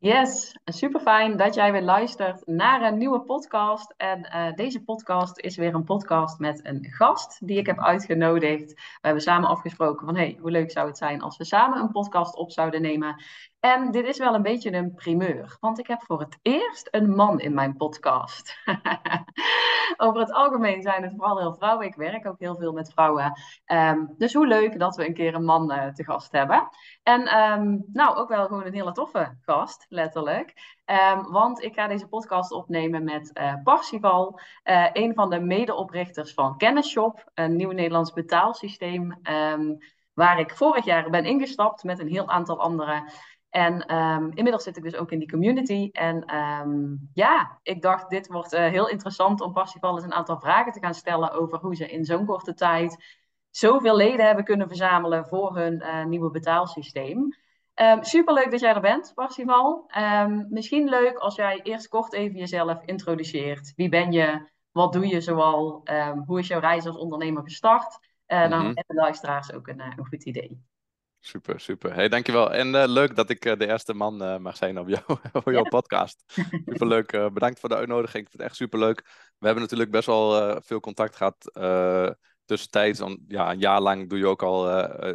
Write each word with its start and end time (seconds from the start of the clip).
Yes, 0.00 0.54
super 0.64 1.00
fijn 1.00 1.36
dat 1.36 1.54
jij 1.54 1.72
weer 1.72 1.82
luistert 1.82 2.46
naar 2.46 2.82
een 2.82 2.98
nieuwe 2.98 3.20
podcast. 3.20 3.94
En 3.96 4.22
eh, 4.22 4.54
deze 4.54 4.84
podcast 4.84 5.38
is 5.38 5.56
weer 5.56 5.74
een 5.74 5.84
podcast 5.84 6.38
met 6.38 6.60
een 6.62 6.84
gast 6.84 7.46
die 7.46 7.58
ik 7.58 7.66
heb 7.66 7.78
uitgenodigd. 7.78 8.72
We 8.72 8.98
hebben 9.00 9.22
samen 9.22 9.48
afgesproken 9.48 10.06
van 10.06 10.16
hey, 10.16 10.38
hoe 10.40 10.50
leuk 10.50 10.70
zou 10.70 10.86
het 10.86 10.98
zijn 10.98 11.20
als 11.20 11.36
we 11.36 11.44
samen 11.44 11.80
een 11.80 11.90
podcast 11.90 12.36
op 12.36 12.50
zouden 12.50 12.82
nemen. 12.82 13.22
En 13.60 13.90
dit 13.90 14.06
is 14.06 14.18
wel 14.18 14.34
een 14.34 14.42
beetje 14.42 14.72
een 14.72 14.94
primeur, 14.94 15.56
want 15.60 15.78
ik 15.78 15.86
heb 15.86 16.02
voor 16.02 16.20
het 16.20 16.38
eerst 16.42 16.88
een 16.90 17.14
man 17.14 17.40
in 17.40 17.54
mijn 17.54 17.76
podcast. 17.76 18.58
Over 19.96 20.20
het 20.20 20.32
algemeen 20.32 20.82
zijn 20.82 21.02
het 21.02 21.12
vooral 21.16 21.38
heel 21.38 21.54
vrouwen. 21.54 21.86
Ik 21.86 21.94
werk 21.94 22.26
ook 22.26 22.38
heel 22.38 22.56
veel 22.56 22.72
met 22.72 22.92
vrouwen. 22.92 23.32
Ehm, 23.64 24.04
dus 24.16 24.34
hoe 24.34 24.46
leuk 24.46 24.78
dat 24.78 24.96
we 24.96 25.06
een 25.06 25.14
keer 25.14 25.34
een 25.34 25.44
man 25.44 25.72
uh, 25.72 25.86
te 25.86 26.04
gast 26.04 26.32
hebben. 26.32 26.68
En 27.02 27.26
ehm, 27.26 27.78
nou, 27.92 28.16
ook 28.16 28.28
wel 28.28 28.46
gewoon 28.46 28.64
een 28.64 28.74
hele 28.74 28.92
toffe 28.92 29.36
gast, 29.40 29.86
letterlijk. 29.88 30.76
Um, 31.14 31.30
want 31.30 31.62
ik 31.62 31.74
ga 31.74 31.86
deze 31.86 32.08
podcast 32.08 32.52
opnemen 32.52 33.04
met 33.04 33.30
uh, 33.34 33.54
Parsival, 33.62 34.40
uh, 34.64 34.86
een 34.92 35.14
van 35.14 35.30
de 35.30 35.40
medeoprichters 35.40 36.34
van 36.34 36.56
Kennisshop, 36.56 37.30
een 37.34 37.56
nieuw 37.56 37.70
Nederlands 37.70 38.12
betaalsysteem. 38.12 39.20
waar 40.14 40.38
ik 40.38 40.56
vorig 40.56 40.84
jaar 40.84 41.10
ben 41.10 41.24
ingestapt 41.24 41.84
met 41.84 41.98
een 41.98 42.08
heel 42.08 42.28
aantal 42.28 42.60
anderen. 42.60 43.04
En 43.50 43.94
um, 43.96 44.30
inmiddels 44.34 44.62
zit 44.62 44.76
ik 44.76 44.82
dus 44.82 44.96
ook 44.96 45.12
in 45.12 45.18
die 45.18 45.30
community. 45.30 45.88
En 45.92 46.34
um, 46.36 47.10
ja, 47.12 47.58
ik 47.62 47.82
dacht, 47.82 48.10
dit 48.10 48.26
wordt 48.26 48.54
uh, 48.54 48.60
heel 48.60 48.88
interessant 48.88 49.40
om 49.40 49.52
Parsifal 49.52 49.94
eens 49.94 50.04
een 50.04 50.12
aantal 50.12 50.38
vragen 50.38 50.72
te 50.72 50.80
gaan 50.80 50.94
stellen 50.94 51.32
over 51.32 51.58
hoe 51.58 51.74
ze 51.74 51.88
in 51.88 52.04
zo'n 52.04 52.26
korte 52.26 52.54
tijd 52.54 53.04
zoveel 53.50 53.96
leden 53.96 54.26
hebben 54.26 54.44
kunnen 54.44 54.68
verzamelen 54.68 55.26
voor 55.26 55.56
hun 55.56 55.74
uh, 55.74 56.04
nieuwe 56.04 56.30
betaalsysteem. 56.30 57.36
Um, 57.74 58.04
superleuk 58.04 58.50
dat 58.50 58.60
jij 58.60 58.74
er 58.74 58.80
bent, 58.80 59.12
Parsifal. 59.14 59.90
misschien 60.48 60.88
leuk 60.88 61.16
als 61.16 61.34
jij 61.34 61.60
eerst 61.62 61.88
kort 61.88 62.12
even 62.12 62.38
jezelf 62.38 62.82
introduceert. 62.84 63.72
Wie 63.76 63.88
ben 63.88 64.12
je? 64.12 64.48
Wat 64.72 64.92
doe 64.92 65.06
je 65.06 65.20
zoal? 65.20 65.82
hoe 66.26 66.38
is 66.38 66.46
jouw 66.46 66.60
reis 66.60 66.86
als 66.86 66.96
ondernemer 66.96 67.42
gestart? 67.42 67.98
Uh, 68.28 68.40
Dan 68.40 68.48
mhm. 68.58 68.64
hebben 68.66 68.84
de 68.86 68.94
luisteraars 68.94 69.52
ook 69.52 69.68
een, 69.68 69.80
een 69.80 70.06
goed 70.06 70.24
idee. 70.24 70.62
Super, 71.20 71.60
super. 71.60 71.94
Hey, 71.94 72.08
dankjewel. 72.08 72.52
En 72.52 72.74
uh, 72.74 72.84
leuk 72.86 73.16
dat 73.16 73.30
ik 73.30 73.44
uh, 73.44 73.56
de 73.56 73.66
eerste 73.66 73.94
man 73.94 74.22
uh, 74.22 74.36
mag 74.36 74.56
zijn 74.56 74.78
op, 74.78 74.88
jou, 74.88 75.02
op 75.32 75.50
jouw 75.50 75.62
podcast. 75.62 76.22
Super 76.66 76.86
leuk. 76.86 77.10
bedankt 77.32 77.60
voor 77.60 77.68
de 77.68 77.74
uitnodiging. 77.76 78.24
Ik 78.24 78.30
vind 78.30 78.42
het 78.42 78.50
echt 78.50 78.56
super 78.56 78.78
leuk. 78.78 79.00
We 79.38 79.46
hebben 79.46 79.62
natuurlijk 79.62 79.90
best 79.90 80.06
wel 80.06 80.60
veel 80.62 80.80
contact 80.80 81.16
gehad 81.16 81.50
tussentijds. 82.44 83.02
Ja, 83.28 83.50
een 83.50 83.58
jaar 83.58 83.80
lang 83.80 84.08
doe 84.08 84.18
je 84.18 84.26
ook 84.26 84.42
al, 84.42 84.66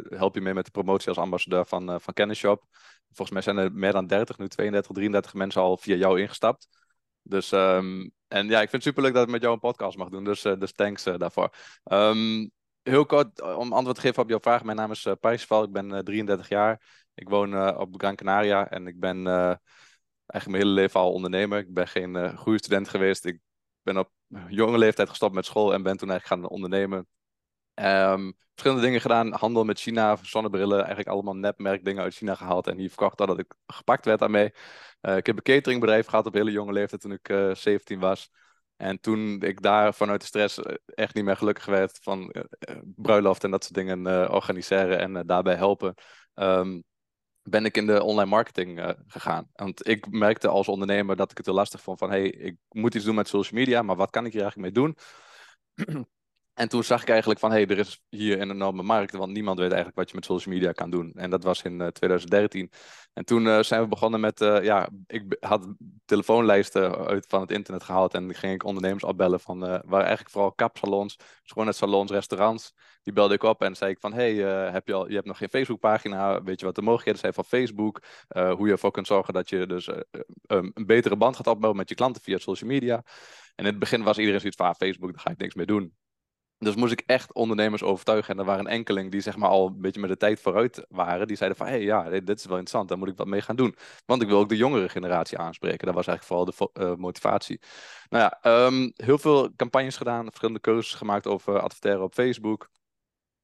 help 0.08 0.34
je 0.34 0.40
mee 0.40 0.54
met 0.54 0.64
de 0.64 0.70
promotie 0.70 1.08
als 1.08 1.18
ambassadeur 1.18 1.66
van, 1.66 2.00
van 2.00 2.14
Kennisshop. 2.14 2.64
Volgens 3.06 3.30
mij 3.30 3.42
zijn 3.42 3.56
er 3.56 3.72
meer 3.72 3.92
dan 3.92 4.06
30, 4.06 4.38
nu 4.38 4.48
32, 4.48 4.94
33 4.94 5.34
mensen 5.34 5.62
al 5.62 5.76
via 5.76 5.96
jou 5.96 6.20
ingestapt. 6.20 6.68
Dus, 7.22 7.52
um, 7.52 8.12
en 8.28 8.48
ja, 8.48 8.60
ik 8.60 8.70
vind 8.70 8.72
het 8.72 8.82
super 8.82 9.02
leuk 9.02 9.14
dat 9.14 9.24
ik 9.24 9.30
met 9.30 9.40
jou 9.40 9.54
een 9.54 9.60
podcast 9.60 9.96
mag 9.96 10.08
doen. 10.08 10.24
Dus, 10.24 10.42
dus 10.42 10.72
thanks 10.72 11.02
daarvoor. 11.02 11.54
Um, 11.84 12.50
heel 12.84 13.06
kort 13.06 13.40
eh, 13.40 13.58
om 13.58 13.72
antwoord 13.72 13.96
te 13.96 14.02
geven 14.02 14.22
op 14.22 14.28
jouw 14.28 14.40
vraag. 14.40 14.64
Mijn 14.64 14.76
naam 14.76 14.90
is 14.90 15.04
uh, 15.04 15.12
Paisval, 15.20 15.62
ik 15.62 15.72
ben 15.72 16.04
33 16.04 16.44
eh, 16.44 16.50
jaar. 16.50 16.80
Ik 17.14 17.28
woon 17.28 17.76
op 17.76 17.94
Gran 17.96 18.16
Canaria 18.16 18.70
en 18.70 18.86
ik 18.86 19.00
ben 19.00 19.26
eigenlijk 19.26 20.46
mijn 20.46 20.54
hele 20.54 20.80
leven 20.80 21.00
al 21.00 21.12
ondernemer. 21.12 21.58
Ik 21.58 21.74
ben 21.74 21.88
geen 21.88 22.36
goede 22.36 22.58
student 22.58 22.88
geweest. 22.88 23.24
Ik 23.24 23.40
ben 23.82 23.98
op 23.98 24.10
jonge 24.48 24.78
leeftijd 24.78 25.08
gestopt 25.08 25.34
met 25.34 25.44
school 25.44 25.72
en 25.72 25.82
ben 25.82 25.96
toen 25.96 26.10
eigenlijk 26.10 26.42
gaan 26.42 26.50
ondernemen. 26.50 27.06
Um, 27.74 28.36
verschillende 28.50 28.84
dingen 28.84 29.00
gedaan, 29.00 29.32
handel 29.32 29.64
met 29.64 29.80
China, 29.80 30.16
zonnebrillen, 30.22 30.78
eigenlijk 30.78 31.08
allemaal 31.08 31.36
nepmerkdingen 31.36 32.02
uit 32.02 32.14
China 32.14 32.34
gehaald 32.34 32.66
en 32.66 32.78
hier 32.78 32.88
verkocht 32.88 33.18
dat 33.18 33.38
ik 33.38 33.54
gepakt 33.66 34.04
werd 34.04 34.18
daarmee. 34.18 34.52
ik 35.00 35.26
heb 35.26 35.36
een 35.36 35.42
cateringbedrijf 35.42 36.06
gehad 36.06 36.26
op 36.26 36.34
hele 36.34 36.50
jonge 36.50 36.72
leeftijd 36.72 37.00
toen 37.00 37.18
ik 37.22 37.56
17 37.56 37.98
was. 38.00 38.30
En 38.76 39.00
toen 39.00 39.42
ik 39.42 39.62
daar 39.62 39.94
vanuit 39.94 40.20
de 40.20 40.26
stress 40.26 40.58
eh, 40.58 40.74
echt 40.86 41.14
niet 41.14 41.24
meer 41.24 41.36
gelukkig 41.36 41.64
werd 41.64 41.98
van 42.02 42.32
uh, 42.32 42.42
bruiloft 42.84 43.44
en 43.44 43.50
dat 43.50 43.62
soort 43.64 43.74
dingen 43.74 44.30
organiseren 44.30 44.98
en 44.98 45.26
daarbij 45.26 45.54
helpen, 45.54 45.94
um, 46.34 46.84
ben 47.42 47.64
ik 47.64 47.76
in 47.76 47.86
de 47.86 48.02
online 48.02 48.30
marketing 48.30 48.94
gegaan. 49.06 49.48
Want 49.52 49.88
ik 49.88 50.10
merkte 50.10 50.48
als 50.48 50.68
ondernemer 50.68 51.16
dat 51.16 51.30
ik 51.30 51.36
het 51.36 51.46
heel 51.46 51.54
lastig 51.54 51.80
vond 51.80 51.98
van 51.98 52.10
hey, 52.10 52.30
ik 52.30 52.56
moet 52.68 52.94
iets 52.94 53.04
doen 53.04 53.14
met 53.14 53.28
social 53.28 53.60
media, 53.60 53.82
maar 53.82 53.96
wat 53.96 54.10
kan 54.10 54.26
ik 54.26 54.32
hier 54.32 54.42
eigenlijk 54.42 54.74
mee 54.74 54.84
doen? 54.84 54.96
En 56.54 56.68
toen 56.68 56.84
zag 56.84 57.02
ik 57.02 57.08
eigenlijk 57.08 57.40
van, 57.40 57.50
hé, 57.50 57.56
hey, 57.56 57.66
er 57.66 57.78
is 57.78 58.02
hier 58.08 58.40
een 58.40 58.50
enorme 58.50 58.82
markt, 58.82 59.12
want 59.12 59.32
niemand 59.32 59.58
weet 59.58 59.68
eigenlijk 59.68 59.98
wat 59.98 60.08
je 60.08 60.14
met 60.14 60.24
social 60.24 60.54
media 60.54 60.72
kan 60.72 60.90
doen. 60.90 61.12
En 61.14 61.30
dat 61.30 61.42
was 61.42 61.62
in 61.62 61.80
uh, 61.80 61.86
2013. 61.86 62.70
En 63.12 63.24
toen 63.24 63.46
uh, 63.46 63.62
zijn 63.62 63.82
we 63.82 63.88
begonnen 63.88 64.20
met, 64.20 64.40
uh, 64.40 64.62
ja, 64.62 64.88
ik 65.06 65.36
had 65.40 65.66
telefoonlijsten 66.04 67.06
uit 67.06 67.26
van 67.28 67.40
het 67.40 67.50
internet 67.50 67.82
gehaald 67.82 68.14
en 68.14 68.34
ging 68.34 68.54
ik 68.54 68.64
ondernemers 68.64 69.04
opbellen 69.04 69.40
van, 69.40 69.58
waar 69.60 70.00
eigenlijk 70.00 70.30
vooral 70.30 70.52
kapsalons, 70.52 71.16
schoonheidssalons, 71.42 72.10
restaurants. 72.10 72.72
Die 73.02 73.12
belde 73.12 73.34
ik 73.34 73.42
op 73.42 73.62
en 73.62 73.76
zei 73.76 73.90
ik 73.90 73.98
van, 74.00 74.12
hey, 74.12 74.32
heb 74.72 74.86
je, 74.86 74.92
al, 74.92 75.08
je 75.08 75.14
hebt 75.14 75.26
nog 75.26 75.38
geen 75.38 75.48
Facebookpagina, 75.48 76.42
weet 76.42 76.60
je 76.60 76.66
wat 76.66 76.74
de 76.74 76.82
mogelijkheden 76.82 77.20
zijn 77.20 77.34
van 77.34 77.44
Facebook? 77.44 78.02
hoe 78.28 78.66
je 78.66 78.72
ervoor 78.72 78.90
kunt 78.90 79.06
zorgen 79.06 79.34
dat 79.34 79.48
je 79.48 79.66
dus 79.66 79.88
een 80.46 80.72
betere 80.86 81.16
band 81.16 81.36
gaat 81.36 81.46
opbouwen 81.46 81.76
met 81.76 81.88
je 81.88 81.94
klanten 81.94 82.22
via 82.22 82.38
social 82.38 82.70
media. 82.70 82.94
En 83.54 83.64
in 83.64 83.70
het 83.70 83.78
begin 83.78 84.02
was 84.02 84.18
iedereen 84.18 84.40
zoiets 84.40 84.58
van, 84.58 84.68
ah, 84.68 84.74
Facebook, 84.74 85.12
daar 85.12 85.20
ga 85.20 85.30
ik 85.30 85.38
niks 85.38 85.54
mee 85.54 85.66
doen. 85.66 85.94
Dus 86.64 86.74
moest 86.74 86.92
ik 86.92 87.02
echt 87.06 87.32
ondernemers 87.32 87.82
overtuigen. 87.82 88.34
En 88.34 88.38
er 88.38 88.44
waren 88.44 88.66
enkeling 88.66 89.10
die 89.10 89.20
zeg 89.20 89.36
maar 89.36 89.48
al 89.48 89.66
een 89.66 89.80
beetje 89.80 90.00
met 90.00 90.10
de 90.10 90.16
tijd 90.16 90.40
vooruit 90.40 90.86
waren. 90.88 91.26
Die 91.26 91.36
zeiden 91.36 91.58
van, 91.58 91.66
hé 91.66 91.72
hey, 91.72 91.82
ja, 91.82 92.10
dit 92.10 92.38
is 92.38 92.44
wel 92.44 92.58
interessant, 92.58 92.88
daar 92.88 92.98
moet 92.98 93.08
ik 93.08 93.16
wat 93.16 93.26
mee 93.26 93.40
gaan 93.40 93.56
doen. 93.56 93.76
Want 94.06 94.22
ik 94.22 94.28
wil 94.28 94.38
ook 94.38 94.48
de 94.48 94.56
jongere 94.56 94.88
generatie 94.88 95.38
aanspreken. 95.38 95.86
Dat 95.86 95.94
was 95.94 96.06
eigenlijk 96.06 96.54
vooral 96.54 96.70
de 96.74 96.90
uh, 96.90 96.96
motivatie. 96.96 97.60
Nou 98.08 98.30
ja, 98.40 98.66
um, 98.66 98.92
heel 98.96 99.18
veel 99.18 99.54
campagnes 99.56 99.96
gedaan, 99.96 100.24
verschillende 100.24 100.60
keuzes 100.60 100.94
gemaakt 100.94 101.26
over 101.26 101.60
adverteren 101.60 102.02
op 102.02 102.14
Facebook. 102.14 102.68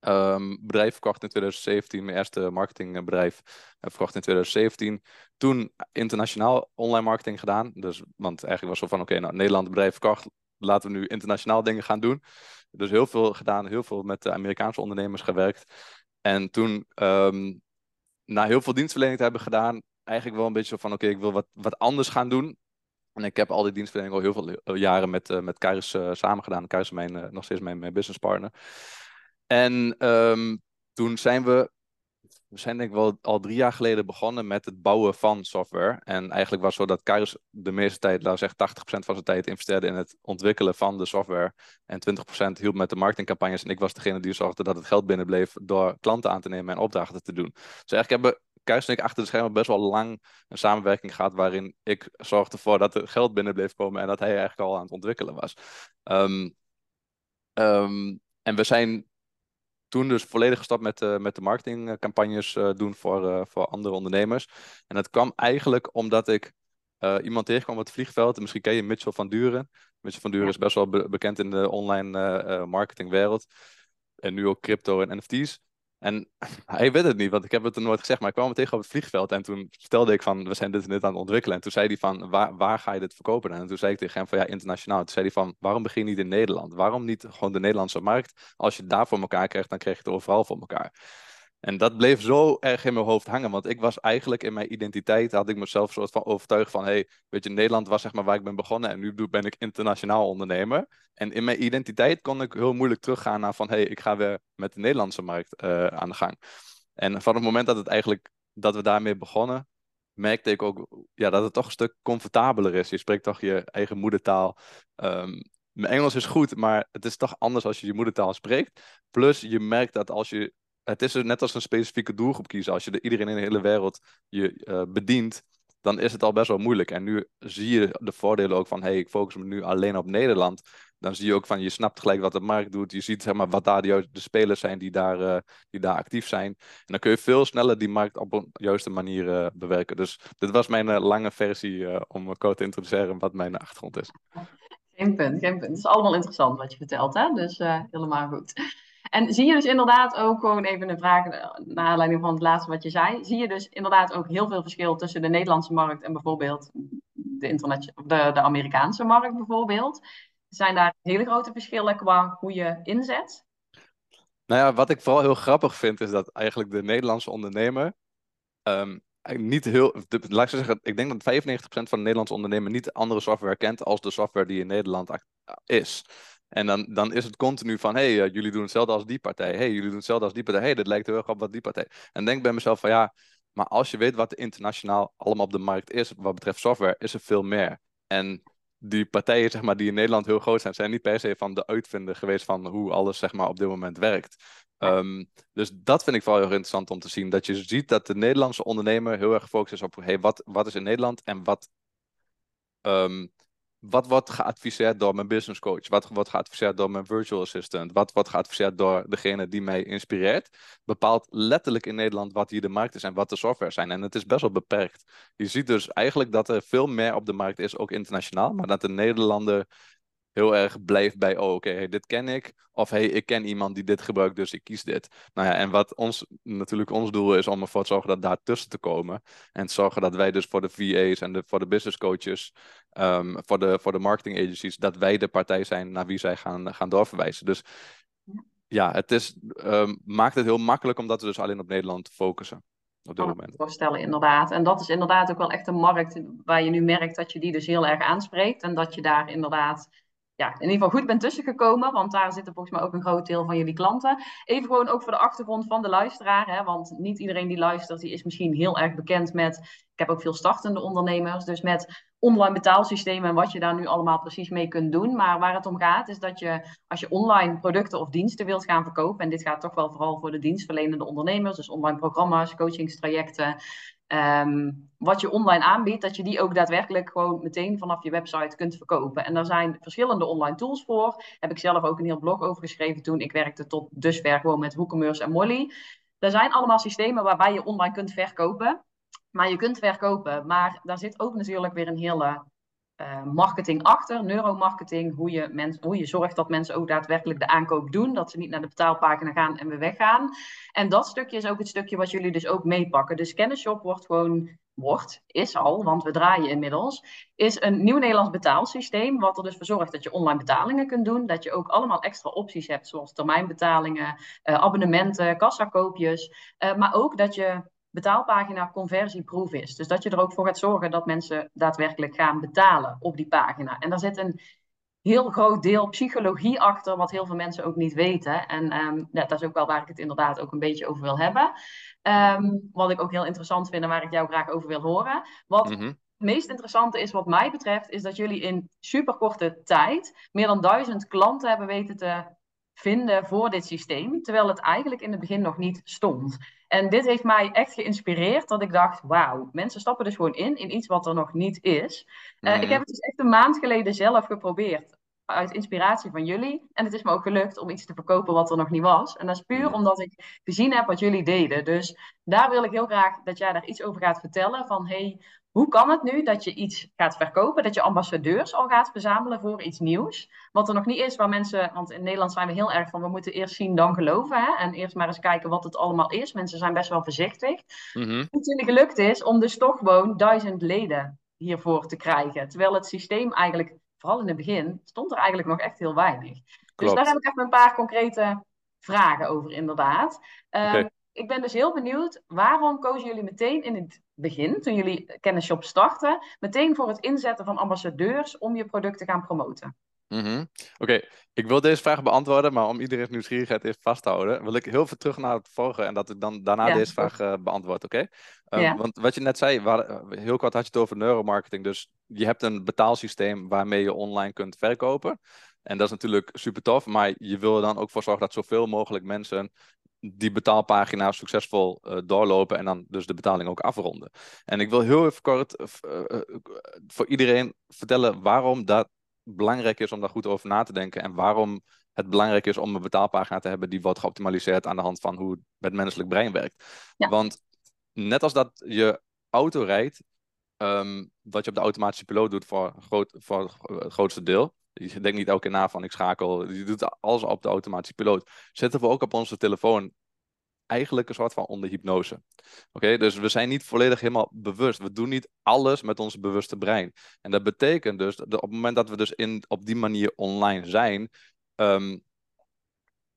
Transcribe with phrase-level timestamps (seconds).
[0.01, 5.03] Um, bedrijf verkocht in 2017, mijn eerste marketingbedrijf uh, verkocht in 2017.
[5.37, 7.71] Toen internationaal online marketing gedaan.
[7.75, 10.27] Dus, want eigenlijk was het zo van, oké, nou, Nederland bedrijf verkocht,
[10.61, 12.23] laten we nu internationaal dingen gaan doen.
[12.71, 15.73] Dus heel veel gedaan, heel veel met Amerikaanse ondernemers gewerkt.
[16.21, 17.61] En toen, um,
[18.25, 21.33] na heel veel dienstverlening te hebben gedaan, eigenlijk wel een beetje van: oké, ik wil
[21.33, 22.57] wat, wat anders gaan doen.
[23.13, 26.13] En ik heb al die dienstverlening al heel veel jaren met, uh, met Kairos uh,
[26.13, 26.67] samen gedaan.
[26.67, 28.51] Kairos is mijn, nog steeds mijn, mijn businesspartner.
[29.47, 30.63] En um,
[30.93, 31.71] toen zijn we
[32.51, 36.01] we zijn denk ik wel al drie jaar geleden begonnen met het bouwen van software.
[36.05, 39.15] En eigenlijk was het zo dat Kairos de meeste tijd, laten we zeggen 80% van
[39.15, 41.55] zijn tijd investeerde in het ontwikkelen van de software.
[41.87, 42.01] En
[42.59, 43.63] 20% hielp met de marketingcampagnes.
[43.63, 46.75] En ik was degene die zorgde dat het geld binnenbleef door klanten aan te nemen
[46.75, 47.51] en opdrachten te doen.
[47.53, 51.35] Dus eigenlijk hebben Kairos en ik achter de schermen best wel lang een samenwerking gehad
[51.35, 54.77] waarin ik zorgde ervoor dat er geld binnen bleef komen en dat hij eigenlijk al
[54.77, 55.55] aan het ontwikkelen was.
[56.03, 56.55] Um,
[57.55, 59.10] um, en we zijn
[59.91, 63.95] toen dus volledig gestapt met, uh, met de marketingcampagnes uh, doen voor, uh, voor andere
[63.95, 64.49] ondernemers.
[64.87, 66.53] En dat kwam eigenlijk omdat ik
[67.23, 68.35] iemand tegenkwam op het vliegveld.
[68.35, 69.71] En misschien ken je Mitchell van Duren.
[70.01, 73.47] Mitchell van Duren is best wel be bekend in de online marketingwereld.
[74.17, 75.61] En nu ook crypto en NFT's.
[76.01, 76.29] En
[76.67, 78.21] hij weet het niet, want ik heb het er nooit gezegd.
[78.21, 80.71] Maar ik kwam hem tegen op het vliegveld en toen vertelde ik van, we zijn
[80.71, 81.57] dit en dit aan het ontwikkelen.
[81.57, 83.53] En toen zei hij van, waar, waar ga je dit verkopen?
[83.53, 84.99] En toen zei ik tegen hem van, ja, internationaal.
[84.99, 86.75] Toen zei hij van, waarom begin je niet in Nederland?
[86.75, 88.55] Waarom niet gewoon de Nederlandse markt?
[88.57, 90.93] Als je het daar voor elkaar krijgt, dan krijg je het overal voor elkaar.
[91.61, 93.51] En dat bleef zo erg in mijn hoofd hangen.
[93.51, 97.09] Want ik was eigenlijk in mijn identiteit, had ik mezelf soort van overtuigd van, hey,
[97.29, 100.29] weet je, Nederland was zeg maar waar ik ben begonnen en nu ben ik internationaal
[100.29, 100.87] ondernemer.
[101.15, 104.39] En in mijn identiteit kon ik heel moeilijk teruggaan naar van, hey, ik ga weer
[104.55, 106.39] met de Nederlandse markt uh, aan de gang.
[106.95, 109.69] En van het moment dat het eigenlijk, dat we daarmee begonnen,
[110.13, 112.91] merkte ik ook ja, dat het toch een stuk comfortabeler is.
[112.91, 114.59] Je spreekt toch je eigen moedertaal.
[114.97, 115.43] Um,
[115.73, 119.01] mijn Engels is goed, maar het is toch anders als je je moedertaal spreekt.
[119.11, 120.53] Plus, je merkt dat als je.
[120.85, 122.73] Het is net als een specifieke doelgroep kiezen.
[122.73, 125.43] Als je de, iedereen in de hele wereld je uh, bedient,
[125.81, 126.91] dan is het al best wel moeilijk.
[126.91, 130.07] En nu zie je de voordelen ook van, hey, ik focus me nu alleen op
[130.07, 130.63] Nederland.
[130.99, 132.93] Dan zie je ook van, je snapt gelijk wat de markt doet.
[132.93, 135.37] Je ziet zeg maar, wat daar de, de spelers zijn die daar, uh,
[135.71, 136.55] die daar actief zijn.
[136.59, 139.97] En dan kun je veel sneller die markt op een juiste manier uh, bewerken.
[139.97, 144.11] Dus dit was mijn lange versie om kort te introduceren wat mijn achtergrond is.
[144.95, 145.71] Geen punt, geen punt.
[145.71, 147.33] Het is allemaal interessant wat je vertelt, hè?
[147.35, 147.59] Dus
[147.91, 148.53] helemaal goed.
[149.11, 151.25] En zie je dus inderdaad ook gewoon even een vraag
[151.65, 153.25] naar aanleiding van het laatste wat je zei.
[153.25, 156.71] Zie je dus inderdaad ook heel veel verschil tussen de Nederlandse markt en bijvoorbeeld
[157.13, 160.01] de, internet, de, de Amerikaanse markt bijvoorbeeld?
[160.49, 163.45] Zijn daar hele grote verschillen qua hoe je inzet?
[164.47, 167.93] Nou ja, wat ik vooral heel grappig vind is dat eigenlijk de Nederlandse ondernemer
[168.63, 172.93] um, niet heel, laat ik zeggen, ik denk dat 95% van de Nederlandse ondernemer niet
[172.93, 175.11] andere software kent als de software die in Nederland
[175.65, 176.05] is.
[176.51, 179.19] En dan, dan is het continu van, hé, hey, uh, jullie doen hetzelfde als die
[179.19, 179.57] partij.
[179.57, 180.63] hey, jullie doen hetzelfde als die partij.
[180.63, 181.87] hey, dit lijkt heel erg op wat die partij.
[182.13, 183.15] En denk bij mezelf van, ja,
[183.53, 186.95] maar als je weet wat er internationaal allemaal op de markt is, wat betreft software,
[186.99, 187.81] is er veel meer.
[188.07, 188.43] En
[188.79, 191.55] die partijen, zeg maar, die in Nederland heel groot zijn, zijn niet per se van
[191.55, 194.37] de uitvinder geweest van hoe alles, zeg maar, op dit moment werkt.
[194.79, 197.29] Um, dus dat vind ik wel heel interessant om te zien.
[197.29, 200.67] Dat je ziet dat de Nederlandse ondernemer heel erg gefocust is op, hey, wat, wat
[200.67, 201.69] is in Nederland en wat...
[202.83, 203.33] Um,
[203.81, 205.89] wat wordt geadviseerd door mijn business coach?
[205.89, 207.93] Wat wordt geadviseerd door mijn virtual assistant?
[207.93, 210.59] Wat wordt geadviseerd door degene die mij inspireert?
[210.85, 213.91] Bepaalt letterlijk in Nederland wat hier de markt is en wat de software zijn.
[213.91, 215.05] En het is best wel beperkt.
[215.37, 218.67] Je ziet dus eigenlijk dat er veel meer op de markt is, ook internationaal, maar
[218.67, 219.67] dat de Nederlander
[220.33, 222.53] heel erg blijft bij, oh oké, dit ken ik.
[222.73, 225.09] Of hey, ik ken iemand die dit gebruikt, dus ik kies dit.
[225.35, 228.43] Nou ja, en wat ons, natuurlijk ons doel is om ervoor te zorgen dat daar
[228.43, 229.23] tussen te komen.
[229.53, 232.55] En te zorgen dat wij dus voor de VA's en de, voor de business coaches,
[232.93, 236.37] um, voor, de, voor de marketing agencies, dat wij de partij zijn naar wie zij
[236.37, 237.47] gaan, gaan doorverwijzen.
[237.47, 237.63] Dus
[238.69, 242.65] ja, het is, um, maakt het heel makkelijk omdat we dus alleen op Nederland focussen.
[243.03, 243.55] Op dit moment.
[243.57, 244.51] voorstellen, inderdaad.
[244.51, 247.41] En dat is inderdaad ook wel echt een markt waar je nu merkt dat je
[247.41, 248.63] die dus heel erg aanspreekt.
[248.63, 249.89] En dat je daar inderdaad
[250.41, 253.27] ja, in ieder geval goed bent tussengekomen, want daar zitten volgens mij ook een groot
[253.27, 254.23] deel van jullie klanten.
[254.45, 258.01] Even gewoon ook voor de achtergrond van de luisteraar, hè, want niet iedereen die luistert,
[258.01, 259.59] die is misschien heel erg bekend met,
[259.93, 263.87] ik heb ook veel startende ondernemers, dus met online betaalsystemen en wat je daar nu
[263.87, 265.17] allemaal precies mee kunt doen.
[265.17, 268.65] Maar waar het om gaat, is dat je als je online producten of diensten wilt
[268.65, 272.55] gaan verkopen, en dit gaat toch wel vooral voor de dienstverlenende ondernemers, dus online programma's,
[272.55, 273.57] coachingstrajecten,
[274.11, 278.57] Ehm, wat je online aanbiedt, dat je die ook daadwerkelijk gewoon meteen vanaf je website
[278.57, 279.25] kunt verkopen.
[279.25, 281.25] En daar zijn verschillende online tools voor.
[281.41, 284.59] Heb ik zelf ook een heel blog over geschreven toen ik werkte tot dusver gewoon
[284.59, 285.73] met WooCommerce en Molly.
[286.19, 288.85] Er zijn allemaal systemen waarbij je online kunt verkopen.
[289.31, 292.45] Maar je kunt verkopen, maar daar zit ook natuurlijk weer een hele
[293.01, 297.47] uh, marketing achter, neuromarketing, hoe je, mens, hoe je zorgt dat mensen ook daadwerkelijk de
[297.47, 300.31] aankoop doen, dat ze niet naar de betaalpagina gaan en weer weggaan.
[300.73, 303.17] En dat stukje is ook het stukje wat jullie dus ook meepakken.
[303.17, 308.31] Dus Kennisshop wordt gewoon, wordt, is al, want we draaien inmiddels, is een nieuw Nederlands
[308.31, 311.69] betaalsysteem, wat er dus voor zorgt dat je online betalingen kunt doen, dat je ook
[311.69, 318.71] allemaal extra opties hebt, zoals termijnbetalingen, uh, abonnementen, kassakoopjes, uh, maar ook dat je betaalpagina
[318.73, 319.75] conversieproof is.
[319.75, 323.29] Dus dat je er ook voor gaat zorgen dat mensen daadwerkelijk gaan betalen op die
[323.29, 323.79] pagina.
[323.79, 324.41] En daar zit een
[325.03, 328.47] heel groot deel psychologie achter, wat heel veel mensen ook niet weten.
[328.47, 331.03] En um, ja, dat is ook wel waar ik het inderdaad ook een beetje over
[331.03, 331.53] wil hebben.
[332.03, 335.23] Um, wat ik ook heel interessant vind en waar ik jou graag over wil horen.
[335.47, 335.87] Wat mm -hmm.
[335.87, 340.61] het meest interessante is wat mij betreft, is dat jullie in superkorte tijd meer dan
[340.61, 342.25] duizend klanten hebben weten te
[342.75, 346.37] vinden voor dit systeem, terwijl het eigenlijk in het begin nog niet stond.
[346.71, 350.57] En dit heeft mij echt geïnspireerd dat ik dacht, wauw, mensen stappen dus gewoon in,
[350.57, 352.09] in iets wat er nog niet is.
[352.41, 356.69] Uh, Ik heb het dus echt een maand geleden zelf geprobeerd, uit inspiratie van jullie.
[356.73, 359.17] En het is me ook gelukt om iets te verkopen wat er nog niet was.
[359.17, 361.65] En dat is puur omdat ik gezien heb wat jullie deden.
[361.65, 364.67] Dus daar wil ik heel graag dat jij daar iets over gaat vertellen.
[364.67, 368.69] Van hey, hoe kan het nu dat je iets gaat verkopen, dat je ambassadeurs al
[368.69, 370.31] gaat verzamelen voor iets nieuws?
[370.53, 373.01] Wat er nog niet is, waar mensen, want in Nederland zijn we heel erg van,
[373.01, 374.45] we moeten eerst zien, dan geloven.
[374.45, 374.57] Hè?
[374.57, 376.33] En eerst maar eens kijken wat het allemaal is.
[376.33, 377.61] Mensen zijn best wel voorzichtig.
[377.93, 378.27] Mm -hmm.
[378.31, 382.49] Het jullie gelukt is om dus toch gewoon duizend leden hiervoor te krijgen.
[382.49, 386.33] Terwijl het systeem eigenlijk, vooral in het begin, stond er eigenlijk nog echt heel weinig.
[386.33, 386.43] Dus
[386.75, 386.95] Klopt.
[386.95, 388.45] Dus daar heb ik even een paar concrete
[388.79, 390.21] vragen over, inderdaad.
[390.51, 390.91] Okay.
[391.13, 395.65] Ik ben dus heel benieuwd, waarom kozen jullie meteen in het begin, toen jullie Kennisshop
[395.65, 399.77] starten, meteen voor het inzetten van ambassadeurs om je product te gaan promoten?
[400.09, 400.45] Mhm.
[400.79, 401.01] Oké,
[401.33, 404.65] ik wil deze vraag beantwoorden, maar om iedereen's nieuwsgierigheid even vast te houden, wil ik
[404.65, 407.35] heel veel terug naar het vorige en dat ik dan daarna Ja, deze vraag eh,
[407.41, 408.07] beantwoord, oké?
[408.45, 408.77] Ja.
[408.77, 411.91] Want wat je net zei, waar, eh, heel kort had je het over neuromarketing, dus
[412.07, 415.21] je hebt een betaalsysteem waarmee je online kunt verkopen.
[415.63, 418.33] En dat is natuurlijk super tof, maar je wil er dan ook voor zorgen dat
[418.33, 419.53] zoveel mogelijk mensen
[420.01, 424.11] die betaalpagina succesvol eh, doorlopen en dan dus de betaling ook afronden.
[424.45, 425.67] En ik wil heel even kort eh,
[426.07, 426.21] eh,
[426.87, 428.89] voor iedereen vertellen waarom dat
[429.23, 431.61] belangrijk is om daar goed over na te denken en waarom
[431.93, 435.17] het belangrijk is om een betaalpagina te hebben die wordt geoptimaliseerd aan de hand van
[435.17, 436.65] hoe het menselijk brein werkt.
[436.97, 437.09] Ja.
[437.09, 437.43] Want
[437.93, 440.03] net als dat je auto rijdt,
[440.57, 444.55] ehm, wat je op de automatische piloot doet voor, groot, voor het grootste deel.
[444.73, 446.51] Je denkt niet elke keer na van ik schakel.
[446.51, 448.31] Je doet alles op de automatische piloot.
[448.53, 449.93] Zetten we ook op onze telefoon
[450.67, 452.23] eigenlijk een soort van onder hypnose.
[452.73, 454.79] Oké, dus we zijn niet volledig helemaal bewust.
[454.79, 456.93] We doen niet alles met ons bewuste brein.
[457.21, 460.13] En dat betekent dus dat op het moment dat we dus in, op die manier
[460.17, 461.11] online zijn,
[461.55, 461.99] ehm,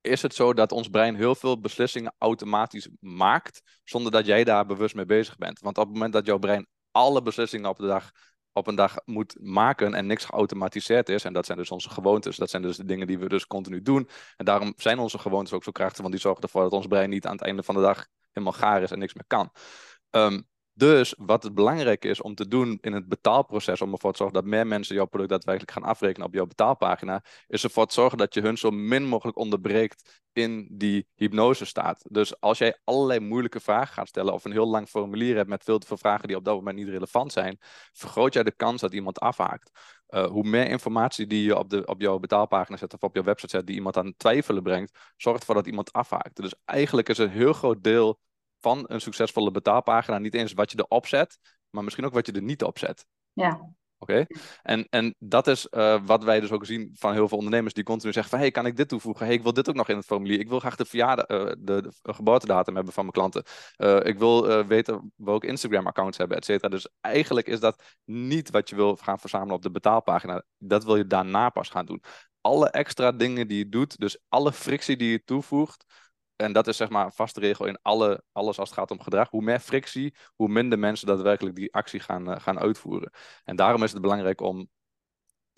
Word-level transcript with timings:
is 0.01 0.21
het 0.21 0.35
zo 0.35 0.53
dat 0.53 0.71
ons 0.71 0.87
brein 0.87 1.15
heel 1.15 1.35
veel 1.35 1.59
beslissingen 1.59 2.15
automatisch 2.17 2.89
maakt, 2.99 3.61
zonder 3.83 4.11
dat 4.11 4.25
jij 4.25 4.43
daar 4.43 4.65
bewust 4.65 4.95
mee 4.95 5.05
bezig 5.05 5.37
bent. 5.37 5.59
Want 5.59 5.77
op 5.77 5.83
het 5.83 5.93
moment 5.93 6.13
dat 6.13 6.25
jouw 6.25 6.37
brein 6.37 6.67
alle 6.91 7.21
beslissingen 7.21 7.69
op 7.69 7.77
de 7.77 7.87
dag 7.87 8.11
op 8.53 8.67
een 8.67 8.75
dag 8.75 8.95
moet 9.05 9.35
maken 9.39 9.93
en 9.93 10.05
niks 10.05 10.25
geautomatiseerd 10.25 11.09
is. 11.09 11.23
En 11.23 11.33
dat 11.33 11.45
zijn 11.45 11.57
dus 11.57 11.71
onze 11.71 11.89
gewoontes. 11.89 12.37
Dat 12.37 12.49
zijn 12.49 12.61
dus 12.61 12.77
de 12.77 12.85
dingen 12.85 13.07
die 13.07 13.19
we 13.19 13.29
dus 13.29 13.47
continu 13.47 13.81
doen. 13.81 14.09
En 14.37 14.45
daarom 14.45 14.73
zijn 14.77 14.99
onze 14.99 15.19
gewoontes 15.19 15.53
ook 15.53 15.63
zo 15.63 15.71
krachtig, 15.71 15.99
want 15.99 16.11
die 16.11 16.21
zorgen 16.21 16.43
ervoor 16.43 16.61
dat 16.61 16.71
ons 16.71 16.87
brein 16.87 17.09
niet 17.09 17.25
aan 17.25 17.35
het 17.35 17.41
einde 17.41 17.63
van 17.63 17.75
de 17.75 17.81
dag 17.81 18.07
helemaal 18.31 18.57
gaar 18.59 18.81
is 18.81 18.91
en 18.91 18.99
niks 18.99 19.13
meer 19.13 19.25
kan. 19.27 19.51
Ehm, 20.09 20.41
dus 20.73 21.13
wat 21.17 21.43
het 21.43 21.53
belangrijk 21.53 22.05
is 22.05 22.21
om 22.21 22.35
te 22.35 22.47
doen 22.47 22.77
in 22.81 22.93
het 22.93 23.07
betaalproces, 23.07 23.81
om 23.81 23.91
ervoor 23.91 24.11
te 24.11 24.17
zorgen 24.17 24.35
dat 24.35 24.45
meer 24.45 24.67
mensen 24.67 24.95
jouw 24.95 25.05
product 25.05 25.29
daadwerkelijk 25.29 25.71
gaan 25.71 25.83
afrekenen 25.83 26.27
op 26.27 26.33
jouw 26.33 26.45
betaalpagina, 26.45 27.23
is 27.47 27.63
ervoor 27.63 27.85
te 27.85 27.93
zorgen 27.93 28.17
dat 28.17 28.33
je 28.33 28.41
hun 28.41 28.57
zo 28.57 28.71
min 28.71 29.03
mogelijk 29.03 29.37
onderbreekt 29.37 30.21
in 30.31 30.67
die 30.71 31.07
hypnose 31.15 31.65
staat. 31.65 32.05
Dus 32.09 32.39
als 32.39 32.57
jij 32.57 32.79
allerlei 32.83 33.19
moeilijke 33.19 33.59
vragen 33.59 33.93
gaat 33.93 34.07
stellen 34.07 34.33
of 34.33 34.45
een 34.45 34.51
heel 34.51 34.67
lang 34.67 34.87
formulier 34.87 35.35
hebt 35.35 35.49
met 35.49 35.63
veel 35.63 35.77
te 35.77 35.87
veel 35.87 35.97
vragen 35.97 36.27
die 36.27 36.37
op 36.37 36.45
dat 36.45 36.55
moment 36.55 36.77
niet 36.77 36.87
relevant 36.87 37.31
zijn, 37.31 37.57
vergroot 37.91 38.33
jij 38.33 38.43
de 38.43 38.55
kans 38.55 38.81
dat 38.81 38.93
iemand 38.93 39.19
afhaakt. 39.19 39.71
Uh, 40.09 40.25
hoe 40.25 40.43
meer 40.43 40.69
informatie 40.69 41.27
die 41.27 41.43
je 41.43 41.57
op, 41.57 41.69
de, 41.69 41.85
op 41.85 42.01
jouw 42.01 42.19
betaalpagina 42.19 42.77
zet 42.77 42.93
of 42.93 43.01
op 43.01 43.15
jouw 43.15 43.23
website 43.23 43.57
zet, 43.57 43.67
die 43.67 43.75
iemand 43.75 43.97
aan 43.97 44.05
het 44.05 44.19
twijfelen 44.19 44.63
brengt, 44.63 44.99
zorgt 45.17 45.39
ervoor 45.39 45.55
dat 45.55 45.67
iemand 45.67 45.91
afhaakt. 45.91 46.35
Dus 46.35 46.53
eigenlijk 46.65 47.09
is 47.09 47.17
een 47.17 47.29
heel 47.29 47.53
groot 47.53 47.83
deel 47.83 48.19
van 48.63 48.85
een 48.87 49.01
succesvolle 49.01 49.51
betaalpagina 49.51 50.17
niet 50.17 50.33
eens 50.33 50.53
wat 50.53 50.71
je 50.71 50.77
erop 50.77 51.07
zet, 51.07 51.39
maar 51.69 51.83
misschien 51.83 52.05
ook 52.05 52.13
wat 52.13 52.25
je 52.25 52.31
er 52.31 52.41
niet 52.41 52.63
op 52.63 52.77
zet. 52.77 53.05
Ja. 53.33 53.73
Oké, 53.97 54.11
okay? 54.11 54.27
en, 54.61 54.87
en 54.89 55.15
dat 55.19 55.47
is 55.47 55.67
uh, 55.71 56.05
wat 56.05 56.23
wij 56.23 56.39
dus 56.39 56.51
ook 56.51 56.65
zien 56.65 56.89
van 56.93 57.13
heel 57.13 57.27
veel 57.27 57.37
ondernemers 57.37 57.73
die 57.73 57.83
continu 57.83 58.13
zeggen 58.13 58.31
van 58.31 58.39
hey, 58.39 58.51
kan 58.51 58.65
ik 58.65 58.75
dit 58.75 58.87
toevoegen? 58.87 59.25
Hey, 59.25 59.35
ik 59.35 59.43
wil 59.43 59.53
dit 59.53 59.69
ook 59.69 59.75
nog 59.75 59.89
in 59.89 59.95
het 59.95 60.05
formulier. 60.05 60.39
Ik 60.39 60.49
wil 60.49 60.59
graag 60.59 60.75
de, 60.75 60.85
verjaardag, 60.85 61.29
uh, 61.29 61.45
de, 61.45 61.81
de, 61.81 62.13
geboortedatum 62.13 62.75
hebben 62.75 62.93
van 62.93 63.03
mijn 63.03 63.15
klanten. 63.15 63.43
Uh, 63.77 63.99
ik 64.03 64.19
wil 64.19 64.65
weten 64.65 65.13
welke 65.15 65.47
Instagram-accounts 65.47 66.17
hebben, 66.17 66.37
et 66.37 66.45
cetera. 66.45 66.69
Dus 66.69 66.87
eigenlijk 67.01 67.47
is 67.47 67.59
dat 67.59 67.83
niet 68.05 68.49
wat 68.49 68.69
je 68.69 68.75
wil 68.75 68.95
gaan 68.95 69.19
verzamelen 69.19 69.55
op 69.55 69.61
de 69.61 69.71
betaalpagina. 69.71 70.43
Dat 70.57 70.83
wil 70.83 70.95
je 70.95 71.07
daarna 71.07 71.49
pas 71.49 71.69
gaan 71.69 71.85
doen. 71.85 72.03
Alle 72.41 72.69
extra 72.69 73.11
dingen 73.11 73.47
die 73.47 73.57
je 73.57 73.69
doet, 73.69 73.99
dus 73.99 74.17
alle 74.29 74.51
frictie 74.51 74.97
die 74.97 75.11
je 75.11 75.23
toevoegt, 75.23 75.92
en 76.35 76.53
dat 76.53 76.67
is 76.67 76.77
zeg 76.77 76.89
maar 76.89 77.05
een 77.05 77.11
vaste 77.11 77.39
regel 77.39 77.65
in 77.65 77.79
alle, 77.81 78.23
alles 78.31 78.59
als 78.59 78.69
het 78.69 78.77
gaat 78.77 78.91
om 78.91 79.01
gedrag. 79.01 79.29
Hoe 79.29 79.43
meer 79.43 79.59
frictie, 79.59 80.15
hoe 80.35 80.47
minder 80.47 80.79
mensen 80.79 81.07
daadwerkelijk 81.07 81.55
die 81.55 81.73
actie 81.73 81.99
gaan, 81.99 82.29
uh, 82.29 82.39
gaan 82.39 82.59
uitvoeren. 82.59 83.11
En 83.43 83.55
daarom 83.55 83.83
is 83.83 83.91
het 83.91 84.01
belangrijk 84.01 84.41
om 84.41 84.69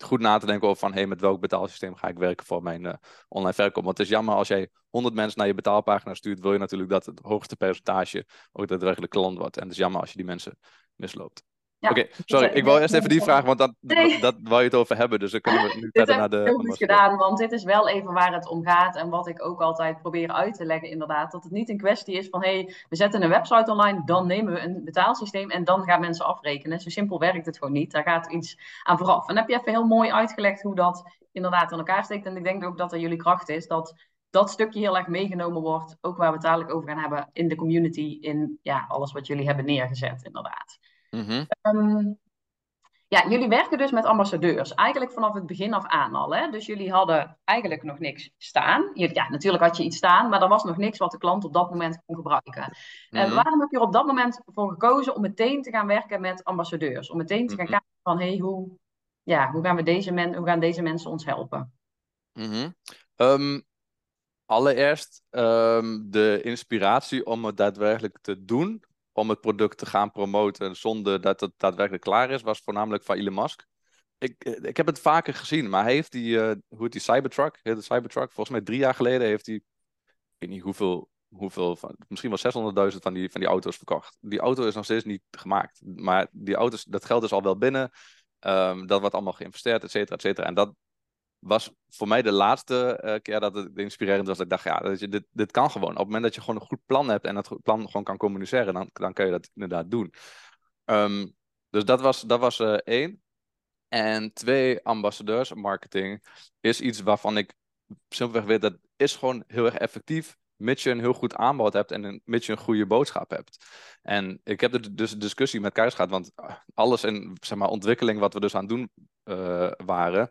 goed 0.04 0.20
na 0.20 0.38
te 0.38 0.46
denken 0.46 0.68
over 0.68 0.80
van... 0.80 0.92
hey, 0.92 1.06
met 1.06 1.20
welk 1.20 1.40
betaalsysteem 1.40 1.94
ga 1.94 2.08
ik 2.08 2.18
werken 2.18 2.46
voor 2.46 2.62
mijn 2.62 2.84
uh, 2.84 2.92
online 3.28 3.54
verkoop? 3.54 3.84
Want 3.84 3.98
het 3.98 4.06
is 4.06 4.12
jammer 4.12 4.34
als 4.34 4.48
jij 4.48 4.68
100 4.90 5.14
mensen 5.14 5.38
naar 5.38 5.46
je 5.46 5.54
betaalpagina 5.54 6.14
stuurt... 6.14 6.40
wil 6.40 6.52
je 6.52 6.58
natuurlijk 6.58 6.90
dat 6.90 7.06
het 7.06 7.20
hoogste 7.22 7.56
percentage 7.56 8.26
ook 8.52 8.68
daadwerkelijk 8.68 9.12
klant 9.12 9.38
wordt. 9.38 9.56
En 9.56 9.62
het 9.62 9.72
is 9.72 9.78
jammer 9.78 10.00
als 10.00 10.10
je 10.10 10.16
die 10.16 10.26
mensen 10.26 10.58
misloopt. 10.94 11.42
Ja, 11.86 11.92
Oké, 11.92 12.00
okay, 12.00 12.24
sorry. 12.24 12.46
Ik 12.46 12.64
wil 12.64 12.78
eerst 12.78 12.94
even 12.94 13.08
die 13.08 13.22
vraag, 13.22 13.44
want 13.44 13.58
dat, 13.58 13.74
nee. 13.80 14.20
dat 14.20 14.36
wou 14.42 14.58
je 14.58 14.66
het 14.66 14.74
over 14.74 14.96
hebben. 14.96 15.18
Dus 15.18 15.30
dan 15.30 15.40
kunnen 15.40 15.62
we 15.62 15.76
nu 15.80 15.88
verder 15.92 16.16
naar 16.16 16.30
de... 16.30 16.42
heel 16.44 16.58
goed 16.58 16.76
gedaan, 16.76 17.16
want 17.16 17.38
dit 17.38 17.52
is 17.52 17.64
wel 17.64 17.88
even 17.88 18.12
waar 18.12 18.32
het 18.32 18.48
om 18.48 18.66
gaat. 18.66 18.96
En 18.96 19.08
wat 19.08 19.26
ik 19.26 19.44
ook 19.44 19.60
altijd 19.60 20.00
probeer 20.00 20.32
uit 20.32 20.54
te 20.54 20.64
leggen, 20.64 20.90
inderdaad. 20.90 21.32
Dat 21.32 21.42
het 21.42 21.52
niet 21.52 21.68
een 21.68 21.78
kwestie 21.78 22.16
is 22.16 22.28
van, 22.28 22.42
hé, 22.42 22.54
hey, 22.54 22.74
we 22.88 22.96
zetten 22.96 23.22
een 23.22 23.28
website 23.28 23.70
online, 23.70 24.02
dan 24.04 24.26
nemen 24.26 24.52
we 24.52 24.60
een 24.60 24.84
betaalsysteem 24.84 25.50
en 25.50 25.64
dan 25.64 25.84
gaan 25.84 26.00
mensen 26.00 26.26
afrekenen. 26.26 26.80
Zo 26.80 26.88
simpel 26.88 27.18
werkt 27.18 27.46
het 27.46 27.58
gewoon 27.58 27.72
niet. 27.72 27.92
Daar 27.92 28.02
gaat 28.02 28.32
iets 28.32 28.58
aan 28.82 28.98
vooraf. 28.98 29.28
En 29.28 29.34
dan 29.34 29.36
heb 29.36 29.48
je 29.48 29.56
even 29.58 29.72
heel 29.72 29.86
mooi 29.86 30.10
uitgelegd 30.10 30.62
hoe 30.62 30.74
dat 30.74 31.02
inderdaad 31.32 31.72
in 31.72 31.78
elkaar 31.78 32.04
steekt. 32.04 32.26
En 32.26 32.36
ik 32.36 32.44
denk 32.44 32.64
ook 32.64 32.78
dat 32.78 32.92
er 32.92 32.98
jullie 32.98 33.16
kracht 33.16 33.48
is, 33.48 33.66
dat 33.66 33.94
dat 34.30 34.50
stukje 34.50 34.80
heel 34.80 34.96
erg 34.96 35.06
meegenomen 35.06 35.62
wordt. 35.62 35.96
Ook 36.00 36.16
waar 36.16 36.28
we 36.28 36.34
het 36.34 36.42
dadelijk 36.42 36.74
over 36.74 36.88
gaan 36.88 36.98
hebben 36.98 37.30
in 37.32 37.48
de 37.48 37.54
community, 37.54 38.18
in 38.20 38.58
ja, 38.62 38.84
alles 38.88 39.12
wat 39.12 39.26
jullie 39.26 39.46
hebben 39.46 39.64
neergezet, 39.64 40.24
inderdaad. 40.24 40.78
-hmm. 41.10 41.46
um, 41.62 42.18
ja, 43.08 43.28
jullie 43.28 43.48
werken 43.48 43.78
dus 43.78 43.90
met 43.90 44.04
ambassadeurs. 44.04 44.74
Eigenlijk 44.74 45.12
vanaf 45.12 45.34
het 45.34 45.46
begin 45.46 45.74
af 45.74 45.86
aan 45.86 46.14
al. 46.14 46.34
Hè? 46.34 46.50
Dus 46.50 46.66
jullie 46.66 46.92
hadden 46.92 47.38
eigenlijk 47.44 47.82
nog 47.82 47.98
niks 47.98 48.30
staan. 48.38 48.90
Ja, 48.94 49.28
natuurlijk 49.28 49.62
had 49.62 49.76
je 49.76 49.82
iets 49.82 49.96
staan, 49.96 50.28
maar 50.28 50.42
er 50.42 50.48
was 50.48 50.64
nog 50.64 50.76
niks 50.76 50.98
wat 50.98 51.10
de 51.10 51.18
klant 51.18 51.44
op 51.44 51.52
dat 51.52 51.70
moment 51.70 52.02
kon 52.06 52.16
gebruiken. 52.16 52.62
Mm 52.62 52.72
-hmm. 53.08 53.18
En 53.18 53.34
waarom 53.34 53.60
heb 53.60 53.70
je 53.70 53.76
er 53.76 53.82
op 53.82 53.92
dat 53.92 54.06
moment 54.06 54.40
voor 54.46 54.70
gekozen 54.70 55.14
om 55.14 55.20
meteen 55.20 55.62
te 55.62 55.70
gaan 55.70 55.86
werken 55.86 56.20
met 56.20 56.44
ambassadeurs? 56.44 57.10
Om 57.10 57.16
meteen 57.16 57.46
te 57.46 57.54
gaan 57.54 57.66
-hmm. 57.66 57.74
kijken 57.74 57.98
van, 58.02 58.18
hé, 58.20 58.26
hey, 58.26 58.38
hoe, 58.38 58.78
ja, 59.22 59.50
hoe, 59.50 59.62
gaan 59.64 59.76
we 59.76 59.82
deze 59.82 60.12
men, 60.12 60.34
hoe 60.34 60.46
gaan 60.46 60.60
deze 60.60 60.82
mensen 60.82 61.10
ons 61.10 61.24
helpen? 61.24 61.72
Mhm. 62.32 62.70
Um, 63.16 63.64
allereerst 64.44 65.22
um, 65.30 66.10
de 66.10 66.40
inspiratie 66.42 67.26
om 67.26 67.44
het 67.44 67.56
daadwerkelijk 67.56 68.18
te 68.20 68.44
doen 68.44 68.84
om 69.16 69.28
het 69.28 69.40
product 69.40 69.78
te 69.78 69.86
gaan 69.86 70.10
promoten 70.10 70.76
zonder 70.76 71.20
dat 71.20 71.40
het 71.40 71.52
daadwerkelijk 71.56 72.02
klaar 72.02 72.30
is, 72.30 72.42
was 72.42 72.60
voornamelijk 72.60 73.04
van 73.04 73.16
Elon 73.16 73.34
Musk. 73.34 73.66
Ik, 74.18 74.44
ik 74.44 74.76
heb 74.76 74.86
het 74.86 75.00
vaker 75.00 75.34
gezien, 75.34 75.68
maar 75.68 75.84
heeft 75.84 76.12
die, 76.12 76.36
uh, 76.36 76.52
hoe 76.68 76.82
heet 76.82 76.92
die 76.92 77.00
Cybertruck, 77.00 77.60
de 77.62 77.80
Cybertruck, 77.80 78.32
volgens 78.32 78.56
mij 78.56 78.60
drie 78.60 78.78
jaar 78.78 78.94
geleden 78.94 79.26
heeft 79.26 79.46
hij, 79.46 79.54
ik 79.54 79.62
weet 80.38 80.50
niet 80.50 80.62
hoeveel, 80.62 81.08
hoeveel 81.28 81.76
van, 81.76 81.96
misschien 82.08 82.30
wel 82.30 82.92
600.000 82.92 82.96
van 82.98 83.14
die, 83.14 83.30
van 83.30 83.40
die 83.40 83.50
auto's 83.50 83.76
verkocht. 83.76 84.16
Die 84.20 84.38
auto 84.38 84.66
is 84.66 84.74
nog 84.74 84.84
steeds 84.84 85.04
niet 85.04 85.22
gemaakt, 85.30 85.80
maar 85.84 86.28
die 86.30 86.54
auto's, 86.54 86.84
dat 86.84 87.04
geld 87.04 87.22
is 87.22 87.32
al 87.32 87.42
wel 87.42 87.58
binnen, 87.58 87.90
um, 88.40 88.86
dat 88.86 89.00
wordt 89.00 89.14
allemaal 89.14 89.32
geïnvesteerd, 89.32 89.82
et 89.82 89.90
cetera, 89.90 90.16
et 90.16 90.22
cetera. 90.22 90.46
En 90.46 90.54
dat 90.54 90.74
was 91.38 91.70
voor 91.88 92.08
mij 92.08 92.22
de 92.22 92.32
laatste 92.32 93.00
uh, 93.04 93.14
keer 93.22 93.40
dat 93.40 93.54
het 93.54 93.78
inspirerend 93.78 94.26
was. 94.26 94.36
Dat 94.36 94.46
ik 94.46 94.52
dacht, 94.52 94.64
ja, 94.64 94.78
dat 94.78 95.00
je, 95.00 95.08
dit, 95.08 95.24
dit 95.30 95.50
kan 95.50 95.70
gewoon. 95.70 95.90
Op 95.90 95.96
het 95.96 96.04
moment 96.04 96.22
dat 96.22 96.34
je 96.34 96.40
gewoon 96.40 96.60
een 96.60 96.66
goed 96.66 96.86
plan 96.86 97.08
hebt 97.08 97.24
en 97.24 97.34
dat 97.34 97.62
plan 97.62 97.86
gewoon 97.86 98.04
kan 98.04 98.16
communiceren, 98.16 98.74
dan, 98.74 98.90
dan 98.92 99.12
kun 99.12 99.24
je 99.24 99.30
dat 99.30 99.50
inderdaad 99.54 99.90
doen. 99.90 100.12
Um, 100.84 101.34
dus 101.70 101.84
dat 101.84 102.00
was, 102.00 102.20
dat 102.20 102.40
was 102.40 102.58
uh, 102.58 102.74
één. 102.74 103.22
En 103.88 104.32
twee, 104.32 104.84
ambassadeurs 104.84 105.54
marketing 105.54 106.24
is 106.60 106.80
iets 106.80 107.00
waarvan 107.00 107.36
ik 107.36 107.54
simpelweg 108.08 108.44
weet 108.44 108.60
dat 108.60 108.78
is 108.96 109.16
gewoon 109.16 109.44
heel 109.46 109.64
erg 109.64 109.74
effectief. 109.74 110.36
Mits 110.56 110.82
je 110.82 110.90
een 110.90 111.00
heel 111.00 111.12
goed 111.12 111.34
aanbod 111.34 111.72
hebt 111.72 111.90
en 111.90 112.04
een, 112.04 112.20
mits 112.24 112.46
je 112.46 112.52
een 112.52 112.58
goede 112.58 112.86
boodschap 112.86 113.30
hebt. 113.30 113.64
En 114.02 114.40
ik 114.44 114.60
heb 114.60 114.88
dus 114.92 115.12
een 115.12 115.18
discussie 115.18 115.60
met 115.60 115.72
Kuis 115.72 115.94
gehad, 115.94 116.10
want 116.10 116.32
alles 116.74 117.04
in 117.04 117.36
zeg 117.40 117.58
maar, 117.58 117.68
ontwikkeling 117.68 118.18
wat 118.18 118.34
we 118.34 118.40
dus 118.40 118.54
aan 118.54 118.60
het 118.60 118.68
doen 118.68 118.90
waren, 119.86 120.30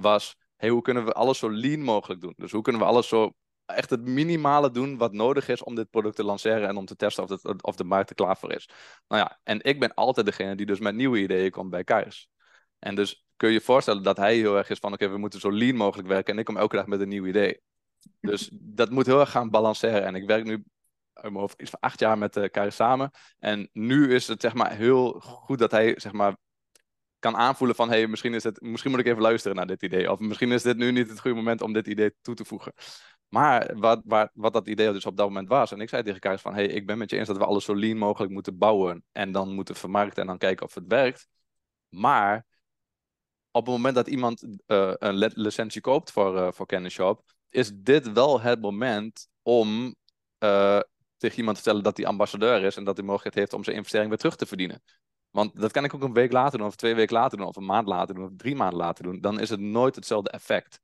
was 0.00 0.36
hey, 0.56 0.68
hoe 0.68 0.82
kunnen 0.82 1.04
we 1.04 1.12
alles 1.12 1.38
zo 1.38 1.50
lean 1.50 1.80
mogelijk 1.80 2.20
doen? 2.20 2.34
Dus 2.36 2.52
hoe 2.52 2.62
kunnen 2.62 2.82
we 2.82 2.88
alles 2.88 3.08
zo 3.08 3.34
echt 3.66 3.90
het 3.90 4.00
minimale 4.00 4.70
doen 4.70 4.96
wat 4.96 5.12
nodig 5.12 5.48
is 5.48 5.62
om 5.62 5.74
dit 5.74 5.90
product 5.90 6.16
te 6.16 6.24
lanceren 6.24 6.68
en 6.68 6.76
om 6.76 6.86
te 6.86 6.96
testen 6.96 7.22
of, 7.24 7.28
het, 7.28 7.62
of 7.62 7.76
de 7.76 7.84
markt 7.84 8.08
er 8.08 8.14
klaar 8.14 8.36
voor 8.36 8.52
is. 8.52 8.68
Nou 9.08 9.22
ja, 9.22 9.40
en 9.42 9.62
ik 9.62 9.80
ben 9.80 9.94
altijd 9.94 10.26
degene 10.26 10.56
die 10.56 10.66
dus 10.66 10.80
met 10.80 10.94
nieuwe 10.94 11.18
ideeën 11.18 11.50
komt 11.50 11.70
bij 11.70 11.84
Kairos. 11.84 12.28
En 12.78 12.94
dus 12.94 13.26
kun 13.36 13.48
je 13.48 13.54
je 13.54 13.60
voorstellen 13.60 14.02
dat 14.02 14.16
hij 14.16 14.36
heel 14.36 14.56
erg 14.56 14.70
is 14.70 14.78
van 14.78 14.92
oké, 14.92 15.02
okay, 15.02 15.14
we 15.14 15.20
moeten 15.20 15.40
zo 15.40 15.52
lean 15.52 15.76
mogelijk 15.76 16.08
werken 16.08 16.32
en 16.32 16.38
ik 16.38 16.44
kom 16.44 16.56
elke 16.56 16.76
dag 16.76 16.86
met 16.86 17.00
een 17.00 17.08
nieuw 17.08 17.26
idee. 17.26 17.60
Dus 18.20 18.50
dat 18.80 18.90
moet 18.90 19.06
heel 19.06 19.20
erg 19.20 19.30
gaan 19.30 19.50
balanceren. 19.50 20.04
En 20.04 20.14
ik 20.14 20.26
werk 20.26 20.44
nu 20.44 20.64
hoofd 21.12 21.60
iets 21.60 21.70
van 21.70 21.80
acht 21.80 22.00
jaar 22.00 22.18
met 22.18 22.36
uh, 22.36 22.70
samen. 22.70 23.10
En 23.38 23.68
nu 23.72 24.14
is 24.14 24.28
het 24.28 24.40
zeg 24.40 24.54
maar 24.54 24.76
heel 24.76 25.20
goed 25.20 25.58
dat 25.58 25.70
hij 25.70 25.94
zeg 25.96 26.12
maar 26.12 26.36
kan 27.18 27.36
aanvoelen 27.36 27.76
van, 27.76 27.88
hey, 27.88 28.06
misschien, 28.06 28.34
is 28.34 28.44
het, 28.44 28.60
misschien 28.60 28.90
moet 28.90 29.00
ik 29.00 29.06
even 29.06 29.22
luisteren 29.22 29.56
naar 29.56 29.66
dit 29.66 29.82
idee. 29.82 30.12
Of 30.12 30.18
misschien 30.18 30.52
is 30.52 30.62
dit 30.62 30.76
nu 30.76 30.92
niet 30.92 31.08
het 31.08 31.20
goede 31.20 31.36
moment 31.36 31.60
om 31.60 31.72
dit 31.72 31.86
idee 31.86 32.14
toe 32.20 32.34
te 32.34 32.44
voegen. 32.44 32.72
Maar 33.28 33.78
wat, 33.78 34.02
wat, 34.04 34.30
wat 34.34 34.52
dat 34.52 34.68
idee 34.68 34.92
dus 34.92 35.06
op 35.06 35.16
dat 35.16 35.26
moment 35.26 35.48
was, 35.48 35.72
en 35.72 35.80
ik 35.80 35.88
zei 35.88 36.02
tegen 36.02 36.20
Karis 36.20 36.40
van, 36.40 36.54
hey, 36.54 36.66
ik 36.66 36.86
ben 36.86 36.98
met 36.98 37.10
je 37.10 37.16
eens 37.16 37.28
dat 37.28 37.36
we 37.36 37.44
alles 37.44 37.64
zo 37.64 37.76
lean 37.76 37.96
mogelijk 37.96 38.32
moeten 38.32 38.58
bouwen 38.58 39.04
en 39.12 39.32
dan 39.32 39.54
moeten 39.54 39.76
vermarkten 39.76 40.22
en 40.22 40.28
dan 40.28 40.38
kijken 40.38 40.66
of 40.66 40.74
het 40.74 40.84
werkt. 40.86 41.28
Maar 41.88 42.46
op 43.50 43.66
het 43.66 43.74
moment 43.74 43.94
dat 43.94 44.08
iemand 44.08 44.42
uh, 44.42 44.92
een 44.98 45.32
licentie 45.34 45.80
koopt 45.80 46.12
voor, 46.12 46.36
uh, 46.36 46.48
voor 46.52 46.90
Shop, 46.90 47.22
is 47.48 47.70
dit 47.74 48.12
wel 48.12 48.40
het 48.40 48.60
moment 48.60 49.28
om 49.42 49.94
uh, 50.38 50.80
tegen 51.16 51.38
iemand 51.38 51.56
te 51.56 51.62
vertellen 51.62 51.82
dat 51.82 51.96
hij 51.96 52.06
ambassadeur 52.06 52.64
is 52.64 52.76
en 52.76 52.84
dat 52.84 52.96
hij 52.96 53.06
mogelijkheid 53.06 53.34
heeft 53.34 53.52
om 53.52 53.64
zijn 53.64 53.76
investering 53.76 54.08
weer 54.08 54.18
terug 54.18 54.36
te 54.36 54.46
verdienen. 54.46 54.82
Want 55.36 55.60
dat 55.60 55.72
kan 55.72 55.84
ik 55.84 55.94
ook 55.94 56.02
een 56.02 56.12
week 56.12 56.32
later 56.32 56.58
doen, 56.58 56.66
of 56.66 56.76
twee 56.76 56.94
weken 56.94 57.14
later 57.14 57.38
doen, 57.38 57.46
of 57.46 57.56
een 57.56 57.64
maand 57.64 57.86
later 57.86 58.14
doen, 58.14 58.24
of 58.24 58.30
drie 58.36 58.56
maanden 58.56 58.78
later 58.78 59.04
doen. 59.04 59.20
Dan 59.20 59.40
is 59.40 59.50
het 59.50 59.60
nooit 59.60 59.94
hetzelfde 59.94 60.30
effect. 60.30 60.80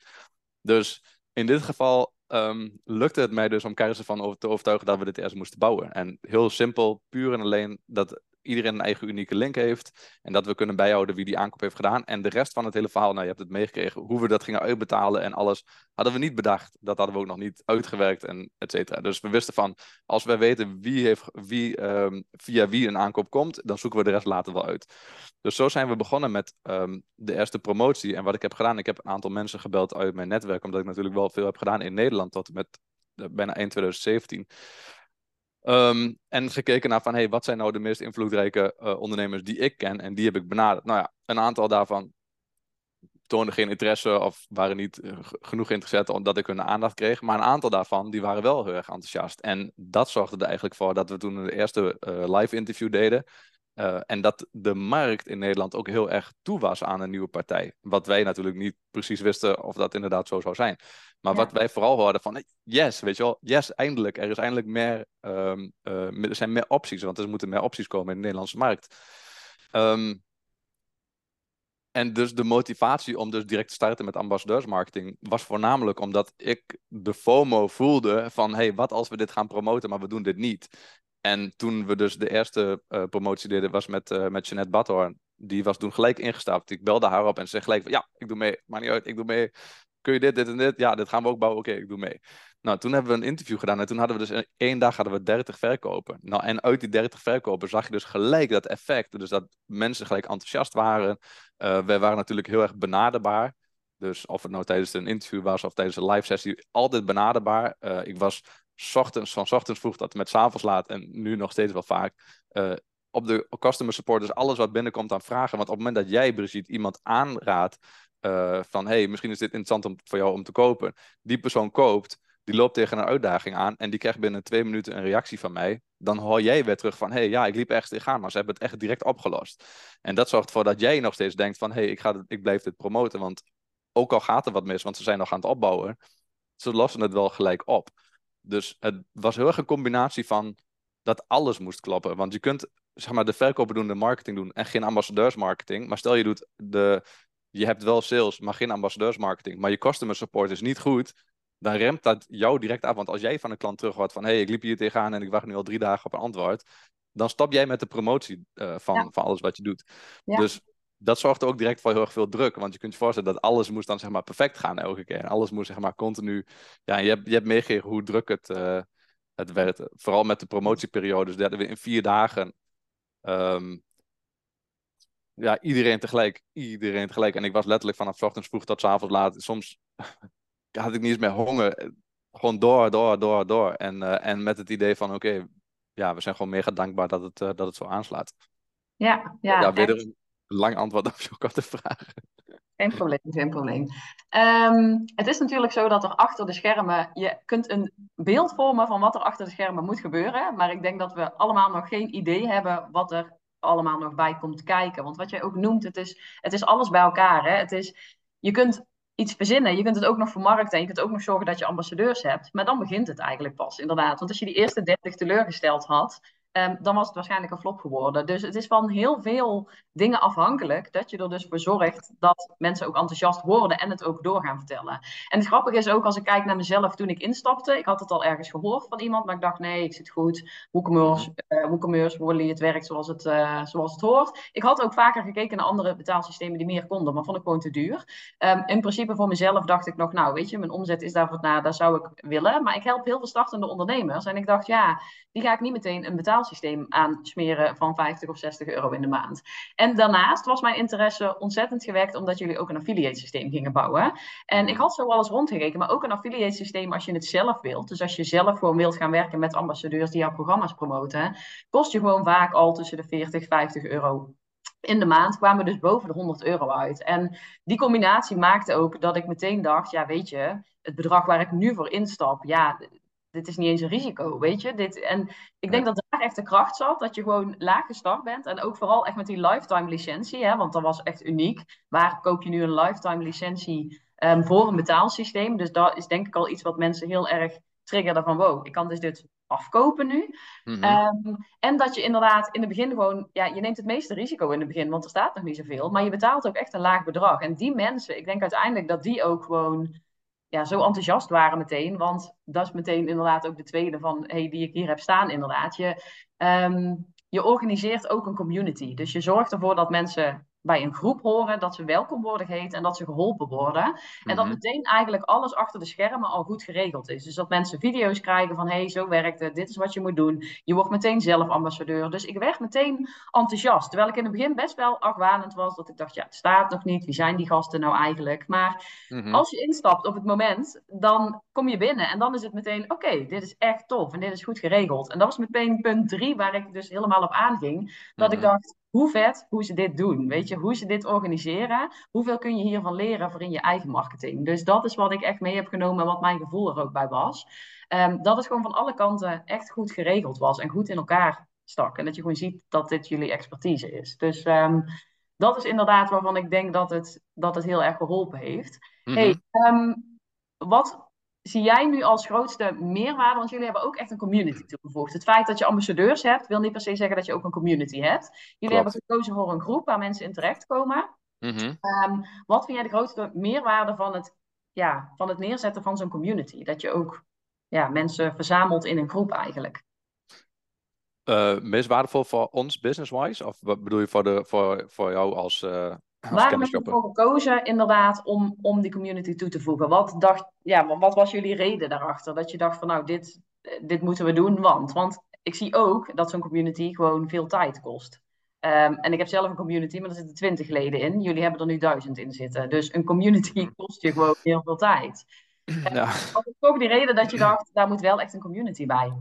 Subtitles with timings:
[0.61, 4.99] Dus in dit geval um, lukte het mij dus om Karis ervan te overtuigen dat
[4.99, 5.92] we dit eerst moesten bouwen.
[5.92, 10.18] En heel simpel, puur en alleen dat iedereen een eigen unieke link heeft.
[10.22, 12.04] En dat we kunnen bijhouden wie die aankoop heeft gedaan.
[12.04, 14.42] En de rest van het hele verhaal, nou je hebt het meegekregen, hoe we dat
[14.42, 16.76] gingen uitbetalen en alles, hadden we niet bedacht.
[16.80, 19.00] Dat hadden we ook nog niet uitgewerkt en et cetera.
[19.00, 23.30] Dus we wisten van, als wij weten wie, heeft, wie um, via wie een aankoop
[23.30, 24.94] komt, dan zoeken we de rest later wel uit.
[25.40, 28.16] Dus zo zijn we begonnen met um, de eerste promotie.
[28.16, 30.80] En wat ik heb gedaan, ik heb een aantal mensen gebeld uit mijn netwerk, omdat
[30.80, 32.78] ik natuurlijk wel veel heb gedaan in Nederland tot met
[33.16, 34.46] uh, bijna 1 2017.
[35.62, 39.59] Um, en gekeken naar van, hey, wat zijn nou de meest invloedrijke uh, ondernemers die
[39.59, 40.00] ik ken?
[40.00, 40.85] En die heb ik benaderd.
[40.85, 42.12] Nou ja, een aantal daarvan
[43.26, 47.21] toonden geen interesse of waren niet uh, genoeg geïnteresseerd omdat ik hun aandacht kreeg.
[47.21, 49.40] Maar een aantal daarvan, die waren wel heel erg enthousiast.
[49.40, 53.25] En dat zorgde er eigenlijk voor dat we toen de eerste uh, live interview deden.
[53.75, 57.29] Uh, en dat de markt in Nederland ook heel erg toe was aan een nieuwe
[57.29, 57.75] partij.
[57.81, 60.76] Wat wij natuurlijk niet precies wisten of dat inderdaad zo zou zijn.
[61.21, 61.38] Maar ja.
[61.38, 64.19] wat wij vooral hoorden van, yes, weet je wel, yes, eindelijk.
[64.19, 67.87] Er is eindelijk meer, um, uh, er zijn meer opties, want er moeten meer opties
[67.87, 68.97] komen in de Nederlandse markt.
[69.71, 70.23] Um,
[71.93, 76.79] en dus de motivatie om dus direct te starten met ambassadeursmarketing was voornamelijk omdat ik
[76.88, 80.37] de FOMO voelde van, hey, wat als we dit gaan promoten, maar we doen dit
[80.37, 80.69] niet.
[81.23, 85.19] En toen we dus de eerste uh, promotie deden, was met, uh, met Jeanette Badhoorn.
[85.37, 86.71] Die was toen gelijk ingestapt.
[86.71, 88.61] Ik belde haar op en ze zei gelijk van, ja, ik doe mee.
[88.67, 89.50] Maakt niet uit, ik doe mee.
[90.00, 90.75] Kun je dit, dit en dit?
[90.76, 91.61] Ja, dit gaan we ook bouwen.
[91.61, 92.21] Oké, ik doe mee.
[92.61, 94.97] Nou, toen hebben we een interview gedaan en toen hadden we dus in één dag
[94.97, 96.19] hadden we 30 verkopen.
[96.21, 99.19] Nou, en uit die 30 verkopen zag je dus gelijk dat effect.
[99.19, 101.19] Dus dat mensen gelijk enthousiast waren.
[101.58, 103.54] Uh, wij waren natuurlijk heel erg benaderbaar.
[103.97, 107.76] Dus of het nou tijdens een interview was of tijdens een live sessie, altijd benaderbaar.
[108.04, 108.43] Ik was
[108.95, 112.43] ochtends, van ochtends vroeg tot met s avonds laat en nu nog steeds wel vaak.
[112.52, 112.73] Uh,
[113.11, 115.56] op de customer support, dus alles wat binnenkomt aan vragen.
[115.56, 117.78] Want op het moment dat jij, Brigitte, iemand aanraadt
[118.21, 120.95] uh, van hey, misschien is dit interessant om, voor jou om te kopen.
[121.23, 124.97] Die persoon koopt, die loopt tegen een uitdaging aan en die krijgt binnen twee minuten
[124.97, 125.80] een reactie van mij.
[125.97, 128.54] Dan hoor jij weer terug van hey, ja, ik liep ergens tegenaan, maar ze hebben
[128.54, 129.65] het echt direct opgelost.
[130.00, 132.63] En dat zorgt ervoor dat jij nog steeds denkt van hey, ik, ga ik blijf
[132.63, 133.43] dit promoten, want
[133.93, 135.99] ook al gaat er wat mis, want ze zijn nog aan het opbouwen,
[136.56, 137.89] ze lossen het wel gelijk op.
[138.43, 140.57] Dus het was heel erg een combinatie van
[141.02, 142.17] dat alles moest kloppen.
[142.17, 145.89] Want je kunt zeg maar, de verkopen doen, de marketing doen en geen ambassadeursmarketing.
[145.89, 147.05] Maar stel je doet de,
[147.50, 149.59] je hebt wel sales, maar geen ambassadeursmarketing.
[149.59, 151.13] Maar je customer support is niet goed.
[151.59, 152.97] Dan remt dat jou direct af.
[152.97, 155.15] Want als jij van een klant terug hoort van hé, hey, ik liep hier tegenaan
[155.15, 156.65] en ik wacht nu al drie dagen op een antwoord.
[157.13, 159.09] Dan stop jij met de promotie uh, van, ja.
[159.11, 159.85] van alles wat je doet.
[160.25, 160.37] Ja.
[160.37, 160.61] Dus
[161.02, 162.56] dat zorgt ook direct voor heel erg veel druk.
[162.56, 165.17] Want je kunt je voorstellen dat alles moest dan zeg maar perfect gaan elke keer.
[165.17, 166.47] En alles moest zeg maar continu...
[166.84, 168.80] Ja, je hebt, je hebt meegegeven hoe druk het, uh,
[169.34, 169.80] het werd.
[169.91, 171.36] Vooral met de promotieperiodes.
[171.36, 172.54] Dat we in vier dagen...
[173.23, 173.82] Um,
[175.34, 176.43] ja, iedereen tegelijk.
[176.52, 177.34] Iedereen tegelijk.
[177.34, 179.43] En ik was letterlijk vanaf ochtends vroeg tot avonds laat.
[179.43, 179.78] Soms
[180.71, 181.93] had ik niet eens meer honger.
[182.32, 183.73] Gewoon door, door, door, door.
[183.73, 185.47] En, uh, en met het idee van oké, okay,
[185.93, 188.34] ja, we zijn gewoon mega dankbaar dat het, uh, dat het zo aanslaat.
[188.97, 189.73] Ja, ja.
[190.52, 192.04] Lang antwoord op jouw korte vraag.
[192.76, 193.86] Geen probleem, geen probleem.
[194.30, 198.86] Um, het is natuurlijk zo dat er achter de schermen, je kunt een beeld vormen
[198.86, 200.56] van wat er achter de schermen moet gebeuren.
[200.56, 204.38] Maar ik denk dat we allemaal nog geen idee hebben wat er allemaal nog bij
[204.38, 205.04] komt kijken.
[205.04, 207.45] Want wat jij ook noemt, het is, het is alles bij elkaar.
[207.45, 207.56] Hè?
[207.56, 208.84] Het is, je kunt
[209.15, 211.58] iets verzinnen, je kunt het ook nog vermarkten en je kunt ook nog zorgen dat
[211.58, 212.52] je ambassadeurs hebt.
[212.52, 214.19] Maar dan begint het eigenlijk pas, inderdaad.
[214.19, 216.21] Want als je die eerste 30 teleurgesteld had,
[216.52, 218.26] Um, dan was het waarschijnlijk een flop geworden.
[218.26, 222.54] Dus het is van heel veel dingen afhankelijk dat je er dus voor zorgt dat
[222.58, 224.93] mensen ook enthousiast worden en het ook door gaan vertellen.
[225.28, 228.00] En het grappige is ook als ik kijk naar mezelf toen ik instapte, ik had
[228.00, 231.67] het al ergens gehoord van iemand, maar ik dacht nee, ik zit goed, WooCommerce, uh,
[231.69, 234.49] WooCommerce, Wally, het werkt zoals het, uh, zoals het hoort.
[234.52, 237.60] Ik had ook vaker gekeken naar andere betaalsystemen die meer konden, maar vond ik gewoon
[237.60, 238.34] te duur.
[238.38, 241.38] Um, in principe voor mezelf dacht ik nog, nou weet je, mijn omzet is daarvoor,
[241.41, 244.67] nou, daar zou ik willen, maar ik help heel veel startende ondernemers en ik dacht
[244.67, 245.00] ja,
[245.32, 249.00] die ga ik niet meteen een betaal betaalsysteem aansmeren van 50 of 60 euro in
[249.00, 249.43] de maand.
[249.75, 254.13] En daarnaast was mijn interesse ontzettend gewekt omdat jullie ook een affiliate systeem gingen bouwen.
[254.47, 257.25] En ik had zo wel eens rondgekeken, maar ook een affiliate systeem als je het
[257.25, 257.89] zelf wilt.
[257.89, 261.37] Dus als je zelf gewoon wilt gaan werken met ambassadeurs die jouw programma's promoten,
[261.71, 264.35] kost je gewoon vaak al tussen de 40 50 euro
[264.81, 267.02] in de maand kwamen we dus boven de 100 euro uit.
[267.02, 271.41] En die combinatie maakte ook dat ik meteen dacht, ja weet je, het bedrag waar
[271.41, 272.78] ik nu voor instap, ja,
[273.32, 274.75] dit is niet eens een risico, weet je.
[274.75, 278.23] Dit, en ik denk dat daar echt de kracht zat, dat je gewoon laag gestart
[278.23, 278.47] bent.
[278.47, 281.84] En ook vooral echt met die lifetime licentie, hè, want dat was echt uniek.
[281.88, 285.56] Waar koop je nu een lifetime licentie um, voor een betaalsysteem?
[285.56, 288.73] Dus dat is denk ik al iets wat mensen heel erg triggerde van wow, ik
[288.73, 290.34] kan dus dit afkopen nu.
[290.64, 290.82] Mhm.
[290.82, 294.50] Ehm, en dat je inderdaad in het begin gewoon, ja, je neemt het meeste risico
[294.50, 296.80] in het begin, want er staat nog niet zoveel, maar je betaalt ook echt een
[296.80, 297.40] laag bedrag.
[297.40, 299.95] En die mensen, ik denk uiteindelijk dat die ook gewoon
[300.52, 304.49] ja, zo enthousiast waren meteen, want dat is meteen inderdaad ook de tweede van, hey,
[304.49, 305.76] die ik hier heb staan inderdaad.
[305.76, 306.02] Je,
[306.36, 306.95] ehm,
[307.28, 311.58] je organiseert ook een community, dus je zorgt ervoor dat mensen bij een groep horen,
[311.58, 314.00] dat ze welkom worden geheten en dat ze geholpen worden.
[314.25, 314.54] En dat mhm.
[314.54, 317.25] meteen eigenlijk alles achter de schermen al goed geregeld is.
[317.25, 320.00] Dus dat mensen video's krijgen van, hé, hey, zo werkt het, dit is wat je
[320.00, 320.42] moet doen.
[320.64, 322.10] Je wordt meteen zelf ambassadeur.
[322.10, 323.88] Dus ik werd meteen enthousiast.
[323.90, 326.70] Terwijl ik in het begin best wel afwanend was, dat ik dacht, ja, het staat
[326.70, 328.48] nog niet, wie zijn die gasten nou eigenlijk?
[328.48, 329.34] Maar mhm.
[329.34, 332.90] als je instapt op het moment, dan kom je binnen en dan is het meteen,
[332.90, 335.12] oké, dit is echt tof en dit is goed geregeld.
[335.12, 338.10] En dat was meteen punt drie waar ik dus helemaal op aanging.
[338.14, 338.48] Dat ik mhm.
[338.48, 340.28] dacht, hoe vet hoe ze dit doen.
[340.28, 341.91] Weet je, hoe ze dit organiseren.
[342.11, 344.45] Hoeveel kun je hiervan leren voor in je eigen marketing?
[344.45, 346.93] Dus dat is wat ik echt mee heb genomen en wat mijn gevoel er ook
[346.93, 347.47] bij was.
[347.89, 351.49] Um, dat het gewoon van alle kanten echt goed geregeld was en goed in elkaar
[351.65, 351.99] stak.
[351.99, 354.17] En dat je gewoon ziet dat dit jullie expertise is.
[354.17, 354.85] Dus um,
[355.37, 358.78] dat is inderdaad waarvan ik denk dat het, dat het heel erg geholpen heeft.
[359.05, 360.19] Mm hey, um,
[360.59, 361.11] wat
[361.43, 363.39] zie jij nu als grootste meerwaarde?
[363.39, 365.13] Want jullie hebben ook echt een community toegevoegd.
[365.13, 367.50] Het feit dat je ambassadeurs hebt, wil niet per se zeggen dat je ook een
[367.50, 368.55] community hebt.
[368.59, 371.17] Jullie hebben gekozen voor een groep waar mensen in terechtkomen.
[371.39, 371.81] Mm
[372.47, 374.35] wat vind jij de grootste meerwaarde van het,
[374.73, 376.65] ja, van het neerzetten van zo'n community?
[376.65, 377.25] Dat je ook
[377.69, 379.83] ja, mensen verzamelt in een groep eigenlijk.
[381.25, 383.47] Uh, meest waardevol voor ons business-wise?
[383.47, 385.95] Of wat bedoel je voor, de, voor, voor jou als, uh,
[386.30, 389.89] Waarom heb je ervoor gekozen inderdaad om, om die community toe te voegen?
[389.89, 392.35] Wat, dacht, ja, wat was jullie reden daarachter?
[392.35, 393.41] Dat je dacht van nou, dit,
[393.82, 394.93] dit moeten we doen, want...
[394.93, 398.21] Want ik zie ook dat zo'n community gewoon veel tijd kost.
[398.61, 401.21] Um, en ik heb zelf een community, maar er zitten twintig leden in.
[401.21, 402.71] Jullie hebben er nu duizend in zitten.
[402.71, 405.25] Dus een community kost je gewoon heel veel tijd.
[405.93, 406.06] Ja.
[406.32, 409.13] Wat is ook die reden dat je dacht, daar moet wel echt een community bij?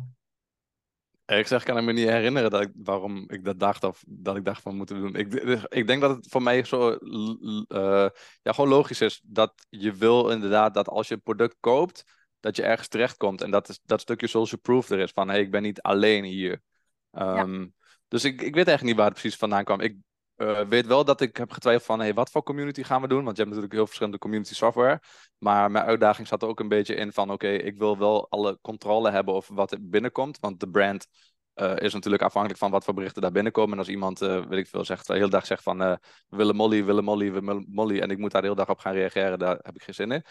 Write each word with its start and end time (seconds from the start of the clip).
Ik 1.37 1.47
zeg, 1.47 1.63
kan 1.63 1.77
ik 1.77 1.83
me 1.83 1.91
niet 1.91 2.07
herinneren 2.07 2.49
dat 2.51 2.61
ik, 2.61 2.71
waarom 2.73 3.23
ik 3.27 3.43
dat 3.43 3.59
dacht 3.59 3.83
of 3.83 4.03
dat 4.07 4.35
ik 4.35 4.45
dacht 4.45 4.61
van 4.61 4.75
moeten 4.75 4.99
doen. 4.99 5.15
Ik, 5.15 5.33
ik 5.67 5.87
denk 5.87 6.01
dat 6.01 6.15
het 6.15 6.27
voor 6.29 6.41
mij 6.41 6.63
zo 6.63 6.97
uh, 7.01 8.07
ja, 8.41 8.53
gewoon 8.53 8.69
logisch 8.69 9.01
is 9.01 9.21
dat 9.23 9.53
je 9.69 9.93
wil 9.93 10.29
inderdaad 10.29 10.73
dat 10.73 10.87
als 10.87 11.07
je 11.07 11.13
een 11.13 11.21
product 11.21 11.55
koopt, 11.59 12.03
dat 12.39 12.55
je 12.55 12.63
ergens 12.63 12.87
terechtkomt 12.87 13.41
en 13.41 13.51
dat, 13.51 13.69
is, 13.69 13.79
dat 13.83 14.01
stukje 14.01 14.27
social 14.27 14.61
proof 14.61 14.89
er 14.89 14.99
is 14.99 15.11
van 15.11 15.29
hey, 15.29 15.39
ik 15.39 15.51
ben 15.51 15.61
niet 15.61 15.81
alleen 15.81 16.23
hier. 16.23 16.61
Um, 17.11 17.73
Dus 18.07 18.23
ik, 18.23 18.41
ik 18.41 18.55
weet 18.55 18.67
eigenlijk 18.67 18.83
niet 18.83 18.95
waar 18.95 19.05
het 19.05 19.19
precies 19.19 19.37
vandaan 19.37 19.63
kwam. 19.63 19.79
Ik 19.79 19.95
uh, 20.41 20.59
weet 20.59 20.85
wel 20.85 21.05
dat 21.05 21.21
ik 21.21 21.37
heb 21.37 21.51
getwijfeld 21.51 21.85
van 21.85 21.99
hey, 21.99 22.13
wat 22.13 22.31
voor 22.31 22.43
community 22.43 22.83
gaan 22.83 23.01
we 23.01 23.07
doen, 23.07 23.23
want 23.23 23.37
je 23.37 23.43
hebt 23.43 23.47
natuurlijk 23.47 23.73
heel 23.73 23.85
verschillende 23.85 24.17
community 24.17 24.53
software. 24.53 25.01
Maar 25.37 25.71
mijn 25.71 25.85
uitdaging 25.85 26.27
zat 26.27 26.41
er 26.41 26.47
ook 26.47 26.59
een 26.59 26.67
beetje 26.67 26.95
in 26.95 27.13
van 27.13 27.31
oké, 27.31 27.47
ik 27.47 27.77
wil 27.77 27.97
wel 27.97 28.29
alle 28.29 28.59
controle 28.61 29.11
hebben 29.11 29.33
over 29.33 29.55
wat 29.55 29.71
er 29.71 29.89
binnenkomt, 29.89 30.39
want 30.39 30.59
de 30.59 30.69
brand 30.69 31.07
uh, 31.55 31.77
is 31.77 31.93
natuurlijk 31.93 32.23
afhankelijk 32.23 32.59
van 32.59 32.71
wat 32.71 32.83
voor 32.83 32.93
berichten 32.93 33.21
daar 33.21 33.31
binnenkomen. 33.31 33.71
En 33.71 33.77
als 33.77 33.87
iemand, 33.87 34.21
uh, 34.21 34.45
weet 34.45 34.59
ik 34.59 34.67
veel, 34.67 34.85
zegt, 34.85 35.07
de 35.07 35.13
hele 35.13 35.29
dag 35.29 35.45
zegt 35.45 35.63
van 35.63 35.77
we 35.77 35.99
willen 36.29 36.55
Molly, 36.55 36.79
we 36.79 36.85
willen 36.85 37.03
Molly, 37.03 37.31
we 37.31 37.39
willen 37.39 37.65
Molly. 37.69 37.99
En 37.99 38.09
ik 38.09 38.17
moet 38.17 38.31
daar 38.31 38.41
de 38.41 38.47
hele 38.47 38.59
dag 38.59 38.69
op 38.69 38.79
gaan 38.79 38.93
reageren, 38.93 39.39
daar 39.39 39.59
heb 39.61 39.75
ik 39.75 39.83
geen 39.83 39.93
zin 39.93 40.11
in. 40.11 40.23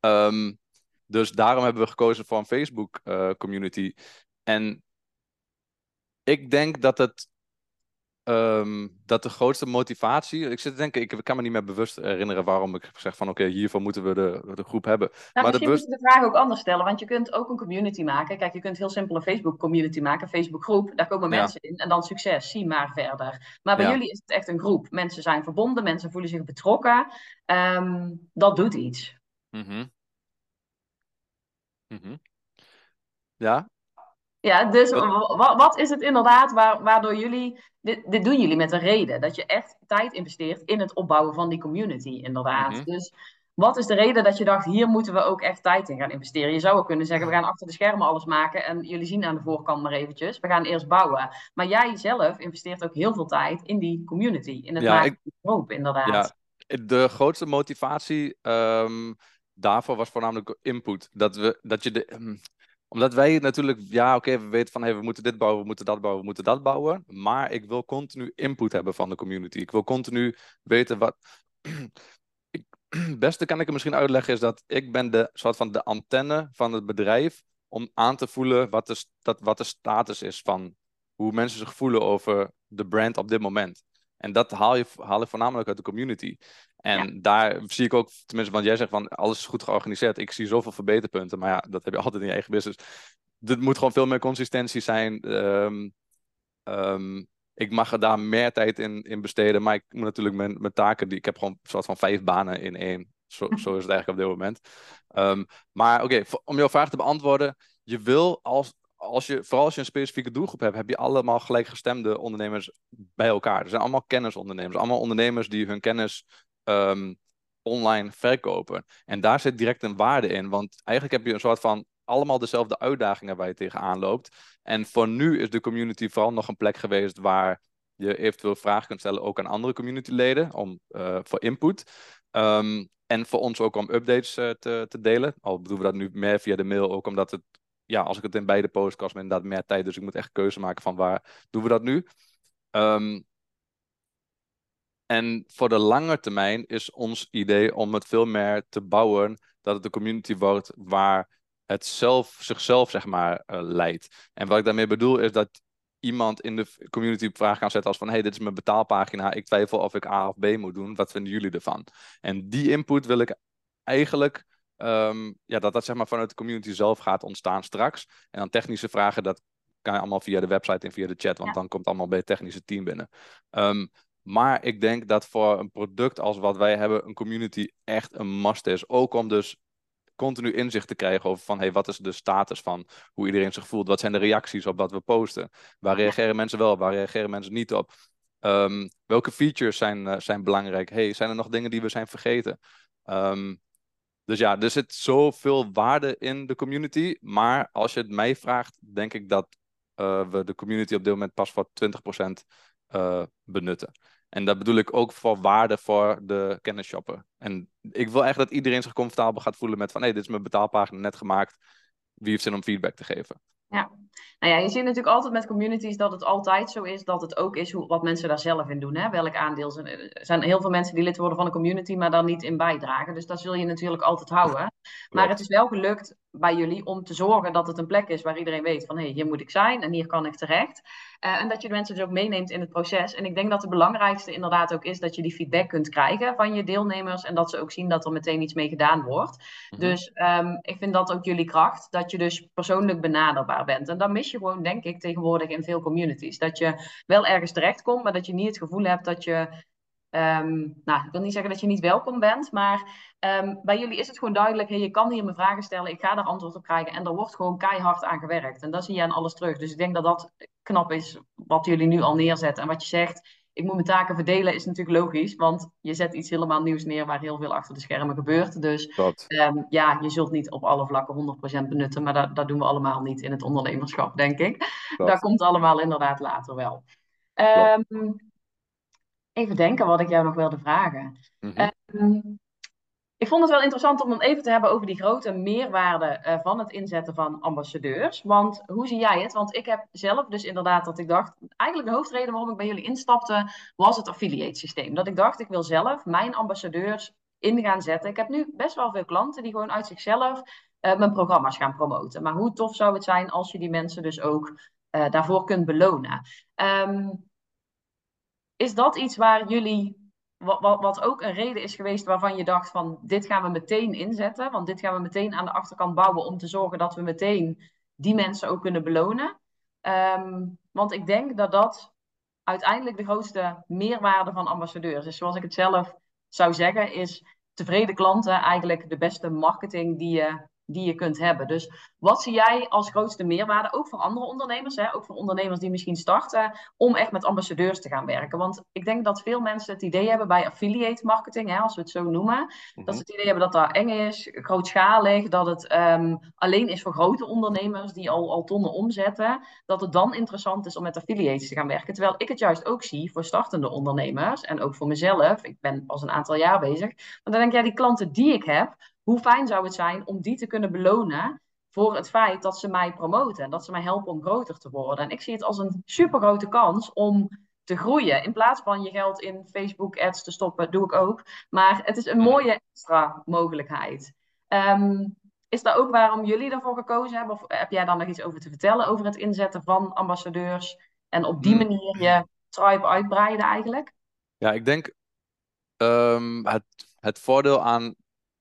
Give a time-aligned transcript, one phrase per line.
[0.00, 0.58] Um,
[1.06, 3.00] dus daarom hebben we gekozen voor een Facebook
[3.38, 3.92] community.
[4.42, 4.82] En
[6.22, 7.28] ik denk dat het
[8.28, 10.48] Um, dat de grootste motivatie.
[10.48, 13.28] Ik zit te denken, ik kan me niet meer bewust herinneren waarom ik zeg van
[13.28, 15.08] oké, hiervoor moeten we de, de groep hebben.
[15.10, 17.56] Nou, maar misschien moet je de vraag ook anders stellen, want je kunt ook een
[17.56, 18.38] community maken.
[18.38, 20.92] Kijk, je kunt heel simpel een Facebook community maken, een Facebook groep.
[20.94, 23.58] Daar komen mensen in en dan succes, zie maar verder.
[23.62, 24.86] Maar bij jullie is het echt een groep.
[24.90, 27.06] Mensen zijn verbonden, mensen voelen zich betrokken.
[27.46, 29.16] Um, dat doet iets.
[29.50, 29.94] Mm -hmm.
[33.36, 33.68] Ja,
[34.46, 37.64] ja, dus wat, wat is het inderdaad waardoor jullie.
[37.80, 39.20] Dit, dit doen jullie met een reden.
[39.20, 42.72] Dat je echt tijd investeert in het opbouwen van die community, inderdaad.
[42.72, 42.84] Mhm.
[42.84, 43.12] Dus
[43.54, 46.10] wat is de reden dat je dacht, hier moeten we ook echt tijd in gaan
[46.10, 46.52] investeren?
[46.52, 49.24] Je zou ook kunnen zeggen, we gaan achter de schermen alles maken en jullie zien
[49.24, 50.38] aan de voorkant maar eventjes.
[50.38, 51.30] We gaan eerst bouwen.
[51.54, 55.18] Maar jij zelf investeert ook heel veel tijd in die community, in het maken van
[55.22, 56.34] die groep, inderdaad.
[56.66, 59.16] Ja, de grootste motivatie um,
[59.54, 61.10] daarvoor was voornamelijk input.
[61.12, 62.36] Dat, we, dat je de, ehm,
[62.88, 65.84] omdat wij natuurlijk, ja, oké, we weten van hey, we moeten dit bouwen, we moeten
[65.84, 67.04] dat bouwen, we moeten dat bouwen.
[67.06, 69.58] Maar ik wil continu input hebben van de community.
[69.58, 71.16] Ik wil continu weten wat.
[72.88, 75.84] Het beste kan ik er misschien uitleggen is dat ik ben de soort van de
[75.84, 80.40] antenne van het bedrijf om aan te voelen wat de, dat, wat de status is
[80.40, 80.74] van
[81.14, 83.82] hoe mensen zich voelen over de brand op dit moment.
[84.16, 86.36] En dat haal je, haal je voornamelijk uit de community.
[86.76, 90.18] En daar zie ik ook, tenminste, want jij zegt van alles is goed georganiseerd.
[90.18, 92.84] Ik zie zoveel verbeterpunten, maar ja, dat heb je altijd in je eigen business.
[93.40, 95.32] Er moet gewoon veel meer consistentie zijn.
[95.32, 95.94] Um,
[96.64, 100.60] um, ik mag er daar meer tijd in, in besteden, maar ik moet natuurlijk mijn,
[100.60, 103.14] mijn taken, die, ik heb gewoon een soort van vijf banen in één.
[103.26, 104.60] Zo, zo is het eigenlijk op dit moment.
[105.14, 109.64] Um, maar oké, okay, om jouw vraag te beantwoorden, je wil als, als je, vooral
[109.64, 113.62] als je een specifieke doelgroep hebt, heb je allemaal gelijkgestemde ondernemers bij elkaar.
[113.62, 116.26] Er zijn allemaal kennisondernemers, allemaal ondernemers die hun kennis
[116.64, 117.14] ehm,
[117.62, 118.84] online verkopen.
[119.04, 122.38] En daar zit direct een waarde in, want eigenlijk heb je een soort van allemaal
[122.38, 124.36] dezelfde uitdagingen waar je tegenaan loopt.
[124.62, 127.60] En voor nu is de community vooral nog een plek geweest waar
[127.94, 131.84] je eventueel vragen kunt stellen ook aan andere communityleden om, uh, voor input.
[132.30, 135.34] Ehm, en voor ons ook om updates uh, te, te delen.
[135.40, 137.40] Al doen we dat nu meer via de mail, ook omdat het,
[137.86, 139.84] ja, als ik het in beide me inderdaad meer tijd.
[139.84, 142.06] Dus ik moet echt keuze maken van waar doen we dat nu.
[142.70, 143.24] Um,
[145.06, 149.74] en voor de lange termijn is ons idee om het veel meer te bouwen dat
[149.74, 151.28] het een community wordt waar
[151.66, 154.30] het zelf, zichzelf zeg maar uh, leidt.
[154.34, 155.60] En wat ik daarmee bedoel is dat
[156.00, 159.46] iemand in de community vraag kan zetten als van hey, dit is mijn betaalpagina, ik
[159.46, 161.86] twijfel of ik A of B moet doen, wat vinden jullie ervan?
[162.20, 163.34] En die input wil ik
[163.84, 164.44] eigenlijk,
[164.76, 168.06] um, ja, dat dat zeg maar vanuit de community zelf gaat ontstaan straks.
[168.30, 169.40] En dan technische vragen, dat
[169.82, 172.08] kan je allemaal via de website en via de chat, want dan komt het allemaal
[172.08, 173.08] bij het technische team binnen.
[173.50, 173.90] Um,
[174.22, 178.40] maar ik denk dat voor een product als wat wij hebben, een community echt een
[178.40, 178.88] must is.
[178.88, 179.56] Ook om dus
[180.16, 183.66] continu inzicht te krijgen over van hey, wat is de status van hoe iedereen zich
[183.66, 183.88] voelt?
[183.88, 185.50] Wat zijn de reacties op wat we posten?
[185.78, 186.78] Waar reageren mensen wel op?
[186.78, 187.92] Waar reageren mensen niet op?
[188.40, 190.90] Um, welke features zijn, uh, zijn belangrijk?
[190.90, 192.58] Hey, zijn er nog dingen die we zijn vergeten?
[193.04, 193.60] Um,
[194.26, 197.16] dus ja, er zit zoveel waarde in de community.
[197.20, 199.56] Maar als je het mij vraagt, denk ik dat
[199.96, 201.68] uh, we de community op dit moment pas voor
[202.18, 202.30] 20%
[202.94, 203.92] uh, benutten.
[204.28, 207.24] En dat bedoel ik ook voor waarde voor de kennisshopper.
[207.38, 210.28] En ik wil echt dat iedereen zich comfortabel gaat voelen met van hé, dit is
[210.28, 211.56] mijn betaalpagina net gemaakt.
[212.14, 213.40] Wie heeft zin om feedback te geven?
[213.68, 213.90] Ja,
[214.38, 217.36] nou ja, je ziet natuurlijk altijd met communities dat het altijd zo is dat het
[217.36, 218.96] ook is hoe, wat mensen daar zelf in doen.
[218.96, 219.10] Hè?
[219.10, 219.86] Welk aandeel zijn.
[219.86, 222.56] Er zijn heel veel mensen die lid worden van een community, maar daar niet in
[222.56, 223.14] bijdragen.
[223.14, 224.72] Dus dat zul je natuurlijk altijd houden.
[225.10, 228.22] Maar het is wel gelukt bij jullie om te zorgen dat het een plek is
[228.22, 230.82] waar iedereen weet van hé, hey, hier moet ik zijn en hier kan ik terecht.
[231.24, 233.14] Uh, en dat je de mensen dus ook meeneemt in het proces.
[233.14, 236.34] En ik denk dat het belangrijkste inderdaad ook is dat je die feedback kunt krijgen
[236.36, 237.22] van je deelnemers.
[237.22, 239.36] En dat ze ook zien dat er meteen iets mee gedaan wordt.
[239.38, 239.88] Mm -hmm.
[239.88, 243.88] Dus um, ik vind dat ook jullie kracht, dat je dus persoonlijk benaderbaar bent.
[243.88, 246.38] En dan mis je gewoon, denk ik, tegenwoordig in veel communities.
[246.38, 246.74] Dat je
[247.06, 249.64] wel ergens terechtkomt, maar dat je niet het gevoel hebt dat je
[250.10, 252.88] Um, nou, ik wil niet zeggen dat je niet welkom bent, maar
[253.20, 256.00] um, bij jullie is het gewoon duidelijk: hey, je kan hier mijn vragen stellen, ik
[256.00, 258.62] ga daar antwoord op krijgen en er wordt gewoon keihard aan gewerkt.
[258.62, 259.58] En dat zie je aan alles terug.
[259.58, 262.62] Dus ik denk dat dat knap is wat jullie nu al neerzetten.
[262.62, 266.14] En wat je zegt, ik moet mijn taken verdelen, is natuurlijk logisch, want je zet
[266.14, 268.62] iets helemaal nieuws neer waar heel veel achter de schermen gebeurt.
[268.62, 272.58] Dus um, ja, je zult niet op alle vlakken 100% benutten, maar dat, dat doen
[272.58, 274.58] we allemaal niet in het ondernemerschap, denk ik.
[274.96, 276.82] Dat, dat komt allemaal inderdaad later wel.
[279.32, 281.16] Even denken wat ik jou nog wilde vragen.
[281.40, 281.70] Mm -hmm.
[281.86, 282.38] um,
[283.16, 286.38] ik vond het wel interessant om dan even te hebben over die grote meerwaarde uh,
[286.42, 288.22] van het inzetten van ambassadeurs.
[288.22, 289.32] Want hoe zie jij het?
[289.32, 292.66] Want ik heb zelf dus inderdaad dat ik dacht, eigenlijk de hoofdreden waarom ik bij
[292.66, 294.94] jullie instapte, was het affiliate systeem.
[294.94, 298.10] Dat ik dacht, ik wil zelf mijn ambassadeurs in gaan zetten.
[298.10, 300.42] Ik heb nu best wel veel klanten die gewoon uit zichzelf
[300.80, 302.22] uh, mijn programma's gaan promoten.
[302.22, 305.64] Maar hoe tof zou het zijn als je die mensen dus ook uh, daarvoor kunt
[305.64, 306.22] belonen?
[306.54, 307.24] Um,
[308.56, 310.05] is dat iets waar jullie,
[310.36, 313.48] wat, wat, wat, ook een reden is geweest waarvan je dacht van dit gaan we
[313.48, 316.94] meteen inzetten, want dit gaan we meteen aan de achterkant bouwen om te zorgen dat
[316.94, 319.38] we meteen die mensen ook kunnen belonen?
[319.82, 321.92] Um, want ik denk dat dat
[322.42, 325.16] uiteindelijk de grootste meerwaarde van ambassadeurs is.
[325.16, 325.94] Zoals ik het zelf
[326.28, 331.46] zou zeggen, is tevreden klanten eigenlijk de beste marketing die je die je kunt hebben.
[331.46, 335.60] Dus wat zie jij als grootste meerwaarde, ook voor andere ondernemers, hè, ook voor ondernemers
[335.60, 338.38] die misschien starten, om echt met ambassadeurs te gaan werken?
[338.38, 341.80] Want ik denk dat veel mensen het idee hebben bij affiliate marketing, hè, als we
[341.80, 345.72] het zo noemen, dat ze het idee hebben dat dat eng is, grootschalig, dat het
[345.72, 350.66] um, alleen is voor grote ondernemers die al, al tonnen omzetten, dat het dan interessant
[350.66, 351.94] is om met affiliates te gaan werken.
[351.94, 355.42] Terwijl ik het juist ook zie voor startende ondernemers en ook voor mezelf.
[355.42, 356.88] Ik ben pas een aantal jaar bezig.
[356.96, 360.06] Maar dan denk ik, ja, die klanten die ik heb, hoe fijn zou het zijn
[360.06, 363.70] om die te kunnen belonen voor het feit dat ze mij promoten en dat ze
[363.70, 365.04] mij helpen om groter te worden.
[365.04, 367.28] En ik zie het als een super grote kans om
[367.64, 368.22] te groeien.
[368.22, 371.22] In plaats van je geld in Facebook ads te stoppen, doe ik ook.
[371.50, 374.12] Maar het is een mooie extra mogelijkheid.
[374.48, 375.16] Um,
[375.48, 377.34] is dat ook waarom jullie ervoor gekozen hebben?
[377.34, 380.76] Of heb jij dan nog iets over te vertellen over het inzetten van ambassadeurs
[381.08, 383.92] en op die manier je tribe uitbreiden eigenlijk?
[384.36, 384.94] Ja, ik denk
[385.76, 386.64] um, het,
[387.00, 387.94] het voordeel aan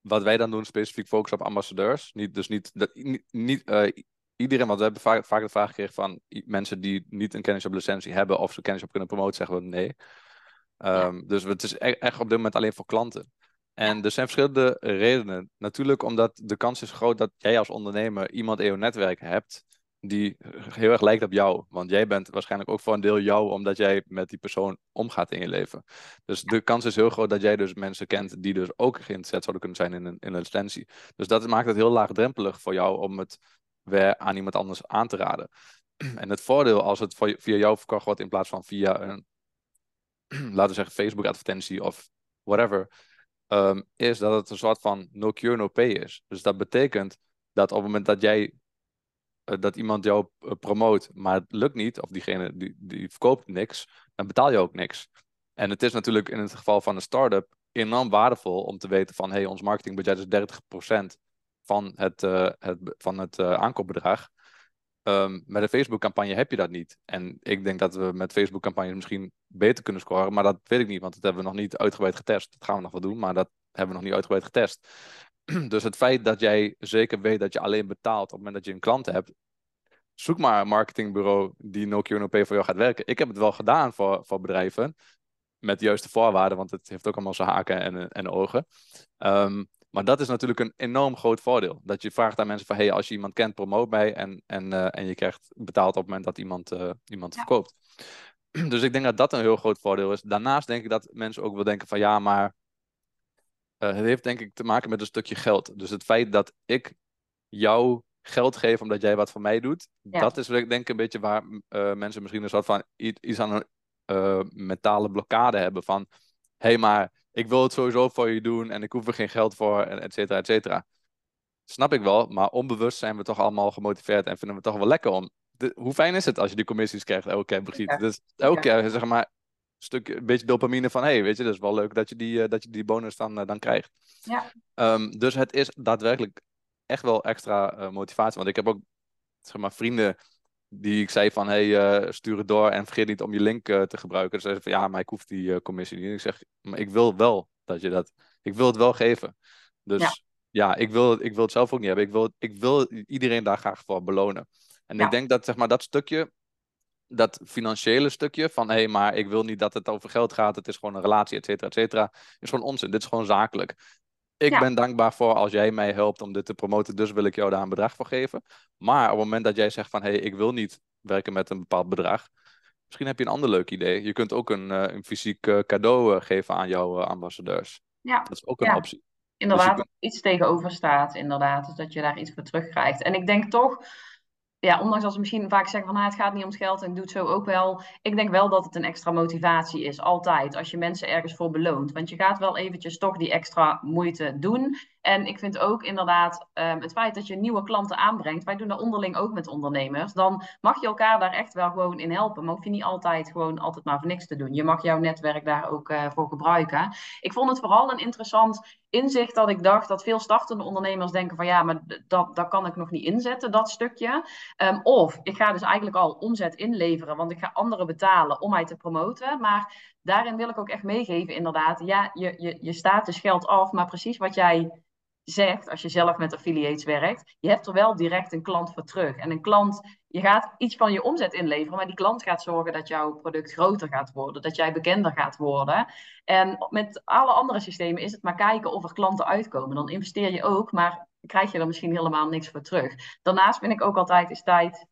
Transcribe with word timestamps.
wat 0.08 0.24
wij 0.24 0.38
dan 0.38 0.52
doen, 0.52 0.65
specifiek 0.65 1.08
focus 1.08 1.32
op 1.32 1.41
ambassadeurs. 1.41 2.12
Niet, 2.13 2.34
dus 2.34 2.48
niet, 2.48 2.72
dat, 2.74 2.91
niet, 3.32 3.70
uh, 3.70 3.88
iedereen, 4.36 4.68
want 4.68 4.78
we 4.78 4.84
hebben 4.84 5.02
vaak, 5.02 5.26
vaak 5.26 5.41
de 5.41 5.50
vraag 5.50 5.68
gekregen 5.68 5.94
van 5.94 6.20
mensen 6.46 6.82
die 6.82 7.06
niet 7.10 7.34
een 7.34 7.41
kennis 7.41 7.65
op 7.65 7.74
licentie 7.74 8.13
hebben 8.13 8.39
of 8.39 8.54
ze 8.54 8.62
kennis 8.62 8.84
op 8.84 8.91
kunnen 8.91 9.08
promoten, 9.08 9.36
zeggen 9.36 9.56
we 9.56 9.62
nee. 9.62 9.96
Um, 10.78 11.18
ja. 11.18 11.22
Dus 11.26 11.44
het 11.44 11.63
is 11.63 11.74
e-, 11.74 11.78
echt 11.78 12.20
op 12.20 12.30
dit 12.30 12.38
moment 12.38 12.56
alleen 12.56 12.74
voor 12.74 12.86
klanten. 12.86 13.32
En 13.74 14.04
er 14.04 14.12
zijn 14.12 14.28
verschillende 14.28 14.78
redenen. 14.80 15.50
Natuurlijk 15.58 16.04
omdat 16.04 16.41
de 16.44 16.58
kans 16.58 16.82
is 16.82 16.91
groot 16.91 17.18
dat 17.18 17.32
jij 17.38 17.60
als 17.60 17.70
ondernemer 17.70 18.32
iemand 18.32 18.60
in 18.60 18.65
je 18.65 18.78
netwerk 18.78 19.20
hebt 19.20 19.65
die 20.08 20.36
heel 20.70 20.91
erg 20.91 21.02
lijkt 21.02 21.24
op 21.24 21.32
jou. 21.32 21.65
Want 21.70 21.89
jij 21.89 22.08
bent 22.08 22.30
waarschijnlijk 22.30 22.72
ook 22.72 22.80
voor 22.80 22.94
een 22.94 23.02
deel 23.02 23.20
jou, 23.20 23.52
omdat 23.52 23.78
jij 23.78 24.04
met 24.08 24.30
die 24.30 24.38
persoon 24.38 24.78
omgaat 24.91 25.32
in 25.32 25.39
je 25.39 25.48
leven. 25.48 25.84
Dus 26.26 26.41
de 26.41 26.62
kans 26.62 26.86
is 26.86 26.96
heel 26.96 27.10
groot 27.10 27.30
dat 27.30 27.41
jij 27.41 27.56
dus 27.56 27.74
mensen 27.74 28.08
kent 28.08 28.44
die 28.44 28.54
dus 28.54 28.70
ook 28.76 28.96
geïnteresseerd 28.96 29.44
zouden 29.44 29.60
kunnen 29.60 29.78
zijn 29.78 29.94
in 29.94 30.06
een, 30.06 30.18
in 30.20 30.34
een. 30.34 30.88
Dus 31.15 31.28
dat 31.28 31.48
maakt 31.48 31.68
het 31.68 31.76
heel 31.76 31.89
laagdrempelig 31.89 32.62
voor 32.62 32.74
jou 32.74 33.00
om 33.00 33.20
het 33.20 33.39
weer 33.82 34.18
aan 34.18 34.36
iemand 34.36 34.56
anders 34.56 34.88
aan 34.88 35.08
te 35.08 35.15
raden. 35.15 35.50
En 36.15 36.30
het 36.30 36.41
voordeel 36.41 36.82
als 36.82 37.00
het 37.00 37.15
via 37.18 37.56
jou 37.56 37.78
verkocht 37.78 38.06
wordt 38.06 38.20
in 38.20 38.30
plaats 38.30 38.50
van 38.50 38.63
via 38.63 39.02
een, 39.02 39.26
laten 40.56 40.68
we 40.68 40.74
zeggen, 40.74 40.94
Facebook-advertentie 40.94 41.84
of 41.84 42.10
whatever, 42.44 42.89
um, 43.48 43.88
is 43.96 44.18
dat 44.18 44.34
het 44.34 44.50
een 44.50 44.58
soort 44.58 44.82
van 44.82 45.08
no 45.12 45.32
cure, 45.32 45.56
no 45.56 45.68
pay 45.68 45.88
is. 45.88 46.24
Dus 46.28 46.41
dat 46.41 46.58
betekent 46.58 47.18
dat 47.54 47.72
op 47.72 47.78
het 47.78 47.86
moment 47.86 48.06
dat 48.06 48.22
jij 48.22 48.54
dat 49.46 49.76
iemand 49.76 50.04
jou 50.04 50.28
uh, 50.40 50.52
promoot, 50.60 51.10
maar 51.14 51.34
het 51.34 51.52
lukt 51.52 51.76
niet, 51.76 52.02
of 52.02 52.10
diegene 52.10 52.58
die, 52.58 52.76
die 52.78 53.10
verkoopt 53.10 53.48
niks, 53.48 53.88
dan 54.16 54.28
betaal 54.28 54.52
je 54.52 54.58
ook 54.58 54.74
niks. 54.74 55.08
En 55.54 55.70
het 55.70 55.84
is 55.84 55.94
natuurlijk 55.94 56.30
in 56.30 56.40
het 56.40 56.56
geval 56.56 56.82
van 56.82 56.96
een 56.96 57.02
start-up 57.02 57.56
enorm 57.72 58.10
waardevol 58.10 58.62
om 58.62 58.78
te 58.78 58.88
weten 58.88 59.16
van 59.16 59.32
hey, 59.32 59.46
ons 59.46 59.62
marketingbudget 59.62 60.18
is 60.18 60.26
30% 61.16 61.20
van 61.62 61.92
het, 61.96 62.24
uh, 62.24 62.50
het, 62.60 62.78
van 62.98 63.18
het 63.18 63.40
aankoopbedrag. 63.40 64.30
Um, 65.08 65.44
met 65.46 65.62
een 65.62 65.70
Facebook-campagne 65.70 66.34
heb 66.34 66.52
je 66.52 66.58
dat 66.58 66.70
niet. 66.70 66.98
En 67.06 67.38
ik 67.42 67.64
denk 67.64 67.80
dat 67.80 67.96
we 67.96 68.12
met 68.14 68.32
Facebook-campagnes 68.32 68.96
misschien 68.96 69.32
beter 69.48 69.84
kunnen 69.84 70.02
scoren, 70.02 70.34
maar 70.34 70.44
dat 70.44 70.60
weet 70.64 70.80
ik 70.80 70.88
niet, 70.88 71.02
want 71.02 71.14
dat 71.14 71.24
hebben 71.24 71.44
we 71.44 71.50
nog 71.50 71.60
niet 71.60 71.78
uitgebreid 71.78 72.16
getest. 72.16 72.52
Dat 72.52 72.66
gaan 72.66 72.76
we 72.76 72.82
nog 72.82 72.92
wel 72.92 73.02
doen, 73.02 73.20
maar 73.20 73.34
dat 73.34 73.50
hebben 73.72 73.88
we 73.88 74.02
nog 74.02 74.04
niet 74.04 74.14
uitgebreid 74.14 74.44
getest. 74.44 74.88
Dus 75.68 75.84
het 75.84 75.96
feit 75.96 76.26
dat 76.26 76.40
jij 76.40 76.76
zeker 76.80 77.22
weet 77.22 77.40
dat 77.40 77.54
je 77.54 77.60
alleen 77.60 77.88
betaalt 77.88 78.24
op 78.24 78.30
het 78.30 78.38
moment 78.38 78.56
dat 78.56 78.66
je 78.66 78.72
een 78.72 78.80
klant 78.80 79.06
hebt, 79.06 79.32
zoek 80.14 80.38
maar 80.38 80.62
een 80.62 80.68
marketingbureau 80.68 81.54
die 81.58 81.88
no 81.88 82.02
cure 82.02 82.20
no 82.20 82.28
pay 82.28 82.46
voor 82.46 82.56
jou 82.56 82.68
gaat 82.68 82.76
werken. 82.76 83.08
Ik 83.08 83.20
heb 83.20 83.28
het 83.28 83.38
wel 83.38 83.52
gedaan 83.52 83.94
voor, 83.94 84.26
voor 84.26 84.42
bedrijven, 84.42 84.96
met 85.60 85.80
de 85.80 85.86
juiste 85.86 86.10
voorwaarden, 86.10 86.58
want 86.58 86.72
het 86.72 86.90
heeft 86.90 87.08
ook 87.08 87.16
allemaal 87.16 87.34
zijn 87.34 87.50
haken 87.50 87.80
en, 87.82 88.08
en 88.08 88.30
ogen. 88.30 88.68
Um, 89.18 89.68
maar 89.96 90.04
dat 90.04 90.20
is 90.20 90.28
natuurlijk 90.28 90.60
een 90.60 90.74
enorm 90.76 91.18
groot 91.18 91.42
voordeel. 91.42 91.82
Dat 91.84 92.02
je 92.02 92.12
vraagt 92.12 92.40
aan 92.40 92.48
mensen 92.48 92.68
van, 92.68 92.76
hey, 92.76 92.92
als 92.92 93.08
je 93.08 93.14
iemand 93.14 93.34
kent, 93.34 93.54
promoot 93.54 93.90
mij. 93.90 94.14
En, 94.14 94.42
en, 94.46 94.74
uh, 94.74 94.88
en 94.92 95.06
je 95.06 95.16
krijgt 95.16 95.52
betaald 95.56 95.90
op 95.90 95.96
het 95.96 96.06
moment 96.06 96.26
dat 96.26 96.38
iemand, 96.38 96.74
uh, 96.74 96.90
iemand 97.06 97.34
ja. 97.34 97.40
verkoopt. 97.40 97.76
Dus 98.70 98.82
ik 98.82 98.92
denk 98.92 99.04
dat 99.04 99.18
dat 99.18 99.34
een 99.34 99.40
heel 99.40 99.56
groot 99.56 99.80
voordeel 99.80 100.12
is. 100.12 100.22
Daarnaast 100.22 100.68
denk 100.68 100.84
ik 100.84 100.90
dat 100.90 101.10
mensen 101.12 101.44
ook 101.44 101.56
wel 101.56 101.64
denken 101.64 101.88
van, 101.88 102.00
ja, 102.00 102.20
maar 102.20 102.56
uh, 103.80 103.90
het 103.90 104.06
heeft 104.06 104.24
denk 104.24 104.40
ik 104.40 104.54
te 104.54 104.64
maken 104.64 104.90
met 104.90 105.00
een 105.00 105.06
stukje 105.06 105.36
geld. 105.36 105.80
Dus 105.80 105.90
het 105.90 106.04
feit 106.04 106.32
dat 106.32 106.54
ik 106.66 106.94
jou 107.50 108.02
geld 108.22 108.58
geef 108.58 108.82
omdat 108.82 109.02
jij 109.02 109.16
wat 109.16 109.32
voor 109.32 109.42
mij 109.42 109.60
doet, 109.60 109.88
ja. 110.02 110.20
dat 110.20 110.38
is 110.38 110.48
denk 110.48 110.72
ik 110.72 110.90
een 110.90 110.96
beetje 110.96 111.20
waar 111.20 111.44
mensen 111.98 112.22
misschien 112.22 112.44
een 112.44 112.50
soort 112.50 112.66
van 112.66 112.84
iets 112.96 113.40
aan 113.40 113.64
een 114.06 114.52
mentale 114.54 115.12
blokkade 115.12 115.58
hebben 115.58 115.84
van, 115.84 116.06
hé, 116.58 116.68
hey, 116.68 116.78
maar 116.78 117.12
ik 117.32 117.48
wil 117.48 117.64
het 117.64 117.74
sowieso 117.74 118.10
voor 118.10 118.30
je 118.30 118.42
doen 118.42 118.72
en 118.72 118.84
ik 118.84 118.92
hoef 118.92 119.08
er 119.08 119.14
geen 119.14 119.30
geld 119.30 119.56
voor, 119.56 119.82
et 119.82 120.14
cetera, 120.14 120.40
et 120.40 120.46
cetera. 120.46 120.86
Snap 121.64 121.94
ik 121.94 122.02
wel, 122.02 122.28
maar 122.28 122.50
onbewust 122.50 122.98
zijn 122.98 123.18
we 123.18 123.24
toch 123.24 123.40
allemaal 123.40 123.72
gemotiveerd 123.72 124.26
en 124.26 124.38
vinden 124.38 124.50
we 124.50 124.62
het 124.64 124.64
toch 124.64 124.78
wel 124.78 124.88
lekker 124.88 125.12
om. 125.12 125.30
De, 125.52 125.72
hoe 125.76 125.94
fijn 125.94 126.16
is 126.16 126.26
het 126.26 126.40
als 126.40 126.50
je 126.50 126.56
die 126.56 126.66
commissies 126.66 127.04
krijgt 127.04 127.28
elke 127.28 127.46
keer, 127.46 127.62
Brigitte? 127.62 127.94
Ja. 127.94 128.00
Dus 128.00 128.20
elke 128.36 128.62
keer, 128.62 128.90
zeg 128.90 129.06
maar, 129.06 129.32
stuk, 129.86 130.08
een 130.08 130.26
beetje 130.26 130.45
dopamine 130.45 130.89
van, 130.89 131.04
hé, 131.04 131.10
hey, 131.10 131.24
weet 131.24 131.38
je, 131.38 131.43
dat 131.43 131.54
is 131.54 131.60
wel 131.60 131.74
leuk 131.74 131.93
dat 131.93 132.10
je 132.10 132.15
die, 132.15 132.38
uh, 132.38 132.48
dat 132.48 132.63
je 132.63 132.69
die 132.69 132.84
bonus 132.84 133.15
dan, 133.15 133.39
uh, 133.39 133.45
dan 133.45 133.60
krijgt. 133.60 133.91
Ja. 134.24 134.52
Um, 134.76 135.19
dus 135.19 135.34
het 135.34 135.54
is 135.54 135.71
daadwerkelijk 135.78 136.41
echt 136.86 137.02
wel 137.02 137.24
extra 137.24 137.78
uh, 137.78 137.89
motivatie. 137.89 138.36
Want 138.36 138.48
ik 138.48 138.56
heb 138.56 138.67
ook, 138.67 138.80
zeg 139.41 139.62
maar, 139.62 139.74
vrienden 139.74 140.15
die 140.67 141.02
ik 141.02 141.10
zei 141.10 141.32
van, 141.32 141.48
hey, 141.48 141.65
uh, 142.04 142.12
stuur 142.12 142.38
het 142.38 142.48
door 142.48 142.69
en 142.69 142.86
vergeet 142.86 143.08
niet 143.08 143.21
om 143.21 143.34
je 143.34 143.39
link 143.39 143.65
te 143.65 143.98
gebruiken. 143.98 144.39
Dus 144.39 144.58
van, 144.62 144.71
ja, 144.71 144.88
maar 144.88 145.00
ik 145.00 145.10
hoef 145.10 145.26
die 145.26 145.62
commissie 145.62 145.98
niet. 145.98 146.08
En 146.08 146.13
ik 146.13 146.19
zeg, 146.19 146.43
maar 146.62 146.80
ik 146.80 146.89
wil 146.89 147.15
wel 147.15 147.48
dat 147.65 147.82
je 147.82 147.89
dat, 147.89 148.12
ik 148.41 148.54
wil 148.54 148.67
het 148.67 148.78
wel 148.78 148.93
geven. 148.93 149.38
Dus 149.84 150.02
ja, 150.02 150.15
ja 150.50 150.76
ik, 150.76 150.89
wil, 150.89 151.26
ik 151.26 151.34
wil 151.34 151.43
het 151.43 151.52
zelf 151.52 151.74
ook 151.74 151.80
niet 151.80 151.88
hebben. 151.88 152.06
Ik 152.06 152.12
wil, 152.12 152.34
ik 152.38 152.58
wil 152.58 152.91
iedereen 152.91 153.43
daar 153.43 153.58
graag 153.58 153.82
voor 153.86 154.04
belonen. 154.04 154.48
En 154.86 154.98
ja. 154.98 155.06
ik 155.06 155.12
denk 155.12 155.30
dat, 155.30 155.45
zeg 155.45 155.56
maar, 155.56 155.67
dat 155.67 155.84
stukje, 155.84 156.32
dat 157.08 157.41
financiële 157.46 158.10
stukje 158.10 158.50
van, 158.50 158.70
hé, 158.70 158.76
hey, 158.76 158.88
maar 158.88 159.15
ik 159.15 159.28
wil 159.28 159.44
niet 159.44 159.60
dat 159.60 159.74
het 159.74 159.89
over 159.89 160.10
geld 160.10 160.34
gaat. 160.34 160.56
Het 160.56 160.68
is 160.68 160.78
gewoon 160.78 160.96
een 160.96 161.02
relatie, 161.02 161.38
et 161.38 161.46
cetera, 161.46 161.68
et 161.68 161.74
cetera. 161.74 162.12
Is 162.39 162.50
gewoon 162.50 162.65
onzin. 162.65 162.91
Dit 162.91 163.02
is 163.02 163.08
gewoon 163.08 163.26
zakelijk. 163.26 164.04
Ik 164.38 164.52
ja. 164.52 164.60
ben 164.60 164.76
dankbaar 164.76 165.13
voor 165.13 165.34
als 165.34 165.52
jij 165.52 165.72
mij 165.72 165.91
helpt 165.91 166.22
om 166.22 166.34
dit 166.34 166.46
te 166.46 166.54
promoten, 166.54 166.96
dus 166.96 167.12
wil 167.12 167.24
ik 167.24 167.36
jou 167.36 167.50
daar 167.50 167.62
een 167.62 167.70
bedrag 167.70 167.94
voor 167.94 168.06
geven. 168.06 168.41
Maar 168.78 169.06
op 169.06 169.18
het 169.18 169.24
moment 169.24 169.44
dat 169.44 169.56
jij 169.56 169.70
zegt 169.70 169.89
van 169.89 170.02
hé, 170.02 170.10
hey, 170.10 170.20
ik 170.20 170.36
wil 170.36 170.52
niet 170.52 170.80
werken 171.02 171.34
met 171.34 171.50
een 171.50 171.60
bepaald 171.60 171.89
bedrag, 171.89 172.28
misschien 172.86 173.08
heb 173.08 173.20
je 173.20 173.26
een 173.26 173.32
ander 173.32 173.50
leuk 173.50 173.72
idee. 173.72 174.04
Je 174.04 174.13
kunt 174.13 174.34
ook 174.34 174.50
een, 174.50 174.70
uh, 174.70 174.84
een 174.88 175.04
fysiek 175.04 175.48
uh, 175.48 175.60
cadeau 175.60 176.15
uh, 176.15 176.22
geven 176.22 176.56
aan 176.56 176.68
jouw 176.68 177.02
ambassadeurs. 177.02 177.82
Ja. 178.02 178.18
Dat 178.18 178.32
is 178.32 178.46
ook 178.46 178.62
een 178.62 178.68
ja. 178.68 178.76
optie. 178.76 179.04
Inderdaad, 179.38 179.76
dus 179.76 179.76
kunt... 179.76 179.89
iets 180.00 180.22
tegenover 180.22 180.72
staat, 180.72 181.15
inderdaad. 181.15 181.65
Dus 181.65 181.76
dat 181.76 181.94
je 181.94 182.02
daar 182.02 182.20
iets 182.20 182.34
voor 182.34 182.44
terugkrijgt. 182.44 183.04
En 183.04 183.13
ik 183.13 183.28
denk 183.28 183.52
toch, 183.52 183.78
ja, 184.60 184.82
ondanks 184.82 185.06
als 185.06 185.13
we 185.13 185.20
misschien 185.20 185.50
vaak 185.50 185.68
zeggen 185.68 185.94
van 185.94 186.00
ah, 186.00 186.06
het 186.06 186.15
gaat 186.15 186.34
niet 186.34 186.44
om 186.44 186.50
het 186.50 186.58
geld 186.58 186.82
en 186.82 186.88
ik 186.89 186.96
doe 186.96 187.04
het 187.04 187.13
zo 187.13 187.26
ook 187.26 187.46
wel. 187.46 187.82
Ik 188.02 188.15
denk 188.15 188.30
wel 188.30 188.50
dat 188.50 188.65
het 188.65 188.76
een 188.76 188.84
extra 188.84 189.12
motivatie 189.12 189.84
is, 189.84 190.00
altijd, 190.00 190.56
als 190.56 190.72
je 190.72 190.78
mensen 190.78 191.10
ergens 191.10 191.36
voor 191.36 191.50
beloont. 191.50 191.91
Want 191.91 192.10
je 192.10 192.15
gaat 192.15 192.38
wel 192.38 192.58
eventjes 192.58 192.98
toch 192.98 193.18
die 193.18 193.32
extra 193.32 193.80
moeite 193.82 194.36
doen. 194.39 194.76
En 195.06 195.26
ik 195.26 195.39
vind 195.39 195.58
ook 195.58 195.84
inderdaad 195.84 196.48
um, 196.54 196.82
het 196.82 196.91
feit 196.91 197.15
dat 197.15 197.28
je 197.28 197.36
nieuwe 197.36 197.63
klanten 197.63 197.98
aanbrengt. 197.98 198.44
Wij 198.44 198.56
doen 198.56 198.68
dat 198.68 198.82
onderling 198.82 199.15
ook 199.15 199.34
met 199.34 199.48
ondernemers. 199.48 200.13
Dan 200.13 200.44
mag 200.62 200.82
je 200.82 200.88
elkaar 200.88 201.20
daar 201.20 201.32
echt 201.32 201.54
wel 201.54 201.70
gewoon 201.70 202.00
in 202.00 202.12
helpen. 202.12 202.44
Maar 202.44 202.56
hoef 202.56 202.63
je 202.63 202.70
niet 202.70 202.84
altijd 202.84 203.32
gewoon 203.32 203.60
altijd 203.60 203.86
maar 203.86 204.00
voor 204.00 204.08
niks 204.08 204.28
te 204.28 204.36
doen. 204.36 204.54
Je 204.54 204.63
mag 204.63 204.82
jouw 204.82 204.98
netwerk 204.98 205.46
daar 205.46 205.70
ook 205.70 205.89
uh, 205.89 206.10
voor 206.10 206.28
gebruiken. 206.28 206.94
Ik 207.20 207.34
vond 207.34 207.50
het 207.50 207.60
vooral 207.60 207.91
een 207.91 207.98
interessant 207.98 208.80
inzicht 208.89 209.36
dat 209.36 209.50
ik 209.50 209.63
dacht 209.63 209.88
dat 209.88 210.04
veel 210.04 210.20
startende 210.20 210.63
ondernemers 210.63 211.12
denken 211.12 211.36
van 211.36 211.46
ja, 211.46 211.63
maar 211.63 211.82
dat, 212.08 212.36
dat 212.36 212.48
kan 212.48 212.65
ik 212.65 212.76
nog 212.76 212.91
niet 212.91 213.06
inzetten, 213.06 213.52
dat 213.52 213.70
stukje. 213.70 214.26
Um, 214.63 214.80
of 214.84 215.20
ik 215.24 215.36
ga 215.36 215.52
dus 215.52 215.62
eigenlijk 215.62 215.96
al 215.96 216.12
omzet 216.12 216.56
inleveren, 216.56 217.15
want 217.15 217.32
ik 217.32 217.39
ga 217.39 217.52
anderen 217.54 217.86
betalen 217.86 218.41
om 218.41 218.50
mij 218.50 218.65
te 218.65 218.76
promoten. 218.76 219.39
Maar 219.39 219.96
daarin 220.02 220.36
wil 220.36 220.50
ik 220.50 220.58
ook 220.58 220.70
echt 220.70 220.84
meegeven, 220.84 221.36
inderdaad. 221.36 221.82
Ja, 221.86 222.10
je, 222.13 222.34
je, 222.38 222.58
je 222.62 222.74
staat 222.74 223.06
dus 223.06 223.20
geld 223.20 223.48
af, 223.48 223.72
maar 223.72 223.86
precies 223.86 224.18
wat 224.18 224.36
jij 224.36 224.84
zegt, 225.26 225.70
als 225.70 225.82
je 225.82 225.90
zelf 225.90 226.18
met 226.18 226.34
affiliates 226.34 226.84
werkt, 226.84 227.36
je 227.40 227.50
hebt 227.50 227.68
er 227.68 227.74
wel 227.74 227.96
direct 227.96 228.34
een 228.34 228.42
klant 228.42 228.74
voor 228.74 228.84
terug. 228.84 229.16
En 229.16 229.32
een 229.32 229.42
klant, 229.42 229.82
je 230.08 230.20
gaat 230.20 230.54
iets 230.58 230.76
van 230.76 230.92
je 230.92 231.04
omzet 231.04 231.34
inleveren, 231.34 231.78
maar 231.78 231.86
die 231.86 231.96
klant 231.96 232.24
gaat 232.24 232.42
zorgen 232.42 232.74
dat 232.74 232.88
jouw 232.88 233.12
product 233.14 233.54
groter 233.54 233.88
gaat 233.88 234.12
worden, 234.14 234.42
dat 234.42 234.56
jij 234.56 234.74
bekender 234.74 235.12
gaat 235.12 235.38
worden. 235.38 235.86
En 236.24 236.66
met 236.70 237.02
alle 237.06 237.32
andere 237.32 237.60
systemen 237.60 238.02
is 238.02 238.12
het 238.12 238.24
maar 238.24 238.36
kijken 238.36 238.72
of 238.72 238.84
er 238.84 238.94
klanten 238.94 239.26
uitkomen. 239.26 239.76
Dan 239.76 239.90
investeer 239.90 240.32
je 240.32 240.44
ook, 240.44 240.72
maar 240.72 241.08
krijg 241.26 241.52
je 241.52 241.60
er 241.60 241.68
misschien 241.68 241.96
helemaal 241.96 242.30
niks 242.30 242.50
voor 242.50 242.62
terug. 242.62 242.96
Daarnaast 243.22 243.60
vind 243.60 243.72
ik 243.72 243.84
ook 243.84 243.98
altijd 243.98 244.30
is 244.30 244.44
tijd 244.44 244.88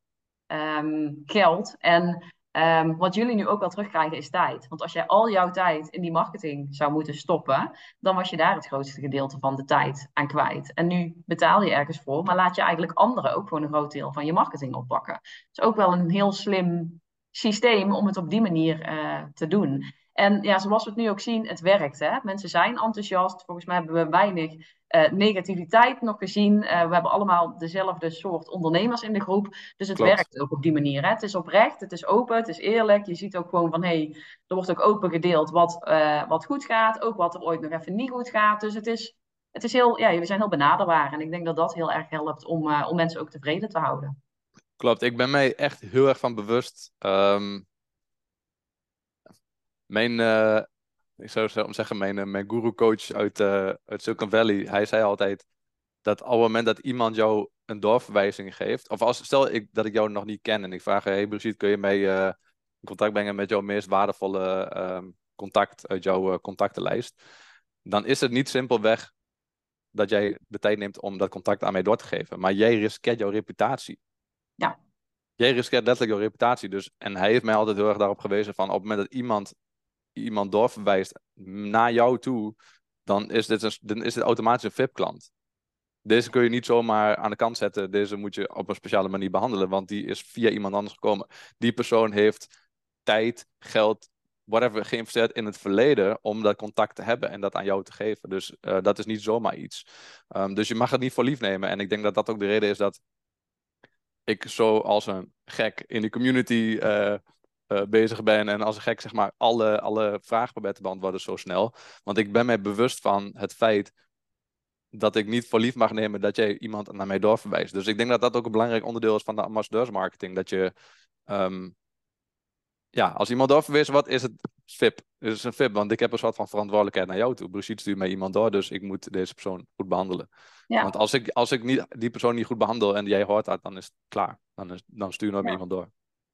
um, 0.47 1.21
geld. 1.25 1.75
En 1.77 2.33
Um, 2.57 2.97
wat 2.97 3.15
jullie 3.15 3.35
nu 3.35 3.47
ook 3.47 3.59
wel 3.59 3.69
terugkrijgen 3.69 4.17
is 4.17 4.29
tijd. 4.29 4.67
Want 4.67 4.81
als 4.81 4.93
jij 4.93 5.07
al 5.07 5.29
jouw 5.29 5.49
tijd 5.51 5.87
in 5.87 6.01
die 6.01 6.11
marketing 6.11 6.75
zou 6.75 6.91
moeten 6.91 7.13
stoppen, 7.13 7.71
dan 7.99 8.15
was 8.15 8.29
je 8.29 8.37
daar 8.37 8.55
het 8.55 8.67
grootste 8.67 9.01
gedeelte 9.01 9.37
van 9.39 9.55
de 9.55 9.63
tijd 9.65 10.09
aan 10.13 10.27
kwijt. 10.27 10.73
En 10.73 10.87
nu 10.87 11.21
betaal 11.25 11.61
je 11.61 11.73
ergens 11.73 12.01
voor, 12.01 12.23
maar 12.23 12.35
laat 12.35 12.55
je 12.55 12.61
eigenlijk 12.61 12.91
anderen 12.97 13.35
ook 13.35 13.47
gewoon 13.47 13.63
een 13.63 13.69
groot 13.69 13.91
deel 13.91 14.13
van 14.13 14.25
je 14.25 14.33
marketing 14.33 14.75
oppakken. 14.75 15.13
Het 15.13 15.49
is 15.51 15.63
ook 15.63 15.75
wel 15.75 15.93
een 15.93 16.09
heel 16.09 16.31
slim 16.31 17.01
systeem 17.31 17.93
om 17.93 18.05
het 18.05 18.17
op 18.17 18.29
die 18.29 18.41
manier 18.41 18.93
uh, 18.93 19.23
te 19.33 19.47
doen. 19.47 19.83
En 20.13 20.41
ja, 20.41 20.59
zoals 20.59 20.83
we 20.83 20.89
het 20.89 20.99
nu 20.99 21.09
ook 21.09 21.19
zien, 21.19 21.47
het 21.47 21.59
werkt. 21.59 21.99
Hè? 21.99 22.17
Mensen 22.23 22.49
zijn 22.49 22.77
enthousiast. 22.77 23.43
Volgens 23.45 23.65
mij 23.65 23.75
hebben 23.75 23.95
we 23.95 24.09
weinig 24.09 24.53
uh, 24.53 25.11
negativiteit 25.11 26.01
nog 26.01 26.17
gezien. 26.17 26.53
Uh, 26.53 26.61
we 26.61 26.93
hebben 26.93 27.11
allemaal 27.11 27.57
dezelfde 27.57 28.09
soort 28.09 28.49
ondernemers 28.49 29.01
in 29.01 29.13
de 29.13 29.21
groep. 29.21 29.47
Dus 29.77 29.87
het 29.87 29.97
Klopt. 29.97 30.13
werkt 30.15 30.39
ook 30.39 30.51
op 30.51 30.61
die 30.61 30.71
manier. 30.71 31.03
Hè? 31.03 31.09
Het 31.09 31.23
is 31.23 31.35
oprecht, 31.35 31.79
het 31.79 31.91
is 31.91 32.05
open, 32.05 32.35
het 32.35 32.47
is 32.47 32.57
eerlijk. 32.57 33.05
Je 33.05 33.15
ziet 33.15 33.37
ook 33.37 33.49
gewoon 33.49 33.69
van, 33.69 33.83
hé, 33.83 33.89
hey, 33.89 34.15
er 34.47 34.55
wordt 34.55 34.71
ook 34.71 34.81
open 34.81 35.09
gedeeld 35.09 35.49
wat, 35.49 35.87
uh, 35.87 36.27
wat 36.27 36.45
goed 36.45 36.65
gaat. 36.65 37.01
Ook 37.01 37.15
wat 37.15 37.35
er 37.35 37.41
ooit 37.41 37.61
nog 37.61 37.71
even 37.71 37.95
niet 37.95 38.11
goed 38.11 38.29
gaat. 38.29 38.61
Dus 38.61 38.73
het 38.73 38.87
is, 38.87 39.15
het 39.51 39.63
is 39.63 39.73
heel, 39.73 39.99
ja, 39.99 40.19
we 40.19 40.25
zijn 40.25 40.39
heel 40.39 40.49
benaderbaar. 40.49 41.13
En 41.13 41.21
ik 41.21 41.31
denk 41.31 41.45
dat 41.45 41.55
dat 41.55 41.73
heel 41.73 41.91
erg 41.91 42.09
helpt 42.09 42.45
om, 42.45 42.83
om 42.83 42.95
mensen 42.95 43.21
ook 43.21 43.29
tevreden 43.29 43.69
te 43.69 43.79
houden. 43.79 44.23
Klopt, 44.75 45.01
ik 45.01 45.17
ben 45.17 45.31
mij 45.31 45.55
echt 45.55 45.81
heel 45.81 46.07
erg 46.07 46.19
van 46.19 46.35
bewust. 46.35 46.91
Um 46.99 47.65
mijn, 49.93 50.19
uh, 50.19 50.61
ik 51.15 51.29
zou 51.29 51.73
zeggen, 51.73 51.97
mijn, 51.97 52.17
uh, 52.17 52.23
mijn 52.23 52.49
guru-coach 52.49 53.11
uit, 53.11 53.39
uh, 53.39 53.73
uit 53.85 54.01
Silicon 54.01 54.29
Valley, 54.29 54.55
hij 54.55 54.85
zei 54.85 55.03
altijd 55.03 55.45
dat 56.01 56.21
op 56.21 56.29
het 56.29 56.39
moment 56.39 56.65
dat 56.65 56.79
iemand 56.79 57.15
jou 57.15 57.49
een 57.65 57.79
doorverwijzing 57.79 58.55
geeft, 58.55 58.89
of 58.89 59.01
als, 59.01 59.23
stel 59.23 59.51
ik, 59.51 59.67
dat 59.71 59.85
ik 59.85 59.93
jou 59.93 60.09
nog 60.09 60.25
niet 60.25 60.41
ken 60.41 60.63
en 60.63 60.73
ik 60.73 60.81
vraag, 60.81 61.03
hey 61.03 61.27
Brigitte, 61.27 61.57
kun 61.57 61.69
je 61.69 61.77
mij 61.77 62.01
in 62.79 62.87
contact 62.87 63.13
brengen 63.13 63.35
met 63.35 63.49
jouw 63.49 63.61
meest 63.61 63.87
waardevolle 63.87 64.75
um, 64.77 65.15
contact 65.35 65.87
uit 65.87 66.03
jouw 66.03 66.39
contactenlijst, 66.39 67.23
dan 67.81 68.05
is 68.05 68.21
het 68.21 68.31
niet 68.31 68.49
simpelweg 68.49 69.11
dat 69.89 70.09
jij 70.09 70.37
de 70.47 70.59
tijd 70.59 70.77
neemt 70.77 71.01
om 71.01 71.17
dat 71.17 71.29
contact 71.29 71.63
aan 71.63 71.73
mij 71.73 71.83
door 71.83 71.97
te 71.97 72.07
geven, 72.07 72.39
maar 72.39 72.53
jij 72.53 72.79
riskeert 72.79 73.19
jouw 73.19 73.29
reputatie. 73.29 73.99
Ja. 74.55 74.79
jij 75.35 75.51
riskeert 75.51 75.85
letterlijk 75.85 76.11
jouw 76.11 76.25
reputatie. 76.27 76.69
Dus, 76.69 76.91
en 76.97 77.15
hij 77.15 77.31
heeft 77.31 77.43
mij 77.43 77.55
altijd 77.55 77.77
heel 77.77 77.87
erg 77.87 77.97
daarop 77.97 78.19
gewezen 78.19 78.53
van 78.53 78.67
op 78.67 78.73
het 78.73 78.81
moment 78.81 78.99
dat 78.99 79.13
iemand 79.13 79.53
iemand 80.13 80.51
doorverwijst 80.51 81.19
naar 81.43 81.93
jou 81.93 82.19
toe, 82.19 82.55
dan 83.03 83.31
is 83.31 83.47
dit, 83.47 83.61
een, 83.61 83.71
dan 83.81 84.03
is 84.03 84.13
dit 84.13 84.23
automatisch 84.23 84.63
een 84.63 84.71
VIP-klant. 84.71 85.31
Deze 86.01 86.29
kun 86.29 86.43
je 86.43 86.49
niet 86.49 86.65
zomaar 86.65 87.15
aan 87.15 87.29
de 87.29 87.35
kant 87.35 87.57
zetten. 87.57 87.91
Deze 87.91 88.15
moet 88.15 88.35
je 88.35 88.55
op 88.55 88.69
een 88.69 88.75
speciale 88.75 89.09
manier 89.09 89.29
behandelen, 89.29 89.69
want 89.69 89.87
die 89.87 90.05
is 90.05 90.21
via 90.21 90.49
iemand 90.49 90.73
anders 90.73 90.93
gekomen. 90.93 91.27
Die 91.57 91.73
persoon 91.73 92.11
heeft 92.11 92.69
tijd, 93.03 93.47
geld, 93.59 94.09
whatever, 94.43 94.85
geïnvesteerd 94.85 95.31
in 95.31 95.45
het 95.45 95.57
verleden 95.57 96.19
om 96.21 96.41
dat 96.41 96.55
contact 96.55 96.95
te 96.95 97.01
hebben 97.01 97.29
en 97.29 97.41
dat 97.41 97.55
aan 97.55 97.65
jou 97.65 97.83
te 97.83 97.91
geven. 97.91 98.29
Dus 98.29 98.55
uh, 98.61 98.81
dat 98.81 98.99
is 98.99 99.05
niet 99.05 99.21
zomaar 99.21 99.55
iets. 99.55 99.87
Um, 100.35 100.53
dus 100.53 100.67
je 100.67 100.75
mag 100.75 100.91
het 100.91 100.99
niet 100.99 101.13
voor 101.13 101.23
lief 101.23 101.39
nemen. 101.39 101.69
En 101.69 101.79
ik 101.79 101.89
denk 101.89 102.03
dat 102.03 102.13
dat 102.13 102.29
ook 102.29 102.39
de 102.39 102.45
reden 102.45 102.69
is 102.69 102.77
dat 102.77 102.99
ik 104.23 104.47
zo 104.47 104.77
als 104.77 105.05
een 105.05 105.33
gek 105.45 105.83
in 105.87 106.01
de 106.01 106.09
community 106.09 106.77
uh, 106.81 107.15
bezig 107.89 108.23
ben 108.23 108.49
en 108.49 108.61
als 108.61 108.75
een 108.75 108.81
gek 108.81 109.01
zeg 109.01 109.13
maar 109.13 109.31
alle, 109.37 109.79
alle 109.79 110.19
vragen 110.21 110.53
probeer 110.53 110.73
te 110.73 110.81
beantwoorden 110.81 111.21
zo 111.21 111.35
snel. 111.35 111.75
Want 112.03 112.17
ik 112.17 112.31
ben 112.31 112.45
mij 112.45 112.61
bewust 112.61 112.99
van 112.99 113.31
het 113.35 113.53
feit 113.53 113.93
dat 114.89 115.15
ik 115.15 115.27
niet 115.27 115.47
voor 115.47 115.59
lief 115.59 115.75
mag 115.75 115.91
nemen 115.91 116.21
dat 116.21 116.35
jij 116.35 116.57
iemand 116.57 116.91
naar 116.91 117.07
mij 117.07 117.19
doorverwijst. 117.19 117.73
Dus 117.73 117.87
ik 117.87 117.97
denk 117.97 118.09
dat 118.09 118.21
dat 118.21 118.35
ook 118.35 118.45
een 118.45 118.51
belangrijk 118.51 118.85
onderdeel 118.85 119.15
is 119.15 119.23
van 119.23 119.35
de 119.35 119.43
ambassadeursmarketing. 119.43 120.35
Dat 120.35 120.49
je 120.49 120.73
um, 121.25 121.75
ja, 122.89 123.09
als 123.09 123.29
iemand 123.29 123.49
doorverwezen 123.49 123.93
wordt, 123.93 124.07
is 124.07 124.21
het 124.21 124.49
VIP. 124.65 124.99
Is 125.19 125.33
het 125.33 125.43
een 125.43 125.53
VIP, 125.53 125.73
want 125.73 125.91
ik 125.91 125.99
heb 125.99 126.11
een 126.11 126.17
soort 126.17 126.35
van 126.35 126.47
verantwoordelijkheid 126.47 127.07
naar 127.07 127.17
jou 127.17 127.35
toe. 127.35 127.49
Brigitte 127.49 127.81
stuurt 127.81 127.97
mij 127.97 128.09
iemand 128.09 128.33
door, 128.33 128.51
dus 128.51 128.71
ik 128.71 128.81
moet 128.81 129.13
deze 129.13 129.33
persoon 129.33 129.67
goed 129.75 129.87
behandelen. 129.87 130.29
Ja. 130.67 130.81
Want 130.81 130.95
als 130.95 131.13
ik, 131.13 131.29
als 131.29 131.51
ik 131.51 131.63
niet, 131.63 131.85
die 131.89 132.09
persoon 132.09 132.35
niet 132.35 132.45
goed 132.45 132.57
behandel 132.57 132.97
en 132.97 133.05
jij 133.05 133.23
hoort 133.23 133.45
dat, 133.45 133.63
dan 133.63 133.77
is 133.77 133.85
het 133.85 133.93
klaar. 134.07 134.39
Dan, 134.55 134.73
is, 134.73 134.83
dan 134.85 135.13
stuur 135.13 135.27
je 135.27 135.33
nooit 135.33 135.45
meer 135.45 135.53
iemand 135.53 135.71
door. 135.71 135.91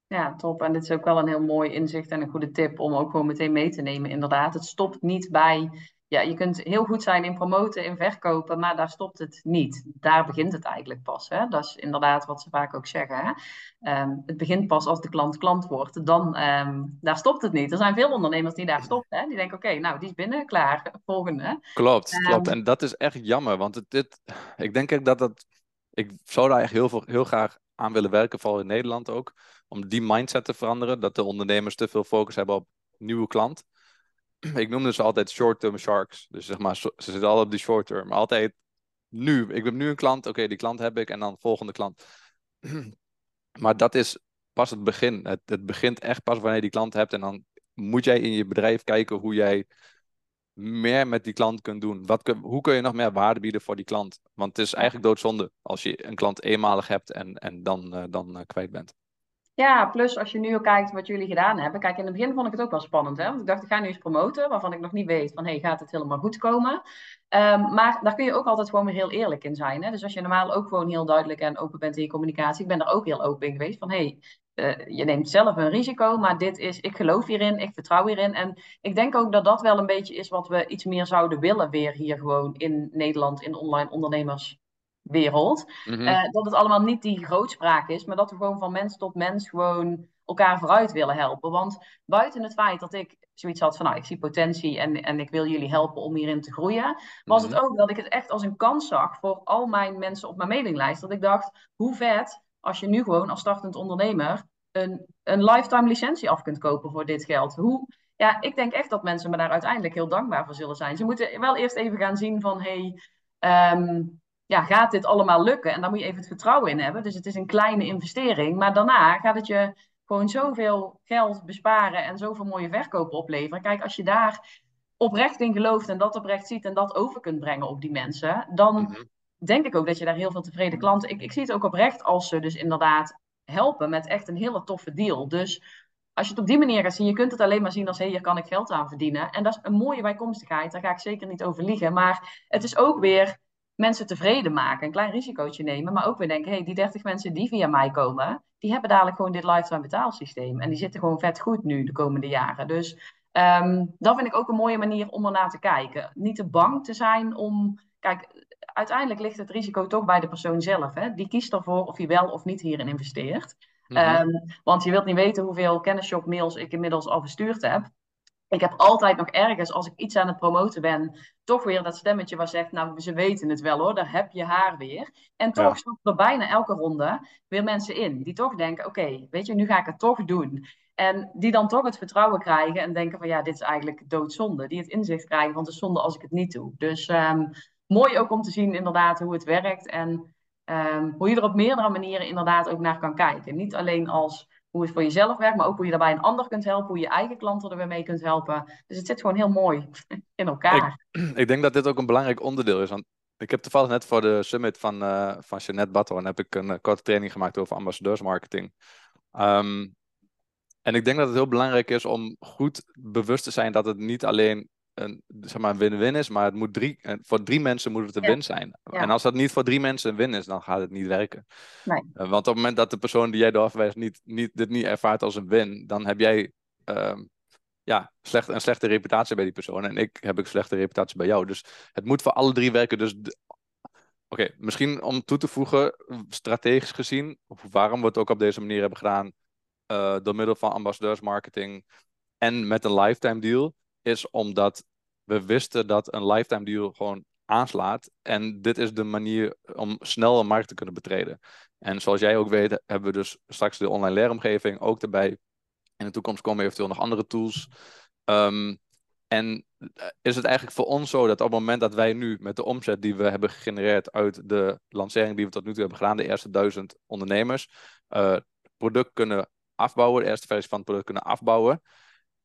Ja, 0.10 0.36
top. 0.36 0.62
En 0.62 0.74
dit 0.74 0.84
is 0.84 0.92
ook 0.92 1.06
wel 1.06 1.18
een 1.18 1.28
heel 1.28 1.42
mooi 1.42 1.72
inzicht 1.72 2.12
en 2.12 2.22
een 2.22 2.30
goede 2.30 2.52
tip 2.52 2.80
om 2.80 2.94
ook 2.94 3.12
gewoon 3.12 3.26
meteen 3.26 3.52
mee 3.52 3.70
te 3.70 3.82
nemen. 3.82 4.10
Inderdaad, 4.10 4.54
het 4.54 4.66
stopt 4.66 5.02
niet 5.02 5.30
bij 5.32 5.70
ja, 6.10 6.22
je 6.22 6.34
kunt 6.34 6.64
heel 6.64 6.84
goed 6.84 7.04
zijn 7.04 7.24
in 7.24 7.34
promoten, 7.34 7.86
in 7.86 7.98
verkopen, 7.98 8.60
maar 8.60 8.76
daar 8.76 8.90
stopt 8.90 9.20
het 9.20 9.40
niet. 9.44 9.84
Daar 9.94 10.26
begint 10.26 10.52
het 10.52 10.64
eigenlijk 10.64 11.04
pas. 11.04 11.30
Hè? 11.30 11.48
Dat 11.48 11.66
is 11.66 11.76
inderdaad 11.76 12.26
wat 12.26 12.42
ze 12.42 12.50
vaak 12.50 12.76
ook 12.76 12.88
zeggen. 12.88 13.16
Hè? 13.18 13.32
Ehm, 13.80 14.16
het 14.26 14.38
begint 14.38 14.68
pas 14.68 14.86
als 14.86 15.02
de 15.02 15.10
klant 15.10 15.38
klant 15.38 15.66
wordt. 15.66 16.06
Dan, 16.06 16.40
um, 16.40 16.98
daar 17.02 17.18
stopt 17.18 17.42
het 17.42 17.52
niet. 17.52 17.72
Er 17.72 17.78
zijn 17.78 17.94
veel 17.94 18.12
ondernemers 18.12 18.56
die 18.56 18.66
daar 18.66 18.84
stoppen. 18.84 19.18
Hè? 19.18 19.28
Die 19.28 19.36
denken, 19.36 19.58
oké, 19.58 19.74
nou, 19.74 20.00
die 20.00 20.10
is 20.10 20.16
binnen, 20.16 20.46
klaar, 20.46 20.94
volgende. 21.06 21.60
Klopt, 21.74 22.14
um, 22.14 22.24
klopt. 22.24 22.48
En 22.48 22.64
dat 22.64 22.82
is 22.82 22.96
echt 22.96 23.20
jammer, 23.22 23.58
want 23.58 23.76
het, 23.76 23.86
dit, 23.88 24.22
ik 24.58 24.74
denk 24.74 25.06
dat 25.06 25.18
dat... 25.18 25.46
Ik 25.90 26.12
zou 26.24 26.50
daar 26.50 26.62
echt 26.62 26.72
heel, 26.72 26.90
veel, 26.90 27.04
heel 27.06 27.24
graag 27.24 27.58
aan 27.80 27.94
willen 27.94 28.10
werken, 28.10 28.40
vooral 28.40 28.60
in 28.60 28.68
Nederland 28.68 29.10
ook. 29.10 29.34
Om 29.68 29.88
die 29.88 30.02
mindset 30.02 30.46
te 30.46 30.54
veranderen, 30.54 31.00
dat 31.00 31.16
de 31.16 31.24
ondernemers 31.24 31.76
te 31.76 31.88
veel 31.88 32.04
focus 32.04 32.36
hebben 32.36 32.56
op 32.56 32.68
nieuwe 32.98 33.28
klant 33.28 33.64
ik 34.40 34.70
noemde 34.70 34.94
ze 34.94 35.04
altijd 35.04 35.30
short-term 35.30 35.78
sharks. 35.78 36.28
Dus 36.30 36.46
zeg 36.46 36.58
maar, 36.58 36.76
ze 36.76 36.92
zitten 36.98 37.28
al 37.30 37.40
op 37.40 37.52
die 37.52 37.60
short-term. 37.60 38.12
Altijd 38.12 38.54
nu. 39.08 39.54
Ik 39.54 39.64
heb 39.64 39.74
nu 39.74 39.90
een 39.90 39.96
klant, 39.96 40.26
oké, 40.26 40.48
die 40.48 40.58
klant 40.58 40.80
heb 40.80 40.98
ik 40.98 41.10
en 41.10 41.20
dan 41.20 41.38
volgende 41.40 41.72
klant. 41.72 42.06
maar 43.62 43.78
dat 43.78 43.96
is 43.96 44.18
pas 44.54 44.70
het 44.70 44.84
begin. 44.84 45.26
Het, 45.28 45.42
het 45.46 45.66
begint 45.66 46.00
echt 46.00 46.24
pas 46.24 46.36
wanneer 46.36 46.56
je 46.56 46.62
die 46.62 46.70
klant 46.70 46.94
hebt 46.94 47.14
en 47.14 47.22
dan 47.22 47.46
moet 47.74 48.06
jij 48.06 48.20
in 48.20 48.32
je 48.32 48.46
bedrijf 48.46 48.84
kijken 48.84 49.16
hoe 49.16 49.34
jij 49.34 49.66
meer 50.60 51.08
met 51.08 51.24
die 51.24 51.34
klant 51.34 51.62
kunt 51.62 51.82
doen. 51.82 52.06
Wat 52.06 52.24
kun, 52.24 52.38
hoe 52.38 52.62
kun 52.62 52.74
je 52.74 52.82
nog 52.82 52.94
meer 52.94 53.12
waarde 53.12 53.40
bieden 53.40 53.62
voor 53.62 53.76
die 53.76 53.86
klant? 53.86 54.20
Want 54.34 54.58
het 54.58 54.66
is 54.66 54.74
eigenlijk 54.74 55.06
doodzonde 55.06 55.52
als 55.62 55.84
je 55.84 56.08
een 56.08 56.16
klant 56.16 56.44
eenmalig 56.44 56.88
hebt 56.88 57.12
en, 57.12 57.36
en 57.36 57.64
dan, 57.64 57.98
uh, 57.98 58.04
dan 58.10 58.38
uh, 58.38 58.44
kwijt 58.46 58.72
bent. 58.72 58.94
Ja, 59.60 59.86
plus 59.86 60.18
als 60.18 60.32
je 60.32 60.40
nu 60.40 60.56
ook 60.56 60.64
kijkt 60.64 60.92
wat 60.92 61.08
jullie 61.08 61.28
gedaan 61.28 61.60
hebben. 61.60 61.80
Kijk, 61.80 61.98
in 61.98 62.06
het 62.06 62.14
begin 62.14 62.34
vond 62.34 62.46
ik 62.46 62.52
het 62.52 62.62
ook 62.62 62.72
wel 62.72 62.80
spannend. 62.80 63.18
Hè? 63.18 63.24
Want 63.24 63.40
ik 63.40 63.46
dacht, 63.46 63.64
ik 63.64 63.68
ga 63.68 63.80
nu 63.80 63.88
eens 63.88 63.98
promoten, 63.98 64.50
waarvan 64.50 64.74
ik 64.74 64.80
nog 64.80 64.92
niet 64.92 65.06
weet 65.06 65.32
van, 65.34 65.46
hey, 65.46 65.60
gaat 65.60 65.80
het 65.80 65.92
helemaal 65.92 66.18
goed 66.18 66.38
komen? 66.38 66.82
Um, 67.30 67.74
maar 67.74 68.00
daar 68.04 68.16
kun 68.16 68.26
je 68.26 68.34
ook 68.34 68.46
altijd 68.46 68.70
gewoon 68.70 68.86
weer 68.86 68.94
heel 68.94 69.12
eerlijk 69.12 69.44
in 69.44 69.56
zijn. 69.56 69.84
Hè? 69.84 69.92
Dus 69.92 70.04
als 70.04 70.14
je 70.14 70.22
normaal 70.22 70.54
ook 70.54 70.68
gewoon 70.68 70.90
heel 70.90 71.06
duidelijk 71.06 71.40
en 71.40 71.58
open 71.58 71.80
bent 71.80 71.98
in 71.98 72.04
je 72.04 72.10
communicatie. 72.10 72.62
Ik 72.62 72.68
ben 72.68 72.80
er 72.80 72.94
ook 72.94 73.06
heel 73.06 73.24
open 73.24 73.48
in 73.48 73.54
geweest 73.54 73.80
van, 73.80 73.92
hey, 73.92 74.20
uh, 74.56 74.98
je 74.98 75.06
neemt 75.06 75.30
zelf 75.30 75.58
een 75.58 75.70
risico, 75.70 76.18
maar 76.18 76.38
dit 76.38 76.58
is, 76.58 76.80
ik 76.80 76.96
geloof 76.96 77.26
hierin, 77.26 77.58
ik 77.58 77.74
vertrouw 77.74 78.06
hierin. 78.06 78.34
En 78.34 78.62
ik 78.82 78.96
denk 78.96 79.16
ook 79.16 79.32
dat 79.32 79.46
dat 79.46 79.62
wel 79.62 79.78
een 79.78 79.86
beetje 79.86 80.16
is 80.16 80.30
wat 80.30 80.48
we 80.48 80.68
iets 80.68 80.86
meer 80.86 81.06
zouden 81.06 81.40
willen 81.40 81.70
weer 81.70 81.92
hier 81.92 82.18
gewoon 82.18 82.54
in 82.54 82.90
Nederland, 82.92 83.42
in 83.42 83.56
online 83.56 83.90
ondernemers 83.90 84.60
wereld. 85.10 85.72
Mm 85.86 86.32
dat 86.32 86.46
het 86.46 86.54
allemaal 86.54 86.82
niet 86.82 87.02
die 87.02 87.26
grootspraak 87.26 87.90
is, 87.90 88.06
maar 88.06 88.16
dat 88.16 88.30
we 88.30 88.38
gewoon 88.38 88.60
van 88.60 88.72
mens 88.72 88.98
tot 88.98 89.16
mens 89.16 89.50
gewoon 89.50 90.08
elkaar 90.26 90.60
vooruit 90.60 90.92
willen 90.92 91.16
helpen. 91.16 91.52
Want 91.52 91.78
buiten 92.06 92.44
het 92.44 92.54
feit 92.54 92.80
dat 92.80 92.94
ik 92.94 93.18
zoiets 93.34 93.60
had 93.60 93.78
van, 93.78 93.86
nou, 93.86 93.98
ik 93.98 94.06
zie 94.06 94.20
potentie 94.20 94.80
en, 94.80 95.02
en 95.02 95.20
ik 95.20 95.30
wil 95.30 95.48
jullie 95.48 95.70
helpen 95.70 96.02
om 96.02 96.16
hierin 96.16 96.42
te 96.42 96.54
groeien, 96.54 97.02
was 97.24 97.42
het 97.42 97.52
mhm. 97.52 97.64
ook 97.64 97.78
dat 97.78 97.90
ik 97.90 97.98
het 97.98 98.08
echt 98.08 98.30
als 98.30 98.44
een 98.44 98.56
kans 98.56 98.88
zag 98.88 99.20
voor 99.20 99.42
al 99.44 99.66
mijn 99.66 99.98
mensen 99.98 100.30
op 100.30 100.38
mijn 100.38 100.50
mailinglijst. 100.50 101.02
Dat 101.02 101.12
ik 101.12 101.22
dacht, 101.22 101.70
hoe 101.76 101.96
vet 101.96 102.42
als 102.60 102.80
je 102.80 102.88
nu 102.88 103.04
gewoon 103.04 103.30
als 103.30 103.40
startend 103.40 103.76
ondernemer 103.76 104.44
een, 104.72 105.06
een 105.24 105.44
lifetime 105.44 105.88
licentie 105.88 106.30
af 106.30 106.42
kunt 106.42 106.58
kopen 106.58 106.92
voor 106.92 107.06
dit 107.06 107.26
geld. 107.26 107.56
Hoe, 107.56 107.88
ja, 108.16 108.42
ik 108.42 108.56
denk 108.56 108.74
echt 108.74 108.90
dat 108.90 109.04
mensen 109.04 109.30
me 109.30 109.38
daar 109.38 109.50
uiteindelijk 109.50 109.94
heel 109.94 110.08
dankbaar 110.08 110.46
voor 110.46 110.56
zullen 110.56 110.76
zijn. 110.76 110.98
Ze 110.98 111.04
moeten 111.04 111.40
wel 111.40 111.58
eerst 111.58 111.76
even 111.76 111.98
gaan 111.98 112.18
zien 112.18 112.42
van, 112.42 112.62
hey, 112.62 113.02
um, 113.74 114.22
ja, 114.50 114.64
gaat 114.64 114.92
dit 114.92 115.06
allemaal 115.06 115.44
lukken? 115.44 115.74
En 115.74 115.82
daar 115.82 115.90
moet 115.90 116.00
je 116.00 116.06
even 116.06 116.18
het 116.18 116.28
vertrouwen 116.28 116.72
in 116.72 116.80
hebben. 116.80 117.04
Dus 117.04 117.16
het 117.16 117.26
is 117.26 117.36
een 117.36 117.46
kleine 117.46 117.86
investering. 117.86 118.58
Maar 118.58 118.74
daarna 118.74 119.20
gaat 119.20 119.36
het 119.36 119.48
je 119.48 119.74
gewoon 120.06 120.30
zoveel 120.30 121.00
geld 121.04 121.46
besparen 121.46 122.04
en 122.04 122.18
zoveel 122.18 122.46
mooie 122.46 122.70
verkopen 122.70 123.18
opleveren. 123.18 123.62
Kijk, 123.62 123.84
als 123.84 123.96
je 123.96 124.04
daar 124.04 124.62
oprecht 124.98 125.40
in 125.40 125.54
gelooft 125.54 125.90
en 125.90 125.98
dat 125.98 126.16
oprecht 126.16 126.48
ziet 126.48 126.66
en 126.66 126.74
dat 126.74 126.96
over 126.96 127.22
kunt 127.22 127.40
brengen 127.40 127.68
op 127.68 127.82
die 127.82 127.92
mensen, 127.92 128.48
dan 128.54 128.82
mhm. 128.82 129.04
denk 129.38 129.66
ik 129.66 129.76
ook 129.76 129.86
dat 129.86 129.98
je 129.98 130.06
daar 130.06 130.16
heel 130.16 130.32
veel 130.32 130.42
tevreden 130.42 130.80
klanten. 130.80 131.10
Ik, 131.10 131.22
ik 131.22 131.32
zie 131.32 131.42
het 131.42 131.52
ook 131.52 131.64
oprecht 131.64 132.04
als 132.04 132.28
ze 132.28 132.40
dus 132.40 132.56
inderdaad 132.56 133.20
helpen 133.44 133.90
met 133.90 134.08
echt 134.08 134.28
een 134.28 134.38
hele 134.38 134.64
toffe 134.64 134.94
deal. 134.94 135.28
Dus 135.28 135.64
als 136.14 136.28
je 136.28 136.34
het 136.34 136.42
op 136.42 136.48
die 136.48 136.58
manier 136.58 136.82
gaat 136.82 136.94
zien, 136.94 137.08
je 137.08 137.14
kunt 137.14 137.32
het 137.32 137.42
alleen 137.42 137.62
maar 137.62 137.72
zien 137.72 137.88
als 137.88 137.98
hé, 137.98 138.04
hey, 138.04 138.14
hier 138.14 138.22
kan 138.22 138.38
ik 138.38 138.46
geld 138.46 138.72
aan 138.72 138.88
verdienen. 138.88 139.30
En 139.30 139.44
dat 139.44 139.54
is 139.54 139.60
een 139.62 139.74
mooie 139.74 140.02
bijkomstigheid, 140.02 140.72
daar 140.72 140.82
ga 140.82 140.92
ik 140.92 141.00
zeker 141.00 141.28
niet 141.28 141.44
over 141.44 141.64
liegen. 141.64 141.94
Maar 141.94 142.46
het 142.48 142.64
is 142.64 142.78
ook 142.78 143.00
weer 143.00 143.38
mensen 143.80 144.08
tevreden 144.08 144.54
maken, 144.54 144.86
een 144.86 144.92
klein 144.92 145.12
risicootje 145.12 145.64
nemen, 145.64 145.94
maar 145.94 146.08
ook 146.08 146.18
weer 146.18 146.28
denken, 146.28 146.52
hey, 146.52 146.64
die 146.64 146.76
30 146.76 147.04
mensen 147.04 147.34
die 147.34 147.48
via 147.48 147.68
mij 147.68 147.92
komen, 147.92 148.44
die 148.58 148.72
hebben 148.72 148.90
dadelijk 148.90 149.16
gewoon 149.16 149.32
dit 149.32 149.44
lifetime 149.44 149.82
betaalsysteem. 149.82 150.60
En 150.60 150.70
die 150.70 150.78
zitten 150.78 151.00
gewoon 151.00 151.20
vet 151.20 151.40
goed 151.40 151.64
nu 151.64 151.84
de 151.84 151.92
komende 151.92 152.28
jaren. 152.28 152.68
Dus 152.68 153.18
um, 153.32 153.96
dat 153.98 154.16
vind 154.16 154.28
ik 154.28 154.36
ook 154.36 154.50
een 154.50 154.56
mooie 154.56 154.78
manier 154.78 155.10
om 155.10 155.26
er 155.26 155.32
naar 155.32 155.50
te 155.50 155.60
kijken. 155.60 156.12
Niet 156.14 156.36
te 156.36 156.50
bang 156.50 156.84
te 156.86 156.94
zijn 156.94 157.36
om, 157.36 157.80
kijk, 158.00 158.48
uiteindelijk 158.60 159.20
ligt 159.20 159.38
het 159.38 159.50
risico 159.50 159.88
toch 159.88 160.06
bij 160.06 160.20
de 160.20 160.28
persoon 160.28 160.62
zelf. 160.62 160.94
Hè? 160.94 161.14
Die 161.14 161.28
kiest 161.28 161.54
ervoor 161.54 161.84
of 161.86 161.98
hij 161.98 162.08
wel 162.08 162.28
of 162.28 162.46
niet 162.46 162.62
hierin 162.62 162.88
investeert. 162.88 163.56
Mm 163.88 163.98
-hmm. 163.98 164.28
um, 164.28 164.42
want 164.64 164.84
je 164.84 164.92
wilt 164.92 165.06
niet 165.06 165.16
weten 165.16 165.44
hoeveel 165.44 165.80
kennisshop 165.80 166.26
mails 166.26 166.56
ik 166.56 166.72
inmiddels 166.72 167.08
al 167.08 167.22
verstuurd 167.22 167.62
heb 167.62 167.90
ik 168.50 168.62
heb 168.62 168.74
altijd 168.78 169.18
nog 169.18 169.28
ergens, 169.28 169.74
als 169.74 169.88
ik 169.88 169.94
iets 169.96 170.16
aan 170.16 170.28
het 170.28 170.38
promoten 170.38 170.82
ben, 170.82 171.18
toch 171.44 171.64
weer 171.64 171.84
dat 171.84 171.98
stemmetje 171.98 172.36
waar 172.36 172.48
zegt, 172.48 172.72
nou, 172.72 173.00
ze 173.00 173.14
weten 173.14 173.50
het 173.50 173.62
wel 173.62 173.80
hoor, 173.80 173.96
daar 173.96 174.12
heb 174.12 174.32
je 174.32 174.44
haar 174.44 174.78
weer. 174.78 175.10
En 175.36 175.52
toch 175.52 175.78
ja. 175.78 175.98
er 176.04 176.16
bijna 176.16 176.50
elke 176.50 176.74
ronde 176.74 177.28
weer 177.48 177.64
mensen 177.64 177.96
in, 177.96 178.24
die 178.24 178.34
toch 178.34 178.56
denken, 178.56 178.86
oké, 178.86 179.28
weet 179.30 179.46
je, 179.46 179.56
nu 179.56 179.66
ga 179.66 179.80
ik 179.80 179.86
het 179.86 180.00
toch 180.00 180.26
doen. 180.26 180.66
En 180.96 181.32
die 181.34 181.52
dan 181.52 181.68
toch 181.68 181.86
het 181.86 181.98
vertrouwen 181.98 182.40
krijgen 182.40 182.82
en 182.82 182.94
denken 182.94 183.18
van, 183.18 183.28
ja, 183.28 183.42
dit 183.42 183.54
is 183.54 183.62
eigenlijk 183.62 184.10
doodzonde. 184.10 184.68
Die 184.68 184.80
het 184.80 184.88
inzicht 184.88 185.26
krijgen 185.26 185.54
van, 185.54 185.64
het 185.64 185.72
is 185.72 185.80
zonde 185.80 186.02
als 186.02 186.16
ik 186.16 186.22
het 186.22 186.32
niet 186.32 186.52
doe. 186.52 186.74
Dus 186.78 187.10
um, 187.10 187.50
mooi 187.86 188.18
ook 188.18 188.32
om 188.32 188.42
te 188.42 188.52
zien 188.52 188.74
inderdaad 188.74 189.20
hoe 189.20 189.34
het 189.34 189.44
werkt 189.44 189.90
en 189.90 190.34
um, 190.66 191.16
hoe 191.18 191.30
je 191.30 191.36
er 191.36 191.44
op 191.44 191.56
meerdere 191.56 191.90
manieren 191.90 192.28
inderdaad 192.28 192.70
ook 192.70 192.80
naar 192.80 193.00
kan 193.00 193.16
kijken. 193.16 193.56
Niet 193.56 193.76
alleen 193.76 194.10
als 194.10 194.48
hoe 194.70 194.82
het 194.82 194.92
voor 194.92 195.04
jezelf 195.04 195.38
werkt, 195.38 195.58
maar 195.58 195.68
ook 195.68 195.76
hoe 195.76 195.86
je 195.86 195.92
daarbij 195.92 196.12
een 196.12 196.20
ander 196.20 196.48
kunt 196.48 196.64
helpen, 196.64 196.88
hoe 196.88 197.00
je 197.00 197.08
eigen 197.08 197.38
klanten 197.38 197.70
er 197.70 197.78
weer 197.78 197.88
mee 197.88 198.04
kunt 198.04 198.22
helpen. 198.22 198.64
Dus 198.88 198.98
het 198.98 199.08
zit 199.08 199.22
gewoon 199.22 199.36
heel 199.36 199.50
mooi 199.50 199.90
in 200.36 200.48
elkaar. 200.48 201.06
Ik, 201.12 201.38
ik 201.42 201.48
denk 201.48 201.62
dat 201.62 201.74
dit 201.74 201.88
ook 201.88 201.98
een 201.98 202.06
belangrijk 202.06 202.42
onderdeel 202.42 202.82
is. 202.82 202.90
Want 202.90 203.06
ik 203.38 203.52
heb 203.52 203.62
toevallig 203.62 203.90
net 203.90 204.06
voor 204.06 204.22
de 204.22 204.44
summit 204.44 204.78
van, 204.78 205.04
uh, 205.04 205.36
van 205.40 205.58
Jeanette 205.58 205.92
Batton 205.92 206.26
heb 206.26 206.40
ik 206.40 206.56
een 206.56 206.70
uh, 206.70 206.76
korte 206.82 207.02
training 207.02 207.32
gemaakt 207.32 207.58
over 207.58 207.76
ambassadeursmarketing. 207.76 208.74
Um, 209.40 209.96
en 210.82 210.96
ik 210.96 211.06
denk 211.06 211.18
dat 211.18 211.28
het 211.28 211.36
heel 211.36 211.48
belangrijk 211.48 211.90
is 211.92 212.06
om 212.06 212.36
goed 212.40 212.84
bewust 213.00 213.44
te 213.44 213.52
zijn 213.52 213.72
dat 213.72 213.86
het 213.86 213.98
niet 213.98 214.26
alleen 214.26 214.70
een 215.00 215.24
zeg 215.42 215.62
maar, 215.62 215.78
win-win 215.78 216.16
is, 216.16 216.30
maar 216.30 216.46
het 216.46 216.54
moet 216.54 216.74
drie, 216.74 216.98
eh, 217.02 217.14
voor 217.22 217.44
drie 217.44 217.60
mensen 217.60 217.92
moet 217.92 218.06
het 218.06 218.16
een 218.16 218.22
win 218.22 218.44
zijn. 218.44 218.80
En 218.84 219.10
als 219.10 219.22
dat 219.22 219.34
niet 219.34 219.52
voor 219.52 219.64
drie 219.64 219.80
mensen 219.80 220.10
een 220.10 220.16
win 220.16 220.34
is, 220.34 220.46
dan 220.46 220.62
gaat 220.62 220.80
het 220.80 220.92
niet 220.92 221.08
werken. 221.08 221.46
Nee. 221.84 222.04
Uh, 222.14 222.30
want 222.30 222.34
op 222.34 222.46
het 222.46 222.56
moment 222.56 222.76
dat 222.76 222.90
de 222.90 222.98
persoon 222.98 223.32
die 223.32 223.40
jij 223.40 223.52
doorverwijst 223.52 223.96
niet, 223.96 224.22
niet, 224.24 224.52
dit 224.54 224.70
niet 224.70 224.86
ervaart 224.86 225.24
als 225.24 225.36
een 225.36 225.48
win, 225.48 225.88
dan 225.88 226.06
heb 226.06 226.20
jij 226.20 226.52
uh, 226.86 227.18
ja, 227.84 228.12
slecht, 228.22 228.48
een 228.48 228.62
slechte 228.62 228.88
reputatie 228.88 229.36
bij 229.36 229.44
die 229.44 229.54
persoon. 229.54 229.86
En 229.86 229.98
ik 229.98 230.18
heb 230.20 230.38
een 230.38 230.46
slechte 230.46 230.76
reputatie 230.76 231.18
bij 231.18 231.28
jou. 231.28 231.46
Dus 231.46 231.64
het 231.92 232.06
moet 232.06 232.22
voor 232.22 232.32
alle 232.32 232.54
drie 232.54 232.72
werken. 232.72 232.98
Dus 232.98 233.16
Oké, 234.32 234.50
misschien 234.58 235.02
om 235.02 235.24
toe 235.24 235.38
te 235.38 235.48
voegen, 235.48 235.96
strategisch 236.30 236.92
gezien, 236.92 237.38
waarom 237.72 238.00
we 238.00 238.08
het 238.08 238.18
ook 238.18 238.30
op 238.30 238.40
deze 238.40 238.60
manier 238.60 238.80
hebben 238.80 238.98
gedaan, 238.98 239.32
uh, 239.92 240.18
door 240.24 240.36
middel 240.36 240.56
van 240.56 240.72
ambassadeursmarketing 240.72 241.86
en 242.38 242.68
met 242.68 242.86
een 242.86 242.94
lifetime 242.94 243.40
deal, 243.40 243.76
is 244.02 244.30
omdat 244.30 244.84
we 245.30 245.46
wisten 245.46 245.88
dat 245.88 246.14
een 246.14 246.26
lifetime 246.26 246.66
deal 246.66 246.92
gewoon 246.92 247.24
aanslaat. 247.46 248.10
En 248.22 248.62
dit 248.62 248.78
is 248.78 248.94
de 248.94 249.04
manier 249.04 249.56
om 249.74 249.98
snel 250.00 250.40
een 250.40 250.48
markt 250.48 250.68
te 250.68 250.74
kunnen 250.74 250.94
betreden. 250.94 251.40
En 251.80 252.02
zoals 252.02 252.20
jij 252.20 252.38
ook 252.38 252.50
weet, 252.50 252.82
hebben 252.86 253.12
we 253.12 253.18
dus 253.18 253.38
straks 253.48 253.78
de 253.78 253.90
online 253.90 254.14
leeromgeving 254.14 254.80
ook 254.80 255.02
erbij. 255.02 255.38
In 255.98 256.06
de 256.06 256.12
toekomst 256.12 256.42
komen 256.42 256.64
eventueel 256.64 256.88
nog 256.88 257.00
andere 257.00 257.28
tools. 257.28 257.68
Um, 258.26 258.80
en 259.28 259.66
eh, 259.78 260.08
is 260.22 260.36
het 260.36 260.46
eigenlijk 260.46 260.76
voor 260.76 260.86
ons 260.86 261.10
zo 261.10 261.28
dat 261.28 261.42
op 261.42 261.52
het 261.52 261.60
moment 261.60 261.82
dat 261.82 261.94
wij 261.94 262.14
nu 262.14 262.38
met 262.40 262.56
de 262.56 262.64
omzet 262.64 263.02
die 263.02 263.16
we 263.16 263.24
hebben 263.24 263.50
gegenereerd 263.50 264.12
uit 264.12 264.50
de 264.50 264.80
lancering 264.88 265.36
die 265.36 265.46
we 265.46 265.52
tot 265.52 265.64
nu 265.64 265.72
toe 265.72 265.80
hebben 265.80 265.98
gedaan, 265.98 266.18
de 266.18 266.28
eerste 266.28 266.50
duizend 266.50 266.96
ondernemers, 267.06 267.70
uh, 268.10 268.38
product 268.78 269.10
kunnen 269.14 269.50
afbouwen, 269.76 270.24
de 270.24 270.30
eerste 270.30 270.48
versie 270.48 270.70
van 270.70 270.78
het 270.78 270.88
product 270.88 271.06
kunnen 271.06 271.24
afbouwen. 271.24 271.82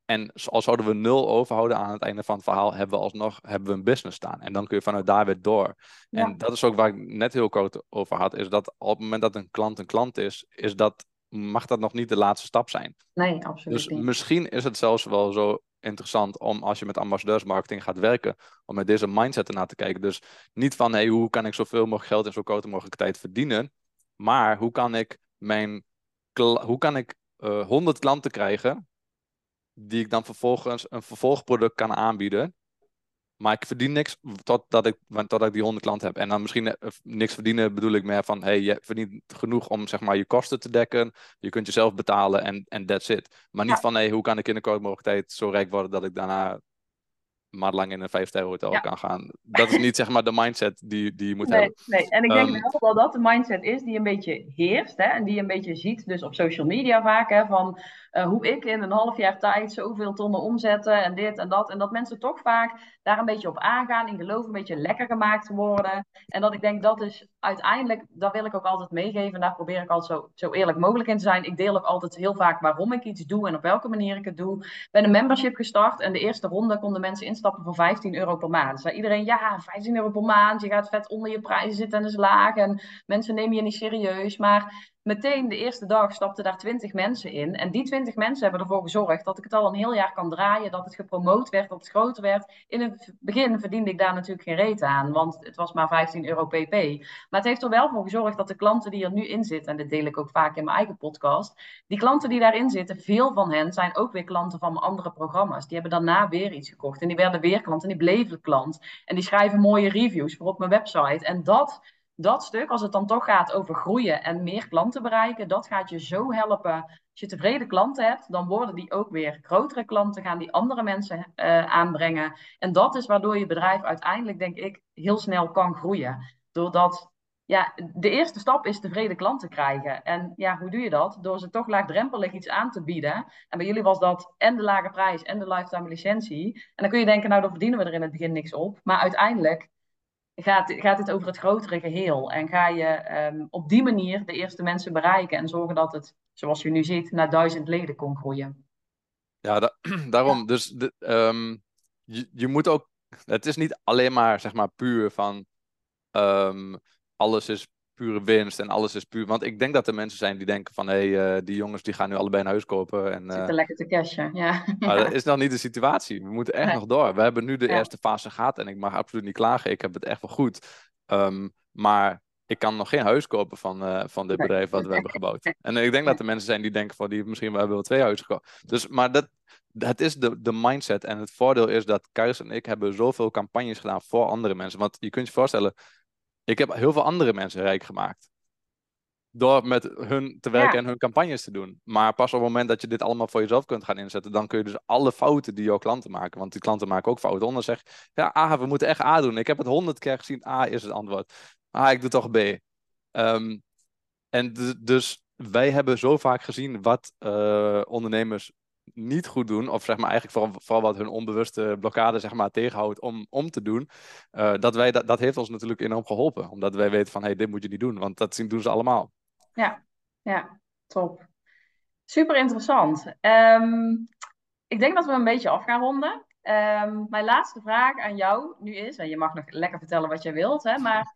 En 0.04 0.32
als 0.32 0.64
zouden 0.64 0.86
we 0.86 0.94
nul 0.94 1.28
overhouden 1.28 1.76
aan 1.76 1.92
het 1.92 2.02
einde 2.02 2.22
van 2.22 2.34
het 2.34 2.44
verhaal, 2.44 2.74
hebben 2.74 2.98
we 2.98 3.04
alsnog 3.04 3.38
hebben 3.42 3.68
we 3.68 3.74
een 3.74 3.84
business 3.84 4.16
staan. 4.16 4.40
En 4.40 4.52
dan 4.52 4.66
kun 4.66 4.76
je 4.76 4.82
vanuit 4.82 5.06
daar 5.06 5.24
weer 5.24 5.42
door. 5.42 5.74
En 6.10 6.38
dat 6.38 6.52
is 6.52 6.64
ook 6.64 6.74
waar 6.74 6.88
ik 6.88 6.96
net 6.96 7.32
heel 7.32 7.48
kort 7.48 7.82
over 7.88 8.16
had, 8.16 8.36
is 8.36 8.48
dat 8.48 8.74
op 8.78 8.90
het 8.90 8.98
moment 8.98 9.22
dat 9.22 9.36
een 9.36 9.50
klant 9.50 9.78
een 9.78 9.86
klant 9.86 10.18
is, 10.18 10.46
is 10.48 10.76
dat, 10.76 11.06
mag 11.28 11.66
dat 11.66 11.80
nog 11.80 11.92
niet 11.92 12.08
de 12.08 12.16
laatste 12.16 12.46
stap 12.46 12.70
zijn. 12.70 12.94
Nee, 13.14 13.46
absoluut 13.46 13.78
dus 13.78 13.88
misschien 13.88 14.48
is 14.48 14.64
het 14.64 14.76
zelfs 14.76 15.04
wel 15.04 15.32
zo 15.32 15.58
interessant 15.80 16.38
om 16.38 16.62
als 16.62 16.78
je 16.78 16.84
met 16.84 16.98
ambassadeursmarketing 16.98 17.82
gaat 17.82 17.98
werken, 17.98 18.36
om 18.64 18.74
met 18.74 18.86
deze 18.86 19.06
mindset 19.06 19.48
ernaar 19.48 19.66
te 19.66 19.74
kijken. 19.74 20.00
Dus 20.00 20.22
niet 20.52 20.76
van 20.76 20.92
hey, 20.92 21.06
hoe 21.06 21.30
kan 21.30 21.46
ik 21.46 21.54
zoveel 21.54 21.84
mogelijk 21.84 22.06
geld 22.06 22.26
in 22.26 22.32
zo 22.32 22.42
korte 22.42 22.68
mogelijke 22.68 22.96
tijd 22.96 23.18
verdienen, 23.18 23.72
maar 24.16 24.58
hoe 24.58 24.70
kan 24.70 24.94
ik 24.94 25.18
mijn 25.38 25.84
hoe 26.64 26.78
kan 26.78 26.96
ik 26.96 27.14
uh, 27.38 27.60
eh, 27.60 27.66
100 27.66 27.98
klanten 27.98 28.30
krijgen 28.30 28.88
die 29.74 30.00
ik 30.00 30.10
dan 30.10 30.24
vervolgens 30.24 30.86
een 30.88 31.02
vervolgproduct 31.02 31.74
kan 31.74 31.94
aanbieden. 31.94 32.54
Maar 33.36 33.52
ik 33.52 33.66
verdien 33.66 33.92
niks 33.92 34.16
totdat 34.42 34.86
ik, 34.86 34.96
totdat 35.08 35.42
ik 35.42 35.52
die 35.52 35.62
100 35.62 35.84
klanten 35.84 36.06
heb. 36.06 36.16
En 36.16 36.28
dan 36.28 36.40
misschien 36.40 36.66
eh, 36.66 36.90
niks 37.02 37.34
verdienen 37.34 37.74
bedoel 37.74 37.92
ik 37.92 38.04
meer 38.04 38.24
van... 38.24 38.42
hey, 38.42 38.60
je 38.60 38.78
verdient 38.82 39.22
genoeg 39.26 39.68
om 39.68 39.86
zeg 39.86 40.00
maar, 40.00 40.16
je 40.16 40.26
kosten 40.26 40.60
te 40.60 40.70
dekken. 40.70 41.12
Je 41.38 41.48
kunt 41.48 41.66
jezelf 41.66 41.94
betalen 41.94 42.42
en, 42.42 42.64
en 42.68 42.86
that's 42.86 43.08
it. 43.08 43.46
Maar 43.50 43.66
niet 43.66 43.80
van 43.80 43.94
hey, 43.94 44.10
hoe 44.10 44.22
kan 44.22 44.38
ik 44.38 44.48
in 44.48 44.54
de 44.54 44.60
korte 44.60 45.02
tijd 45.02 45.32
zo 45.32 45.50
rijk 45.50 45.70
worden... 45.70 45.90
dat 45.90 46.04
ik 46.04 46.14
daarna 46.14 46.60
lang 47.58 47.92
in 47.92 48.00
een 48.00 48.08
vijfsterren 48.08 48.48
hotel 48.48 48.80
kan 48.80 48.98
gaan. 48.98 49.30
Dat 49.42 49.72
is 49.72 49.78
niet 49.78 49.96
zeg 49.96 50.08
maar 50.08 50.24
de 50.24 50.32
mindset 50.32 50.82
die, 50.84 51.14
die 51.14 51.28
je 51.28 51.36
moet 51.36 51.48
hebben. 51.48 51.74
Nee, 51.86 52.08
en 52.08 52.24
ik 52.24 52.30
denk 52.30 52.48
um, 52.48 52.62
wel 52.78 52.94
dat 52.94 53.12
de 53.12 53.18
mindset 53.18 53.62
is 53.62 53.82
die 53.82 53.96
een 53.96 54.02
beetje 54.02 54.52
heerst. 54.54 54.96
Hè, 54.96 55.04
en 55.04 55.24
die 55.24 55.38
een 55.38 55.46
beetje 55.46 55.74
ziet, 55.74 56.06
dus 56.06 56.22
op 56.22 56.34
social 56.34 56.66
media 56.66 57.02
vaak, 57.02 57.30
hè, 57.30 57.46
van 57.46 57.78
uh, 58.14 58.24
hoe 58.24 58.48
ik 58.48 58.64
in 58.64 58.82
een 58.82 58.90
half 58.92 59.16
jaar 59.16 59.38
tijd 59.38 59.72
zoveel 59.72 60.12
tonnen 60.12 60.40
omzetten 60.40 61.04
en 61.04 61.14
dit 61.14 61.38
en 61.38 61.48
dat. 61.48 61.70
En 61.70 61.78
dat 61.78 61.90
mensen 61.90 62.18
toch 62.18 62.40
vaak 62.40 62.98
daar 63.02 63.18
een 63.18 63.24
beetje 63.24 63.48
op 63.48 63.58
aangaan, 63.58 64.08
in 64.08 64.16
geloof 64.16 64.46
een 64.46 64.52
beetje 64.52 64.76
lekker 64.76 65.06
gemaakt 65.06 65.48
worden. 65.48 66.06
En 66.26 66.40
dat 66.40 66.54
ik 66.54 66.60
denk 66.60 66.82
dat 66.82 67.02
is 67.02 67.26
uiteindelijk, 67.38 68.04
dat 68.08 68.32
wil 68.32 68.44
ik 68.44 68.54
ook 68.54 68.64
altijd 68.64 68.90
meegeven. 68.90 69.34
En 69.34 69.40
daar 69.40 69.54
probeer 69.54 69.82
ik 69.82 69.90
altijd 69.90 70.20
zo, 70.20 70.30
zo 70.34 70.52
eerlijk 70.52 70.78
mogelijk 70.78 71.08
in 71.08 71.16
te 71.16 71.22
zijn. 71.22 71.44
Ik 71.44 71.56
deel 71.56 71.76
ook 71.76 71.84
altijd 71.84 72.16
heel 72.16 72.34
vaak 72.34 72.60
waarom 72.60 72.92
ik 72.92 73.04
iets 73.04 73.24
doe 73.24 73.48
en 73.48 73.54
op 73.54 73.62
welke 73.62 73.88
manier 73.88 74.16
ik 74.16 74.24
het 74.24 74.36
doe. 74.36 74.64
Ik 74.64 74.88
ben 74.90 75.04
een 75.04 75.10
membership 75.10 75.54
gestart 75.54 76.00
en 76.00 76.12
de 76.12 76.18
eerste 76.18 76.48
ronde 76.48 76.78
konden 76.78 77.00
mensen 77.00 77.26
instappen 77.26 77.64
voor 77.64 77.74
15 77.74 78.14
euro 78.14 78.36
per 78.36 78.50
maand. 78.50 78.80
Zei 78.80 78.96
iedereen, 78.96 79.24
ja, 79.24 79.58
15 79.60 79.96
euro 79.96 80.10
per 80.10 80.22
maand, 80.22 80.60
je 80.60 80.68
gaat 80.68 80.88
vet 80.88 81.08
onder 81.08 81.30
je 81.30 81.40
prijzen 81.40 81.76
zitten 81.76 81.98
en 81.98 82.04
is 82.04 82.16
laag. 82.16 82.56
En 82.56 82.82
mensen 83.06 83.34
nemen 83.34 83.56
je 83.56 83.62
niet 83.62 83.74
serieus. 83.74 84.36
Maar 84.36 84.92
meteen 85.04 85.48
de 85.48 85.56
eerste 85.56 85.86
dag 85.86 86.12
stapten 86.12 86.44
daar 86.44 86.58
twintig 86.58 86.92
mensen 86.92 87.30
in. 87.30 87.54
En 87.54 87.70
die 87.70 87.84
twintig 87.84 88.14
mensen 88.14 88.42
hebben 88.42 88.60
ervoor 88.60 88.82
gezorgd 88.82 89.24
dat 89.24 89.38
ik 89.38 89.44
het 89.44 89.52
al 89.52 89.66
een 89.66 89.74
heel 89.74 89.94
jaar 89.94 90.12
kan 90.12 90.30
draaien, 90.30 90.70
dat 90.70 90.84
het 90.84 90.94
gepromoot 90.94 91.48
werd, 91.48 91.68
dat 91.68 91.78
het 91.78 91.88
groter 91.88 92.22
werd. 92.22 92.52
In 92.68 92.80
het 92.80 93.12
begin 93.20 93.60
verdiende 93.60 93.90
ik 93.90 93.98
daar 93.98 94.14
natuurlijk 94.14 94.42
geen 94.48 94.56
reet 94.56 94.82
aan, 94.82 95.12
want 95.12 95.36
het 95.40 95.56
was 95.56 95.72
maar 95.72 95.88
15 95.88 96.28
euro 96.28 96.46
pp. 96.46 96.72
Maar 97.30 97.40
het 97.40 97.44
heeft 97.44 97.62
er 97.62 97.68
wel 97.68 97.88
voor 97.88 98.02
gezorgd 98.02 98.36
dat 98.36 98.48
de 98.48 98.54
klanten 98.54 98.90
die 98.90 99.04
er 99.04 99.12
nu 99.12 99.26
in 99.26 99.44
zitten, 99.44 99.72
en 99.72 99.78
dat 99.78 99.88
deel 99.88 100.04
ik 100.04 100.18
ook 100.18 100.30
vaak 100.30 100.56
in 100.56 100.64
mijn 100.64 100.76
eigen 100.76 100.96
podcast, 100.96 101.60
die 101.86 101.98
klanten 101.98 102.28
die 102.28 102.40
daarin 102.40 102.70
zitten, 102.70 102.96
veel 102.96 103.32
van 103.32 103.52
hen 103.52 103.72
zijn 103.72 103.96
ook 103.96 104.12
weer 104.12 104.24
klanten 104.24 104.58
van 104.58 104.72
mijn 104.72 104.84
andere 104.84 105.12
programma's. 105.12 105.66
Die 105.66 105.80
hebben 105.80 106.04
daarna 106.04 106.28
weer 106.28 106.52
iets 106.52 106.68
gekocht 106.68 107.02
en 107.02 107.08
die 107.08 107.16
werden 107.16 107.40
weer 107.40 107.60
klant 107.60 107.82
en 107.82 107.88
die 107.88 107.98
bleven 107.98 108.40
klant. 108.40 108.78
En 109.04 109.14
die 109.14 109.24
schrijven 109.24 109.60
mooie 109.60 109.88
reviews 109.88 110.36
voor 110.36 110.46
op 110.46 110.58
mijn 110.58 110.70
website. 110.70 111.24
En 111.24 111.42
dat 111.42 111.80
dat 112.16 112.44
stuk, 112.44 112.70
als 112.70 112.82
het 112.82 112.92
dan 112.92 113.06
toch 113.06 113.24
gaat 113.24 113.52
over 113.52 113.74
groeien 113.74 114.22
en 114.22 114.42
meer 114.42 114.68
klanten 114.68 115.02
bereiken, 115.02 115.48
dat 115.48 115.66
gaat 115.66 115.90
je 115.90 116.00
zo 116.00 116.32
helpen. 116.32 116.82
Als 116.82 117.20
je 117.20 117.26
tevreden 117.26 117.68
klanten 117.68 118.04
hebt, 118.04 118.32
dan 118.32 118.46
worden 118.46 118.74
die 118.74 118.92
ook 118.92 119.10
weer 119.10 119.38
grotere 119.42 119.84
klanten, 119.84 120.22
gaan 120.22 120.38
die 120.38 120.52
andere 120.52 120.82
mensen 120.82 121.32
uh, 121.36 121.64
aanbrengen. 121.64 122.32
En 122.58 122.72
dat 122.72 122.94
is 122.94 123.06
waardoor 123.06 123.38
je 123.38 123.46
bedrijf 123.46 123.82
uiteindelijk, 123.82 124.38
denk 124.38 124.56
ik, 124.56 124.80
heel 124.92 125.18
snel 125.18 125.50
kan 125.50 125.74
groeien. 125.74 126.36
Doordat, 126.52 127.10
ja, 127.44 127.72
de 127.94 128.10
eerste 128.10 128.38
stap 128.38 128.66
is 128.66 128.80
tevreden 128.80 129.16
klanten 129.16 129.48
krijgen. 129.48 130.02
En 130.02 130.32
ja, 130.36 130.58
hoe 130.58 130.70
doe 130.70 130.80
je 130.80 130.90
dat? 130.90 131.18
Door 131.20 131.38
ze 131.38 131.50
toch 131.50 131.66
laagdrempelig 131.66 132.32
iets 132.32 132.48
aan 132.48 132.70
te 132.70 132.82
bieden. 132.82 133.14
En 133.48 133.58
bij 133.58 133.66
jullie 133.66 133.82
was 133.82 133.98
dat 133.98 134.34
en 134.38 134.56
de 134.56 134.62
lage 134.62 134.90
prijs 134.90 135.22
en 135.22 135.38
de 135.38 135.48
lifetime 135.48 135.88
licentie. 135.88 136.54
En 136.54 136.72
dan 136.74 136.88
kun 136.88 136.98
je 136.98 137.06
denken, 137.06 137.28
nou, 137.28 137.40
dan 137.40 137.50
verdienen 137.50 137.78
we 137.78 137.84
er 137.84 137.92
in 137.92 138.02
het 138.02 138.10
begin 138.10 138.32
niks 138.32 138.54
op. 138.54 138.80
Maar 138.82 138.98
uiteindelijk 138.98 139.72
gaat, 140.36 140.72
gaat 140.72 140.98
het 140.98 141.10
over 141.10 141.26
het 141.26 141.38
grotere 141.38 141.80
geheel. 141.80 142.30
En 142.30 142.48
ga 142.48 142.68
je 142.68 143.16
um, 143.32 143.46
op 143.50 143.68
die 143.68 143.82
manier 143.82 144.24
de 144.24 144.32
eerste 144.32 144.62
mensen 144.62 144.92
bereiken 144.92 145.38
en 145.38 145.48
zorgen 145.48 145.74
dat 145.74 145.92
het, 145.92 146.14
zoals 146.32 146.62
je 146.62 146.70
nu 146.70 146.84
ziet, 146.84 147.10
naar 147.10 147.30
duizend 147.30 147.68
leden 147.68 147.96
kon 147.96 148.16
groeien. 148.16 148.66
Ja, 149.40 149.60
da 149.60 149.76
daarom. 150.10 150.38
Ja. 150.38 150.44
Dus 150.44 150.66
de, 150.66 150.92
um, 150.98 151.62
je, 152.04 152.28
je 152.32 152.48
moet 152.48 152.68
ook. 152.68 152.90
Het 153.24 153.46
is 153.46 153.56
niet 153.56 153.78
alleen 153.84 154.12
maar, 154.12 154.40
zeg 154.40 154.52
maar, 154.52 154.68
puur 154.76 155.10
van. 155.10 155.46
Um, 156.10 156.80
alles 157.16 157.48
is 157.48 157.68
pure 157.94 158.24
winst 158.24 158.60
en 158.60 158.68
alles 158.68 158.94
is 158.94 159.04
puur. 159.04 159.26
Want 159.26 159.42
ik 159.42 159.58
denk 159.58 159.74
dat 159.74 159.86
er 159.86 159.94
mensen 159.94 160.18
zijn 160.18 160.36
die 160.36 160.46
denken 160.46 160.74
van 160.74 160.88
hé, 160.88 161.10
hey, 161.10 161.36
uh, 161.36 161.40
die 161.44 161.56
jongens 161.56 161.82
die 161.82 161.94
gaan 161.94 162.08
nu 162.08 162.16
allebei 162.16 162.42
een 162.42 162.48
huis 162.48 162.64
kopen. 162.64 163.12
En, 163.12 163.24
uh... 163.24 163.32
Zitten 163.32 163.54
lekker 163.54 163.76
te 163.76 163.86
cashen, 163.86 164.30
ja. 164.34 164.64
Maar 164.78 164.96
dat 165.04 165.12
is 165.12 165.24
nog 165.24 165.38
niet 165.38 165.50
de 165.50 165.58
situatie. 165.58 166.22
We 166.22 166.32
moeten 166.32 166.54
echt 166.54 166.66
nee. 166.66 166.74
nog 166.74 166.86
door. 166.86 167.14
We 167.14 167.22
hebben 167.22 167.44
nu 167.44 167.56
de 167.56 167.66
ja. 167.66 167.76
eerste 167.76 167.96
fase 167.96 168.30
gehad 168.30 168.58
en 168.58 168.68
ik 168.68 168.76
mag 168.76 168.94
absoluut 168.94 169.24
niet 169.24 169.34
klagen. 169.34 169.70
Ik 169.70 169.80
heb 169.80 169.94
het 169.94 170.04
echt 170.04 170.22
wel 170.22 170.30
goed. 170.30 170.66
Um, 171.06 171.52
maar 171.70 172.22
ik 172.46 172.58
kan 172.58 172.76
nog 172.76 172.88
geen 172.88 173.02
huis 173.02 173.26
kopen 173.26 173.56
van, 173.56 173.82
uh, 173.82 174.02
van 174.06 174.28
dit 174.28 174.36
bedrijf 174.36 174.70
wat 174.70 174.86
we 174.86 174.92
hebben 174.92 175.10
gebouwd. 175.20 175.54
En 175.60 175.76
ik 175.76 175.92
denk 175.92 176.06
dat 176.06 176.18
er 176.18 176.24
mensen 176.24 176.46
zijn 176.46 176.62
die 176.62 176.70
denken 176.70 176.96
van 176.96 177.10
die 177.10 177.24
misschien 177.24 177.52
wel 177.52 177.68
wel 177.68 177.82
twee 177.82 178.00
huizen 178.00 178.26
gekocht. 178.26 178.62
Dus, 178.66 178.86
maar 178.86 179.12
dat, 179.12 179.28
het 179.78 180.00
is 180.00 180.14
de, 180.14 180.40
de 180.40 180.52
mindset. 180.52 181.04
En 181.04 181.18
het 181.18 181.30
voordeel 181.30 181.68
is 181.68 181.84
dat 181.84 182.08
Kais 182.12 182.40
en 182.40 182.50
ik 182.50 182.66
hebben 182.66 182.94
zoveel 182.94 183.30
campagnes 183.30 183.78
gedaan 183.78 184.02
voor 184.02 184.26
andere 184.26 184.54
mensen. 184.54 184.78
Want 184.78 184.96
je 185.00 185.10
kunt 185.10 185.26
je 185.26 185.32
voorstellen, 185.32 185.74
ik 186.44 186.58
heb 186.58 186.72
heel 186.72 186.92
veel 186.92 187.04
andere 187.04 187.32
mensen 187.32 187.62
rijk 187.62 187.82
gemaakt. 187.82 188.30
Door 189.30 189.66
met 189.66 189.82
hun 189.96 190.38
te 190.40 190.50
werken 190.50 190.72
ja. 190.72 190.78
en 190.78 190.86
hun 190.86 190.98
campagnes 190.98 191.42
te 191.42 191.50
doen. 191.50 191.80
Maar 191.84 192.14
pas 192.14 192.32
op 192.32 192.40
het 192.40 192.48
moment 192.48 192.68
dat 192.68 192.80
je 192.80 192.86
dit 192.86 193.02
allemaal 193.02 193.28
voor 193.28 193.40
jezelf 193.40 193.64
kunt 193.64 193.84
gaan 193.84 193.98
inzetten, 193.98 194.32
dan 194.32 194.46
kun 194.46 194.58
je 194.58 194.64
dus 194.64 194.78
alle 194.86 195.12
fouten 195.12 195.54
die 195.54 195.64
jouw 195.64 195.78
klanten 195.78 196.10
maken, 196.10 196.38
want 196.38 196.52
die 196.52 196.60
klanten 196.60 196.88
maken 196.88 197.10
ook 197.10 197.18
fouten, 197.18 197.46
onder 197.46 197.62
zeg, 197.62 197.82
ja, 198.12 198.34
A, 198.36 198.58
we 198.58 198.66
moeten 198.66 198.88
echt 198.88 199.00
A 199.00 199.20
doen. 199.20 199.38
Ik 199.38 199.46
heb 199.46 199.58
het 199.58 199.66
honderd 199.66 199.98
keer 199.98 200.18
gezien, 200.18 200.46
A 200.46 200.66
is 200.66 200.82
het 200.82 200.92
antwoord. 200.92 201.32
Ah, 201.70 201.92
ik 201.92 202.00
doe 202.00 202.10
toch 202.10 202.30
B. 202.30 202.36
Um, 203.12 203.62
en 204.28 204.52
dus 204.80 205.24
wij 205.34 205.70
hebben 205.70 205.98
zo 205.98 206.16
vaak 206.16 206.42
gezien 206.42 206.82
wat 206.82 207.12
uh, 207.18 207.82
ondernemers 207.84 208.52
niet 208.92 209.26
goed 209.26 209.46
doen, 209.46 209.68
of 209.68 209.84
zeg 209.84 209.96
maar 209.96 210.10
eigenlijk 210.10 210.38
vooral, 210.38 210.60
vooral 210.60 210.82
wat 210.82 210.96
hun 210.96 211.08
onbewuste 211.08 211.76
blokkade 211.80 212.18
zeg 212.18 212.32
maar, 212.32 212.50
tegenhoudt 212.50 213.00
om, 213.00 213.26
om 213.30 213.50
te 213.50 213.62
doen, 213.62 213.88
uh, 214.32 214.54
dat, 214.58 214.74
wij, 214.74 214.90
dat, 214.90 215.06
dat 215.06 215.18
heeft 215.18 215.36
ons 215.36 215.48
natuurlijk 215.48 215.80
enorm 215.80 216.06
geholpen. 216.06 216.50
Omdat 216.50 216.74
wij 216.74 216.90
weten 216.90 217.12
van, 217.12 217.20
hé, 217.20 217.26
hey, 217.26 217.36
dit 217.36 217.48
moet 217.48 217.62
je 217.62 217.68
niet 217.68 217.80
doen, 217.80 217.98
want 217.98 218.18
dat 218.18 218.34
zien, 218.34 218.48
doen 218.48 218.62
ze 218.62 218.68
allemaal. 218.68 219.12
Ja, 219.52 219.84
ja, 220.22 220.60
top. 220.86 221.26
Super 222.04 222.36
interessant. 222.36 223.14
Um, 223.20 224.08
ik 224.66 224.80
denk 224.80 224.94
dat 224.94 225.06
we 225.06 225.12
een 225.12 225.24
beetje 225.24 225.48
af 225.48 225.64
gaan 225.64 225.80
ronden. 225.80 226.24
Um, 226.42 227.06
mijn 227.08 227.24
laatste 227.24 227.60
vraag 227.60 227.98
aan 227.98 228.16
jou 228.16 228.54
nu 228.58 228.74
is, 228.74 228.96
en 228.96 229.08
je 229.08 229.16
mag 229.16 229.34
nog 229.34 229.44
lekker 229.46 229.78
vertellen 229.78 230.08
wat 230.08 230.22
jij 230.22 230.32
wilt, 230.32 230.62
hè, 230.62 230.78
maar 230.78 231.14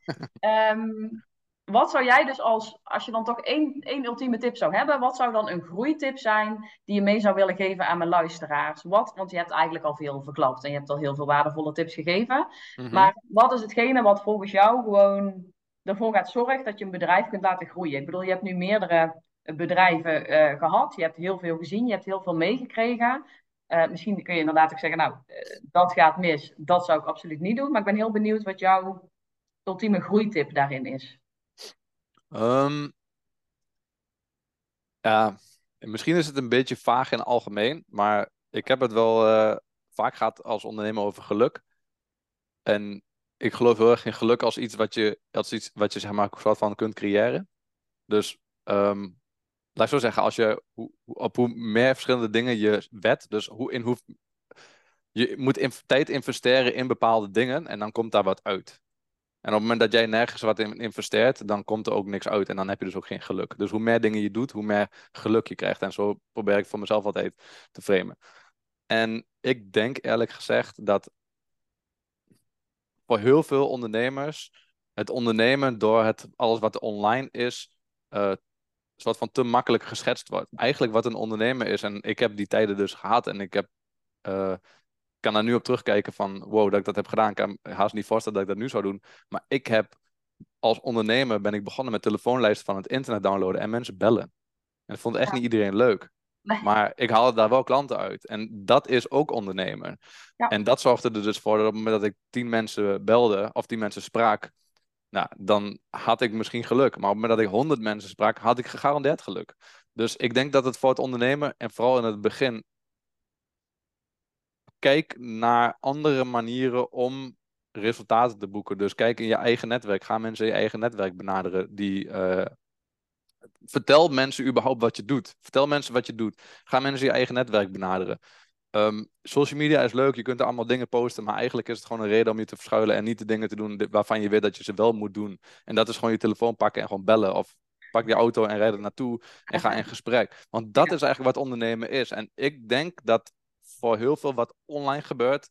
um, 0.72 1.24
wat 1.70 1.90
zou 1.90 2.04
jij 2.04 2.24
dus 2.24 2.40
als, 2.40 2.78
als 2.82 3.04
je 3.04 3.10
dan 3.10 3.24
toch 3.24 3.40
één, 3.40 3.80
één 3.80 4.04
ultieme 4.04 4.38
tip 4.38 4.56
zou 4.56 4.76
hebben, 4.76 5.00
wat 5.00 5.16
zou 5.16 5.32
dan 5.32 5.50
een 5.50 5.62
groeitip 5.62 6.18
zijn 6.18 6.68
die 6.84 6.94
je 6.94 7.02
mee 7.02 7.20
zou 7.20 7.34
willen 7.34 7.56
geven 7.56 7.86
aan 7.86 7.98
mijn 7.98 8.10
luisteraars? 8.10 8.82
Wat, 8.82 9.12
want 9.16 9.30
je 9.30 9.36
hebt 9.36 9.50
eigenlijk 9.50 9.84
al 9.84 9.96
veel 9.96 10.22
verklapt 10.22 10.64
en 10.64 10.70
je 10.70 10.76
hebt 10.76 10.90
al 10.90 10.98
heel 10.98 11.14
veel 11.14 11.26
waardevolle 11.26 11.72
tips 11.72 11.94
gegeven. 11.94 12.48
Mm-hmm. 12.76 12.94
Maar 12.94 13.22
wat 13.28 13.52
is 13.52 13.60
hetgene 13.60 14.02
wat 14.02 14.22
volgens 14.22 14.50
jou 14.50 14.82
gewoon 14.82 15.44
ervoor 15.82 16.14
gaat 16.14 16.30
zorgen 16.30 16.64
dat 16.64 16.78
je 16.78 16.84
een 16.84 16.90
bedrijf 16.90 17.28
kunt 17.28 17.42
laten 17.42 17.66
groeien? 17.66 17.98
Ik 17.98 18.06
bedoel, 18.06 18.22
je 18.22 18.30
hebt 18.30 18.42
nu 18.42 18.54
meerdere 18.56 19.22
bedrijven 19.42 20.30
uh, 20.30 20.58
gehad, 20.58 20.94
je 20.96 21.02
hebt 21.02 21.16
heel 21.16 21.38
veel 21.38 21.56
gezien, 21.56 21.86
je 21.86 21.92
hebt 21.92 22.04
heel 22.04 22.22
veel 22.22 22.34
meegekregen. 22.34 23.24
Uh, 23.68 23.88
misschien 23.88 24.22
kun 24.22 24.34
je 24.34 24.40
inderdaad 24.40 24.72
ook 24.72 24.78
zeggen, 24.78 24.98
nou, 24.98 25.14
uh, 25.26 25.36
dat 25.70 25.92
gaat 25.92 26.16
mis, 26.16 26.54
dat 26.56 26.84
zou 26.84 27.00
ik 27.00 27.06
absoluut 27.06 27.40
niet 27.40 27.56
doen. 27.56 27.70
Maar 27.70 27.80
ik 27.80 27.86
ben 27.86 27.96
heel 27.96 28.10
benieuwd 28.10 28.42
wat 28.42 28.60
jouw 28.60 29.10
ultieme 29.64 30.00
groeitip 30.00 30.54
daarin 30.54 30.86
is? 30.86 31.18
Um, 32.30 32.92
ja, 35.00 35.38
misschien 35.78 36.16
is 36.16 36.26
het 36.26 36.36
een 36.36 36.48
beetje 36.48 36.76
vaag 36.76 37.12
in 37.12 37.18
het 37.18 37.26
algemeen, 37.26 37.84
maar 37.86 38.30
ik 38.50 38.68
heb 38.68 38.80
het 38.80 38.92
wel 38.92 39.28
uh, 39.28 39.56
vaak 39.88 40.14
gehad 40.14 40.42
als 40.42 40.64
ondernemer 40.64 41.02
over 41.02 41.22
geluk. 41.22 41.62
En 42.62 43.02
ik 43.36 43.52
geloof 43.52 43.78
heel 43.78 43.90
erg 43.90 44.04
in 44.04 44.12
geluk 44.12 44.42
als 44.42 44.58
iets 44.58 44.74
wat 44.74 44.94
je, 44.94 45.20
als 45.30 45.52
iets 45.52 45.70
wat 45.74 45.92
je 45.92 46.00
zeg 46.00 46.10
maar 46.10 46.28
van 46.30 46.74
kunt 46.74 46.94
creëren. 46.94 47.48
Dus 48.04 48.38
um, 48.64 49.20
laat 49.72 49.86
ik 49.86 49.92
zo 49.92 49.98
zeggen, 49.98 50.22
als 50.22 50.36
je 50.36 50.62
op 51.04 51.36
hoe 51.36 51.48
meer 51.48 51.92
verschillende 51.92 52.30
dingen 52.30 52.56
je 52.56 52.86
wet, 52.90 53.26
dus 53.28 53.46
hoe, 53.46 53.72
in 53.72 53.82
hoe, 53.82 53.96
je 55.10 55.34
moet 55.38 55.58
in, 55.58 55.72
tijd 55.86 56.08
investeren 56.08 56.74
in 56.74 56.86
bepaalde 56.86 57.30
dingen 57.30 57.66
en 57.66 57.78
dan 57.78 57.92
komt 57.92 58.12
daar 58.12 58.22
wat 58.22 58.44
uit. 58.44 58.80
En 59.40 59.54
op 59.54 59.60
het 59.60 59.62
moment 59.62 59.80
dat 59.80 59.92
jij 59.92 60.06
nergens 60.06 60.42
wat 60.42 60.58
in 60.58 60.76
investeert, 60.76 61.48
dan 61.48 61.64
komt 61.64 61.86
er 61.86 61.92
ook 61.92 62.06
niks 62.06 62.28
uit 62.28 62.48
en 62.48 62.56
dan 62.56 62.68
heb 62.68 62.78
je 62.78 62.84
dus 62.84 62.94
ook 62.94 63.06
geen 63.06 63.20
geluk. 63.20 63.58
Dus 63.58 63.70
hoe 63.70 63.80
meer 63.80 64.00
dingen 64.00 64.20
je 64.20 64.30
doet, 64.30 64.50
hoe 64.50 64.62
meer 64.62 65.08
geluk 65.12 65.46
je 65.46 65.54
krijgt. 65.54 65.82
En 65.82 65.92
zo 65.92 66.20
probeer 66.32 66.58
ik 66.58 66.66
voor 66.66 66.78
mezelf 66.78 67.04
altijd 67.04 67.34
te 67.70 67.82
framen. 67.82 68.18
En 68.86 69.26
ik 69.40 69.72
denk 69.72 70.04
eerlijk 70.04 70.30
gezegd 70.30 70.86
dat 70.86 71.10
voor 73.06 73.18
heel 73.18 73.42
veel 73.42 73.68
ondernemers 73.68 74.50
het 74.92 75.10
ondernemen 75.10 75.78
door 75.78 76.04
het, 76.04 76.28
alles 76.36 76.58
wat 76.58 76.80
online 76.80 77.28
is, 77.30 77.78
uh, 78.10 78.32
soort 78.96 79.16
van 79.16 79.30
te 79.30 79.42
makkelijk 79.42 79.82
geschetst 79.82 80.28
wordt. 80.28 80.48
Eigenlijk 80.56 80.92
wat 80.92 81.06
een 81.06 81.14
ondernemer 81.14 81.66
is, 81.66 81.82
en 81.82 82.02
ik 82.02 82.18
heb 82.18 82.36
die 82.36 82.46
tijden 82.46 82.76
dus 82.76 82.94
gehad 82.94 83.26
en 83.26 83.40
ik 83.40 83.52
heb, 83.52 83.68
uh, 84.28 84.54
kan 85.20 85.32
daar 85.32 85.44
nu 85.44 85.54
op 85.54 85.64
terugkijken 85.64 86.12
van 86.12 86.38
wow, 86.38 86.70
dat 86.70 86.78
ik 86.78 86.84
dat 86.84 86.96
heb 86.96 87.08
gedaan. 87.08 87.30
Ik 87.30 87.34
kan 87.34 87.58
haast 87.62 87.94
niet 87.94 88.06
voorstellen 88.06 88.38
dat 88.38 88.48
ik 88.48 88.54
dat 88.54 88.62
nu 88.62 88.68
zou 88.68 88.82
doen. 88.82 89.02
Maar 89.28 89.44
ik 89.48 89.66
heb 89.66 89.96
als 90.58 90.80
ondernemer 90.80 91.40
ben 91.40 91.54
ik 91.54 91.64
begonnen 91.64 91.92
met 91.92 92.02
telefoonlijsten 92.02 92.66
van 92.66 92.76
het 92.76 92.86
internet 92.86 93.22
downloaden 93.22 93.60
en 93.60 93.70
mensen 93.70 93.96
bellen. 93.96 94.22
En 94.22 94.30
dat 94.94 94.98
vond 94.98 95.16
echt 95.16 95.32
niet 95.32 95.42
iedereen 95.42 95.76
leuk. 95.76 96.10
Maar 96.42 96.92
ik 96.94 97.10
haalde 97.10 97.36
daar 97.36 97.48
wel 97.48 97.62
klanten 97.62 97.96
uit. 97.96 98.26
En 98.26 98.48
dat 98.64 98.88
is 98.88 99.10
ook 99.10 99.30
ondernemen. 99.30 99.98
Ja. 100.36 100.48
En 100.48 100.64
dat 100.64 100.80
zorgde 100.80 101.10
er 101.10 101.22
dus 101.22 101.38
voor 101.38 101.56
dat 101.56 101.66
op 101.66 101.72
het 101.72 101.82
moment 101.82 102.00
dat 102.00 102.10
ik 102.10 102.16
tien 102.30 102.48
mensen 102.48 103.04
belde 103.04 103.50
of 103.52 103.66
tien 103.66 103.78
mensen 103.78 104.02
sprak, 104.02 104.50
nou, 105.08 105.26
dan 105.36 105.78
had 105.90 106.20
ik 106.20 106.32
misschien 106.32 106.64
geluk. 106.64 106.96
Maar 106.96 107.10
op 107.10 107.16
het 107.16 107.22
moment 107.22 107.40
dat 107.40 107.40
ik 107.40 107.58
honderd 107.58 107.80
mensen 107.80 108.10
sprak, 108.10 108.38
had 108.38 108.58
ik 108.58 108.66
gegarandeerd 108.66 109.22
geluk. 109.22 109.54
Dus 109.92 110.16
ik 110.16 110.34
denk 110.34 110.52
dat 110.52 110.64
het 110.64 110.78
voor 110.78 110.90
het 110.90 110.98
ondernemen 110.98 111.54
en 111.56 111.70
vooral 111.70 111.98
in 111.98 112.04
het 112.04 112.20
begin. 112.20 112.64
Kijk 114.78 115.18
naar 115.18 115.76
andere 115.80 116.24
manieren 116.24 116.92
om 116.92 117.36
resultaten 117.72 118.38
te 118.38 118.48
boeken. 118.48 118.78
Dus 118.78 118.94
kijk 118.94 119.20
in 119.20 119.26
je 119.26 119.34
eigen 119.34 119.68
netwerk. 119.68 120.04
Ga 120.04 120.18
mensen 120.18 120.46
in 120.46 120.52
je 120.52 120.58
eigen 120.58 120.78
netwerk 120.78 121.16
benaderen 121.16 121.74
die 121.74 122.04
uh, 122.04 122.44
vertel 123.64 124.08
mensen 124.08 124.46
überhaupt 124.46 124.80
wat 124.80 124.96
je 124.96 125.04
doet. 125.04 125.34
Vertel 125.40 125.66
mensen 125.66 125.92
wat 125.92 126.06
je 126.06 126.14
doet. 126.14 126.42
Ga 126.64 126.80
mensen 126.80 127.06
je 127.06 127.12
eigen 127.12 127.34
netwerk 127.34 127.72
benaderen. 127.72 128.18
Um, 128.70 129.08
social 129.22 129.58
media 129.58 129.82
is 129.82 129.92
leuk, 129.92 130.14
je 130.14 130.22
kunt 130.22 130.40
er 130.40 130.46
allemaal 130.46 130.66
dingen 130.66 130.88
posten, 130.88 131.24
maar 131.24 131.34
eigenlijk 131.34 131.68
is 131.68 131.76
het 131.76 131.86
gewoon 131.86 132.02
een 132.02 132.08
reden 132.08 132.32
om 132.32 132.38
je 132.38 132.44
te 132.44 132.56
verschuilen 132.56 132.96
en 132.96 133.04
niet 133.04 133.18
de 133.18 133.24
dingen 133.24 133.48
te 133.48 133.56
doen 133.56 133.86
waarvan 133.90 134.20
je 134.20 134.28
weet 134.28 134.42
dat 134.42 134.56
je 134.56 134.64
ze 134.64 134.74
wel 134.74 134.92
moet 134.92 135.14
doen. 135.14 135.40
En 135.64 135.74
dat 135.74 135.88
is 135.88 135.94
gewoon 135.94 136.10
je 136.10 136.18
telefoon 136.18 136.56
pakken 136.56 136.82
en 136.82 136.88
gewoon 136.88 137.04
bellen. 137.04 137.34
Of 137.34 137.56
pak 137.90 138.06
je 138.06 138.14
auto 138.14 138.44
en 138.44 138.56
rijd 138.56 138.72
er 138.72 138.80
naartoe 138.80 139.22
en 139.44 139.60
ga 139.60 139.72
in 139.74 139.84
gesprek. 139.84 140.46
Want 140.50 140.74
dat 140.74 140.92
is 140.92 141.02
eigenlijk 141.02 141.34
wat 141.34 141.44
ondernemen 141.44 141.90
is. 141.90 142.10
En 142.10 142.30
ik 142.34 142.68
denk 142.68 143.00
dat 143.04 143.32
voor 143.78 143.96
heel 143.96 144.16
veel 144.16 144.34
wat 144.34 144.54
online 144.64 145.02
gebeurt, 145.02 145.48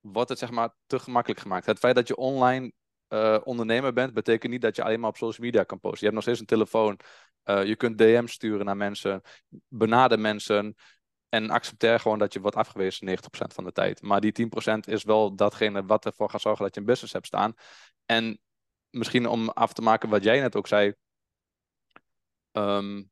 wordt 0.00 0.28
het 0.28 0.38
zeg 0.38 0.50
maar 0.50 0.74
te 0.86 0.98
gemakkelijk 0.98 1.40
gemaakt. 1.40 1.66
Het 1.66 1.78
feit 1.78 1.94
dat 1.94 2.08
je 2.08 2.16
online 2.16 2.72
uh, 3.08 3.38
ondernemer 3.44 3.92
bent, 3.92 4.14
betekent 4.14 4.52
niet 4.52 4.62
dat 4.62 4.76
je 4.76 4.82
alleen 4.82 5.00
maar 5.00 5.10
op 5.10 5.16
social 5.16 5.46
media 5.46 5.64
kan 5.64 5.80
posten. 5.80 5.98
Je 5.98 6.04
hebt 6.04 6.14
nog 6.14 6.24
steeds 6.24 6.40
een 6.40 6.56
telefoon. 6.56 6.98
Uh, 7.44 7.64
je 7.64 7.76
kunt 7.76 7.98
DM's 7.98 8.32
sturen 8.32 8.66
naar 8.66 8.76
mensen. 8.76 9.20
Benader 9.68 10.20
mensen. 10.20 10.74
En 11.28 11.50
accepteer 11.50 12.00
gewoon 12.00 12.18
dat 12.18 12.32
je 12.32 12.40
wordt 12.40 12.56
afgewezen 12.56 13.08
90% 13.08 13.12
van 13.30 13.64
de 13.64 13.72
tijd. 13.72 14.02
Maar 14.02 14.20
die 14.20 14.32
10% 14.32 14.78
is 14.80 15.04
wel 15.04 15.36
datgene 15.36 15.84
wat 15.84 16.04
ervoor 16.04 16.30
gaat 16.30 16.40
zorgen 16.40 16.64
dat 16.64 16.74
je 16.74 16.80
een 16.80 16.86
business 16.86 17.12
hebt 17.12 17.26
staan. 17.26 17.54
En 18.06 18.40
misschien 18.90 19.26
om 19.26 19.48
af 19.48 19.72
te 19.72 19.82
maken 19.82 20.08
wat 20.08 20.24
jij 20.24 20.40
net 20.40 20.56
ook 20.56 20.66
zei. 20.66 20.94
Um, 22.52 23.10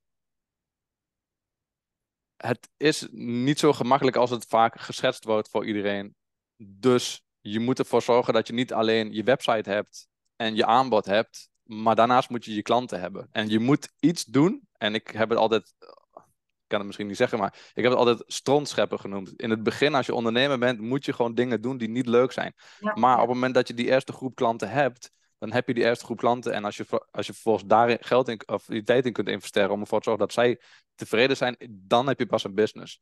het 2.47 2.69
is 2.77 3.07
niet 3.11 3.59
zo 3.59 3.73
gemakkelijk 3.73 4.17
als 4.17 4.31
het 4.31 4.47
vaak 4.49 4.81
geschetst 4.81 5.25
wordt 5.25 5.49
voor 5.49 5.67
iedereen. 5.67 6.15
Dus 6.57 7.25
je 7.41 7.61
moet 7.61 7.79
ervoor 7.79 8.03
zorgen 8.03 8.35
dat 8.35 8.47
je 8.47 8.53
niet 8.53 8.73
alleen 8.73 9.13
je 9.13 9.23
website 9.23 9.71
hebt 9.71 10.09
en 10.37 10.55
je 10.55 10.67
aanbod 10.67 11.05
hebt, 11.05 11.49
maar 11.63 11.95
daarnaast 11.95 12.31
moet 12.31 12.45
je 12.45 12.55
je 12.55 12.63
klanten 12.63 13.01
hebben. 13.01 13.29
En 13.33 13.49
je 13.49 13.59
moet 13.59 13.93
iets 14.01 14.25
doen. 14.25 14.69
En 14.73 14.95
ik 14.95 15.09
heb 15.09 15.29
het 15.29 15.39
altijd, 15.39 15.75
ik 15.81 16.67
kan 16.67 16.79
het 16.79 16.87
misschien 16.87 17.07
niet 17.07 17.17
zeggen, 17.17 17.39
maar 17.39 17.71
ik 17.75 17.83
heb 17.83 17.93
het 17.93 18.01
altijd 18.01 18.23
strontscheppen 18.27 19.01
genoemd. 19.01 19.33
In 19.37 19.51
het 19.51 19.63
begin, 19.63 19.95
als 19.95 20.07
je 20.07 20.15
ondernemer 20.15 20.59
bent, 20.59 20.81
moet 20.81 21.05
je 21.05 21.13
gewoon 21.13 21.35
dingen 21.35 21.61
doen 21.61 21.77
die 21.77 21.89
niet 21.89 22.07
leuk 22.07 22.33
zijn. 22.33 22.55
Maar 22.81 23.15
op 23.15 23.27
het 23.27 23.35
moment 23.35 23.55
dat 23.55 23.69
je 23.69 23.75
die 23.75 23.87
eerste 23.91 24.13
groep 24.13 24.35
klanten 24.35 24.71
hebt, 24.71 25.11
dan 25.39 25.53
heb 25.53 25.67
je 25.67 25.75
die 25.75 25.85
eerste 25.85 26.05
groep 26.05 26.19
klanten. 26.19 26.53
En 26.53 26.65
als 26.65 26.77
je, 26.77 27.09
als 27.11 27.27
je 27.27 27.33
vervolgens 27.33 27.67
daar 27.67 27.97
geld 28.01 28.29
in, 28.29 28.41
of 28.47 28.65
die 28.65 28.83
tijd 28.83 29.07
in 29.07 29.13
kunt 29.13 29.29
investeren 29.29 29.71
om 29.71 29.81
ervoor 29.81 29.99
te 29.99 30.05
zorgen 30.05 30.27
dat 30.27 30.35
zij 30.35 30.61
tevreden 30.95 31.37
zijn, 31.37 31.57
dan 31.71 32.09
heb 32.09 32.19
je 32.19 32.27
pas 32.27 32.45
een 32.45 32.55
business. 32.55 33.01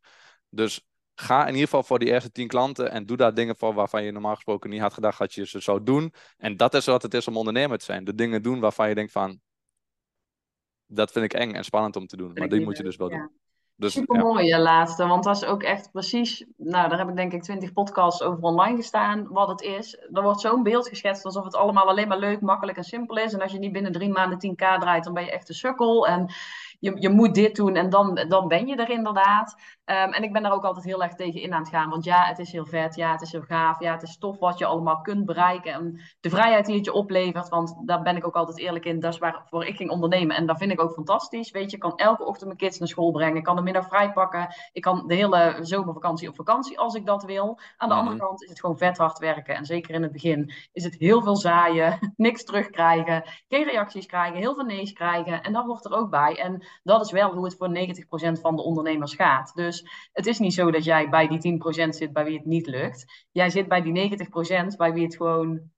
Dus 0.49 0.87
ga 1.15 1.43
in 1.43 1.53
ieder 1.53 1.65
geval 1.65 1.83
voor 1.83 1.99
die 1.99 2.09
eerste 2.09 2.33
tien 2.33 2.49
klanten 2.49 2.91
en 2.91 3.07
doe 3.07 3.17
daar 3.17 3.35
dingen 3.35 3.57
voor 3.57 3.75
waarvan 3.75 4.05
je 4.05 4.13
normaal 4.13 4.35
gesproken 4.35 4.71
niet 4.71 4.81
had 4.81 4.95
gedacht 4.95 5.19
dat 5.19 5.35
je 5.35 5.47
ze 5.47 5.61
zou 5.61 5.83
doen. 5.83 6.13
En 6.37 6.57
dat 6.57 6.75
is 6.75 6.87
wat 6.87 7.03
het 7.03 7.15
is 7.15 7.29
om 7.29 7.37
ondernemer 7.37 7.79
te 7.79 7.85
zijn. 7.85 8.05
De 8.05 8.15
dingen 8.15 8.43
doen 8.43 8.61
waarvan 8.61 8.89
je 8.89 8.95
denkt 8.95 9.13
van, 9.13 9.41
dat 10.87 11.13
vind 11.13 11.25
ik 11.25 11.33
eng 11.33 11.53
en 11.53 11.65
spannend 11.65 11.97
om 11.97 12.07
te 12.07 12.17
doen. 12.17 12.33
Maar 12.33 12.49
die 12.49 12.61
moet 12.61 12.77
je 12.77 12.83
dus 12.83 12.97
wel 12.97 13.09
doen. 13.09 13.31
Dus, 13.77 13.93
Super 13.93 14.19
mooi, 14.19 14.57
laatste. 14.59 15.07
Want 15.07 15.25
dat 15.25 15.37
is 15.37 15.45
ook 15.45 15.63
echt 15.63 15.91
precies. 15.93 16.45
Nou, 16.57 16.89
daar 16.89 16.99
heb 16.99 17.09
ik 17.09 17.17
denk 17.17 17.33
ik 17.33 17.43
twintig 17.43 17.73
podcasts 17.73 18.23
over 18.23 18.43
online 18.43 18.77
gestaan. 18.77 19.27
Wat 19.29 19.49
het 19.49 19.61
is. 19.61 19.99
Er 20.13 20.23
wordt 20.23 20.41
zo'n 20.41 20.63
beeld 20.63 20.89
geschetst 20.89 21.25
alsof 21.25 21.45
het 21.45 21.55
allemaal 21.57 21.89
alleen 21.89 22.09
maar 22.09 22.19
leuk, 22.19 22.41
makkelijk 22.41 22.79
en 22.79 22.85
simpel 22.85 23.17
is. 23.17 23.33
En 23.33 23.41
als 23.41 23.53
je 23.53 23.59
niet 23.59 23.73
binnen 23.73 23.93
drie 23.93 24.09
maanden 24.09 24.39
10k 24.51 24.79
draait, 24.79 25.05
dan 25.05 25.15
ben 25.15 25.25
je 25.25 25.31
echt 25.31 25.49
een 25.49 25.55
sukkel. 25.55 26.07
En 26.07 26.33
je, 26.85 27.01
je 27.01 27.09
moet 27.09 27.35
dit 27.35 27.57
doen 27.57 27.77
en 27.77 27.91
dan, 27.91 28.25
dan 28.29 28.49
ben 28.49 28.67
je 28.67 28.77
er 28.77 28.91
inderdaad. 28.91 29.57
Ehm, 29.85 30.11
en 30.11 30.23
ik 30.23 30.33
ben 30.33 30.43
daar 30.43 30.53
ook 30.53 30.65
altijd 30.65 30.85
heel 30.85 31.03
erg 31.03 31.15
tegen 31.15 31.41
in 31.41 31.53
aan 31.55 31.61
het 31.61 31.69
gaan. 31.69 31.91
Want 31.91 32.05
ja, 32.05 32.25
het 32.25 32.39
is 32.39 32.53
heel 32.53 32.67
vet. 32.67 32.95
Ja, 32.95 33.13
het 33.13 33.21
is 33.21 33.33
heel 33.33 33.43
gaaf. 33.43 33.81
Ja, 33.81 33.93
het 33.93 34.03
is 34.03 34.19
tof 34.19 34.39
wat 34.39 34.59
je 34.59 34.67
allemaal 34.67 35.01
kunt 35.01 35.27
bereiken. 35.27 35.73
En 35.73 36.01
de 36.21 36.31
vrijheid 36.31 36.67
die 36.67 36.77
het 36.77 36.85
je 36.85 36.93
oplevert. 36.93 37.49
Want 37.49 37.83
daar 37.85 38.03
ben 38.03 38.17
ik 38.17 38.27
ook 38.27 38.35
altijd 38.35 38.59
eerlijk 38.59 38.85
in. 38.85 39.01
Dat 39.01 39.13
is 39.13 39.19
waarvoor 39.19 39.65
ik 39.65 39.77
ging 39.77 39.91
ondernemen. 39.91 40.37
En 40.37 40.47
dat 40.47 40.59
vind 40.59 40.73
ik 40.73 40.81
ook 40.81 40.93
fantastisch. 40.93 41.51
Weet 41.51 41.71
je, 41.71 41.77
ik 41.77 41.83
kan 41.83 41.97
elke 41.97 42.25
ochtend 42.25 42.47
mijn 42.47 42.59
kids 42.59 42.79
naar 42.79 42.89
school 42.89 43.11
brengen. 43.11 43.37
Ik 43.37 43.45
kan 43.45 43.57
de 43.57 43.63
middag 43.63 43.89
vrij 43.89 44.13
pakken. 44.13 44.55
Ik 44.73 44.83
kan 44.83 45.07
de 45.07 45.15
hele 45.15 45.59
zomervakantie 45.61 46.29
op 46.29 46.35
vakantie 46.35 46.79
als 46.79 46.95
ik 46.95 47.07
dat 47.07 47.25
wil. 47.25 47.59
Aan 47.77 47.89
de 47.89 47.95
andere 47.95 48.17
mhm. 48.17 48.25
kant 48.25 48.43
is 48.43 48.49
het 48.49 48.61
gewoon 48.61 48.79
vet 48.79 48.99
hard 48.99 49.19
werken. 49.19 49.55
En 49.55 49.65
zeker 49.65 49.95
in 49.95 50.03
het 50.03 50.13
begin 50.13 50.53
is 50.73 50.85
het 50.85 50.95
heel 50.99 51.23
veel 51.23 51.37
zaaien. 51.37 51.99
Niks 52.17 52.45
terugkrijgen. 52.45 53.23
Geen 53.49 53.65
reacties 53.65 54.07
krijgen. 54.07 54.39
Heel 54.39 54.55
veel 54.55 54.65
nee's 54.65 54.93
krijgen. 54.93 55.43
En 55.43 55.53
dat 55.53 55.65
hoort 55.65 55.85
er 55.85 55.97
ook 55.97 56.11
bij. 56.11 56.39
En 56.39 56.67
dat 56.83 57.05
is 57.05 57.11
wel 57.13 57.35
hoe 57.35 57.45
het 57.45 57.57
voor 57.57 57.69
90% 58.39 58.41
van 58.41 58.57
de 58.57 58.63
ondernemers 58.63 59.15
gaat. 59.15 59.53
Dus 59.55 59.87
het 60.13 60.27
is 60.27 60.39
niet 60.39 60.55
zo 60.55 60.71
dat 60.71 60.85
jij 60.85 61.09
bij 61.09 61.29
die 61.29 61.61
10% 61.87 61.89
zit 61.89 62.13
bij 62.13 62.25
wie 62.25 62.37
het 62.37 62.47
niet 62.47 62.67
lukt. 62.67 63.27
Jij 63.33 63.51
zit 63.51 63.69
bij 63.69 63.83
die 63.83 64.19
90% 64.73 64.77
bij 64.77 64.93
wie 64.93 65.05
het 65.05 65.17
gewoon 65.17 65.73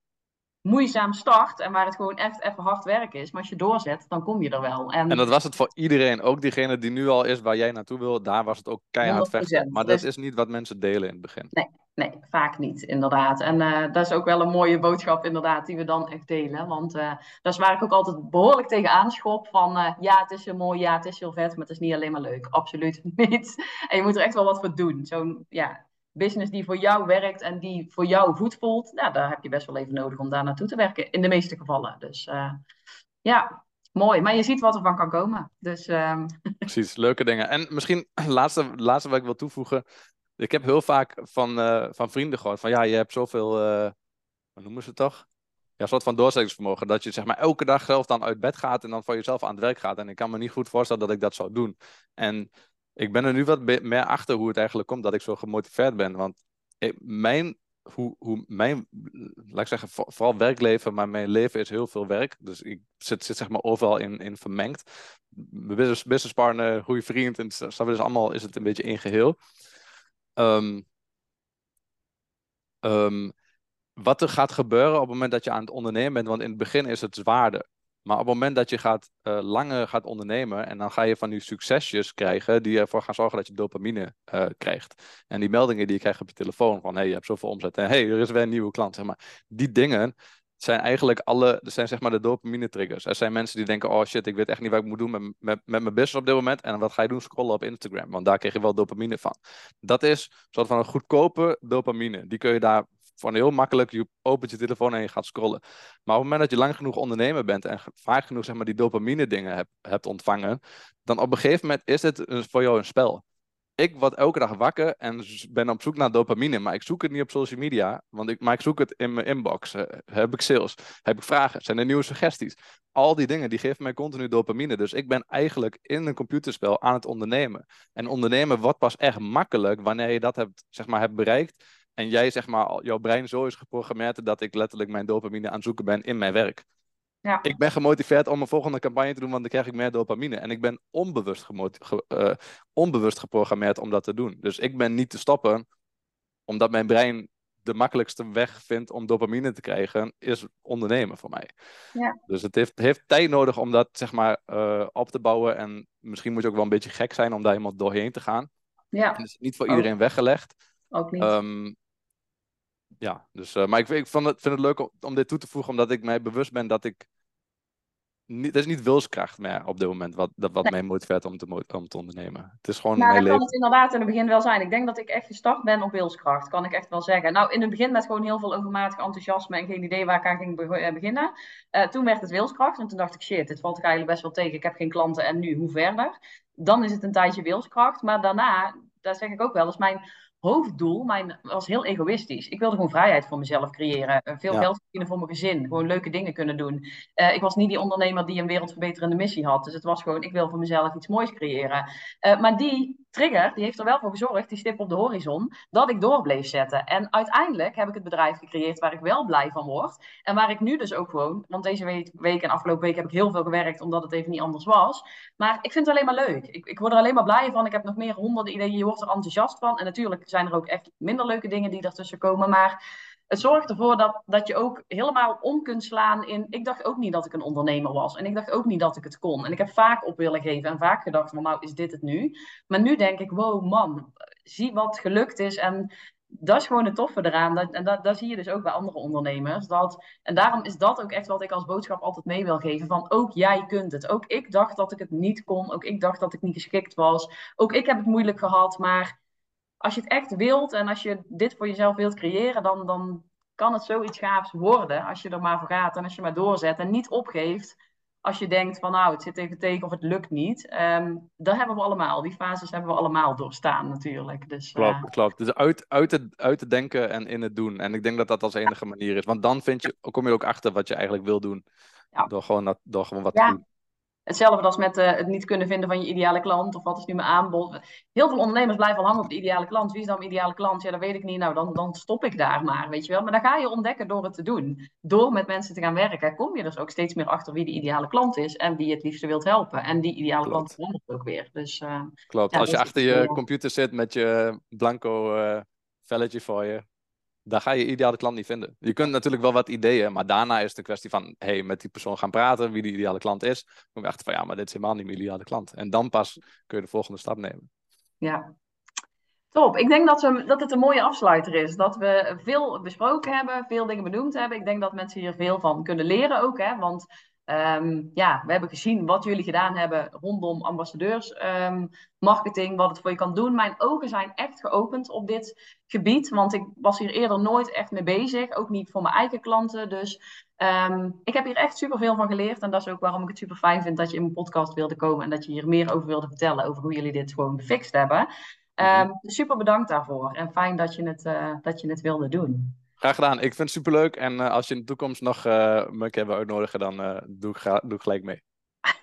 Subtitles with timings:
[0.61, 3.31] moeizaam start en waar het gewoon echt even hard werk is.
[3.31, 4.91] Maar als je doorzet, dan kom je er wel.
[4.91, 6.21] En, en dat was het voor iedereen.
[6.21, 9.29] Ook diegene die nu al is waar jij naartoe wil, daar was het ook keihard
[9.29, 9.71] vechten.
[9.71, 11.47] Maar dat dus is niet wat mensen delen in het begin.
[11.49, 13.41] Nee, nee vaak niet, inderdaad.
[13.41, 16.67] En uh, dat is ook wel een mooie boodschap, inderdaad, die we dan echt delen.
[16.67, 19.47] Want uh, dat is waar ik ook altijd behoorlijk tegen aanschop.
[19.47, 21.79] Van uh, ja, het is heel mooi, ja, het is heel vet, maar het is
[21.79, 22.47] niet alleen maar leuk.
[22.49, 23.55] Absoluut niet.
[23.87, 25.05] En je moet er echt wel wat voor doen.
[25.05, 25.85] Zo'n, ja,
[26.17, 29.49] business die voor jou werkt en die voor jou goed voelt, nou, daar heb je
[29.49, 31.11] best wel even nodig om daar naartoe te werken.
[31.11, 31.95] In de meeste gevallen.
[31.99, 32.53] Dus uh,
[33.21, 34.21] ja, mooi.
[34.21, 35.51] Maar je ziet wat er van kan komen.
[35.59, 36.23] Dus, uh...
[36.59, 37.49] Precies, leuke dingen.
[37.49, 39.83] En misschien laatste, laatste wat ik wil toevoegen.
[40.35, 43.91] Ik heb heel vaak van, uh, van vrienden gehoord van ja, je hebt zoveel, uh,
[44.53, 45.27] noemen ze het toch?
[45.55, 46.87] Ja, een soort van doorzettingsvermogen.
[46.87, 49.43] Dat je zeg maar elke dag zelf dan uit bed gaat en dan voor jezelf
[49.43, 49.97] aan het werk gaat.
[49.97, 51.77] En ik kan me niet goed voorstellen dat ik dat zou doen.
[52.13, 52.49] En
[52.97, 55.95] ik ben er nu wat meer achter hoe het eigenlijk komt dat ik zo gemotiveerd
[55.95, 56.15] ben.
[56.15, 56.43] Want
[56.99, 57.57] mijn
[57.93, 58.87] hoe, hoe mijn,
[59.35, 62.35] laat ik zeggen, vooral werkleven, maar mijn leven is heel veel werk.
[62.39, 64.91] Dus ik zit, zeg maar overal in, in vermengd.
[65.29, 69.39] Mijn business, businesspartner, goede vriend, en dus allemaal is het een beetje in geheel.
[70.33, 70.85] Um,
[72.79, 73.31] um,
[73.93, 76.49] wat er gaat gebeuren op het moment dat je aan het ondernemen bent, want in
[76.49, 77.67] het begin is het zwaarder.
[78.07, 81.29] Maar op het moment dat je gaat, uh, gaat ondernemen en dan ga je van
[81.29, 85.23] die succesjes krijgen die ervoor gaan zorgen dat je dopamine uh, krijgt.
[85.27, 87.77] En die meldingen die je krijgt op je telefoon van hey, je hebt zoveel omzet
[87.77, 88.95] en hey, er is weer een nieuwe klant.
[88.95, 89.43] Zeg maar.
[89.47, 90.15] Die dingen
[90.55, 93.05] zijn eigenlijk alle, zijn zeg maar de dopamine triggers.
[93.05, 95.11] Er zijn mensen die denken, oh shit, ik weet echt niet wat ik moet doen
[95.11, 96.61] met, met, met mijn business op dit moment.
[96.61, 97.21] En wat ga je doen?
[97.21, 99.35] Scrollen op Instagram, want daar krijg je wel dopamine van.
[99.79, 102.27] Dat is een soort van een goedkope dopamine.
[102.27, 102.85] Die kun je daar
[103.19, 105.59] van heel makkelijk, je opent je telefoon en je gaat scrollen.
[106.03, 108.65] Maar op het moment dat je lang genoeg ondernemer bent en vaak genoeg zeg maar,
[108.65, 110.59] die dopamine dingen hebt, ontvangen,
[111.03, 113.25] dan op een gegeven moment is het voor jou een spel.
[113.75, 117.11] Ik word elke dag wakker en ben op zoek naar dopamine, maar ik zoek het
[117.11, 119.73] niet op social media, want ik, maar ik zoek het in mijn inbox.
[120.05, 120.75] Heb ik sales?
[121.01, 121.61] Heb ik vragen?
[121.61, 122.57] Zijn er nieuwe suggesties?
[122.91, 124.77] Al die dingen die geven mij continu dopamine.
[124.77, 127.65] Dus ik ben eigenlijk in een computerspel aan het ondernemen.
[127.93, 131.65] En ondernemen wordt pas echt makkelijk wanneer je dat hebt, zeg maar, hebt bereikt
[131.97, 135.53] en jij, zeg maar, jouw brein zo is geprogrammeerd dat ik letterlijk mijn dopamine aan
[135.53, 136.65] het zoeken ben in mijn werk.
[137.21, 137.39] Ja.
[137.43, 140.35] Ik ben gemotiveerd om een volgende campagne te doen, want dan krijg ik meer dopamine.
[140.35, 141.47] En ik ben onbewust,
[141.79, 142.33] ge uh,
[142.73, 144.37] onbewust geprogrammeerd om dat te doen.
[144.39, 145.67] Dus ik ben niet te stoppen,
[146.45, 147.29] omdat mijn brein
[147.61, 151.49] de makkelijkste weg vindt om dopamine te krijgen, is ondernemen voor mij.
[151.93, 152.21] Ja.
[152.25, 155.57] Dus het heeft, heeft tijd nodig om dat zeg maar uh, op te bouwen.
[155.57, 158.21] En misschien moet je ook wel een beetje gek zijn om daar helemaal doorheen te
[158.21, 158.49] gaan.
[158.89, 159.15] Ja.
[159.15, 160.55] En het is niet voor iedereen weggelegd.
[160.89, 161.23] Ook niet.
[161.23, 161.75] Um,
[162.99, 165.37] ja, dus, uh, maar ik, ik vond het, vind het leuk om, om, dit toe
[165.37, 167.07] te voegen, omdat ik mij bewust ben dat ik.
[168.25, 171.37] Niet, het is niet wilskracht meer op dit moment wat, dat, wat mij motiveert om
[171.37, 172.51] te, om te ondernemen.
[172.57, 172.97] Het is gewoon.
[172.97, 173.37] Nou, mijn dat leven.
[173.37, 174.61] kan het inderdaad in het begin wel zijn.
[174.61, 177.33] Ik denk dat ik echt gestart ben op wilskracht, kan ik echt wel zeggen.
[177.33, 180.25] Nou, in het begin met gewoon heel veel overmatig enthousiasme en geen idee waar ik
[180.25, 181.31] aan ging eh, beginnen.
[181.71, 184.23] Uh, toen werd het wilskracht en toen dacht ik, shit, dit valt toch eigenlijk best
[184.23, 184.53] wel tegen.
[184.53, 186.19] Ik heb geen klanten en nu, hoe verder?
[186.53, 190.01] Dan is het een tijdje wilskracht, maar daarna, daar zeg ik ook wel, is mijn
[190.39, 192.47] hoofddoel mijn, was heel egoïstisch.
[192.47, 194.21] Ik wilde gewoon vrijheid voor mezelf creëren.
[194.21, 195.61] Eh, veel geld verdienen voor mijn gezin.
[195.61, 196.85] Gewoon leuke dingen kunnen doen.
[197.15, 199.63] Uh, ik was niet die ondernemer die een wereldverbeterende missie had.
[199.63, 201.91] Dus het was gewoon, ik wil voor mezelf iets moois creëren.
[202.21, 205.51] Uh, maar die trigger, die heeft er wel voor gezorgd, die stip op de horizon,
[205.69, 206.83] dat ik door bleef zetten.
[206.83, 210.05] En uiteindelijk heb ik het bedrijf gecreëerd waar ik wel blij van word.
[210.23, 213.05] En waar ik nu dus ook gewoon, want deze week, week en afgelopen week heb
[213.05, 215.03] ik heel veel gewerkt, omdat het even niet anders was.
[215.35, 216.45] Maar ik vind het alleen maar leuk.
[216.47, 217.65] Ik, ik word er alleen maar blij van.
[217.65, 218.77] Ik heb nog meer honderden ideeën.
[218.77, 219.77] Je wordt er enthousiast van.
[219.77, 222.49] En natuurlijk zijn er ook echt minder leuke dingen die ertussen komen.
[222.49, 226.47] Maar het zorgt ervoor dat, dat je ook helemaal om kunt slaan in.
[226.49, 228.15] Ik dacht ook niet dat ik een ondernemer was.
[228.15, 229.45] En ik dacht ook niet dat ik het kon.
[229.45, 232.01] En ik heb vaak op willen geven en vaak gedacht van nou is dit het
[232.01, 232.31] nu.
[232.67, 234.13] Maar nu denk ik, wow man,
[234.43, 235.57] zie wat gelukt is.
[235.57, 235.93] En
[236.27, 237.55] dat is gewoon het toffe eraan.
[237.55, 239.67] Dat, en dat, dat zie je dus ook bij andere ondernemers.
[239.67, 242.87] Dat, en daarom is dat ook echt wat ik als boodschap altijd mee wil geven.
[242.87, 244.09] Van ook jij kunt het.
[244.09, 245.71] Ook ik dacht dat ik het niet kon.
[245.71, 247.51] Ook ik dacht dat ik niet geschikt was.
[247.55, 248.77] Ook ik heb het moeilijk gehad.
[248.77, 249.19] Maar
[249.77, 253.23] als je het echt wilt en als je dit voor jezelf wilt creëren, dan, dan
[253.55, 255.05] kan het zoiets gaafs worden.
[255.05, 257.85] Als je er maar voor gaat en als je maar doorzet en niet opgeeft.
[258.21, 260.73] Als je denkt van nou, het zit even tegen of het lukt niet.
[260.73, 262.21] Um, dat hebben we allemaal.
[262.21, 264.49] Die fases hebben we allemaal doorstaan natuurlijk.
[264.49, 265.09] Dus, klopt, uh...
[265.09, 265.37] klopt.
[265.37, 267.79] Dus uit, uit, het, uit het denken en in het doen.
[267.79, 269.25] En ik denk dat dat als enige manier is.
[269.25, 271.65] Want dan vind je, kom je ook achter wat je eigenlijk wil doen.
[272.11, 272.25] Ja.
[272.25, 273.47] Door, gewoon dat, door gewoon wat ja.
[273.47, 273.65] te doen.
[274.27, 277.05] Hetzelfde als met uh, het niet kunnen vinden van je ideale klant of wat is
[277.05, 277.79] nu mijn aanbod.
[278.13, 279.91] Heel veel ondernemers blijven al hangen op de ideale klant.
[279.91, 280.81] Wie is dan mijn ideale klant?
[280.81, 281.37] Ja, dat weet ik niet.
[281.37, 283.21] Nou, dan, dan stop ik daar maar, weet je wel.
[283.21, 284.89] Maar dan ga je ontdekken door het te doen.
[285.01, 287.71] Door met mensen te gaan werken, kom je dus ook steeds meer achter wie de
[287.71, 289.83] ideale klant is en wie het liefste wilt helpen.
[289.83, 290.55] En die ideale Klopt.
[290.55, 291.49] klant verandert ook weer.
[291.53, 292.53] Dus, uh, Klopt.
[292.53, 295.59] Ja, als je achter je computer zit met je blanco uh,
[296.03, 296.83] velletje voor je,
[297.47, 298.75] daar ga je ideale klant niet vinden.
[298.79, 301.81] Je kunt natuurlijk wel wat ideeën, maar daarna is het een kwestie van hey, met
[301.81, 303.63] die persoon gaan praten, wie die ideale klant is.
[303.63, 305.73] Dan kom je achter van ja, maar dit is helemaal niet mijn ideale klant.
[305.73, 307.71] En dan pas kun je de volgende stap nemen.
[308.17, 308.55] Ja,
[309.57, 309.77] Top.
[309.77, 311.75] Ik denk dat, we, dat het een mooie afsluiter is.
[311.75, 314.57] Dat we veel besproken hebben, veel dingen benoemd hebben.
[314.57, 316.57] Ik denk dat mensen hier veel van kunnen leren ook.
[316.57, 316.75] Hè?
[316.75, 317.05] Want
[317.49, 323.11] Um, ja, we hebben gezien wat jullie gedaan hebben rondom ambassadeursmarketing, um, wat het voor
[323.11, 323.55] je kan doen.
[323.55, 327.91] Mijn ogen zijn echt geopend op dit gebied, want ik was hier eerder nooit echt
[327.91, 329.89] mee bezig, ook niet voor mijn eigen klanten.
[329.89, 330.21] Dus
[330.57, 333.27] um, ik heb hier echt super veel van geleerd en dat is ook waarom ik
[333.27, 335.67] het super fijn vind dat je in mijn podcast wilde komen en dat je hier
[335.67, 338.27] meer over wilde vertellen, over hoe jullie dit gewoon gefixt hebben.
[338.75, 339.09] Mhm.
[339.21, 342.75] super bedankt daarvoor en fijn dat je het, uh, dat je het wilde doen.
[342.97, 343.35] Graag gedaan.
[343.37, 344.15] Ik vind het superleuk.
[344.15, 347.55] En uh, als je in de toekomst nog uh, me wil uitnodigen, dan uh, doe,
[347.55, 348.41] ik doe ik gelijk mee.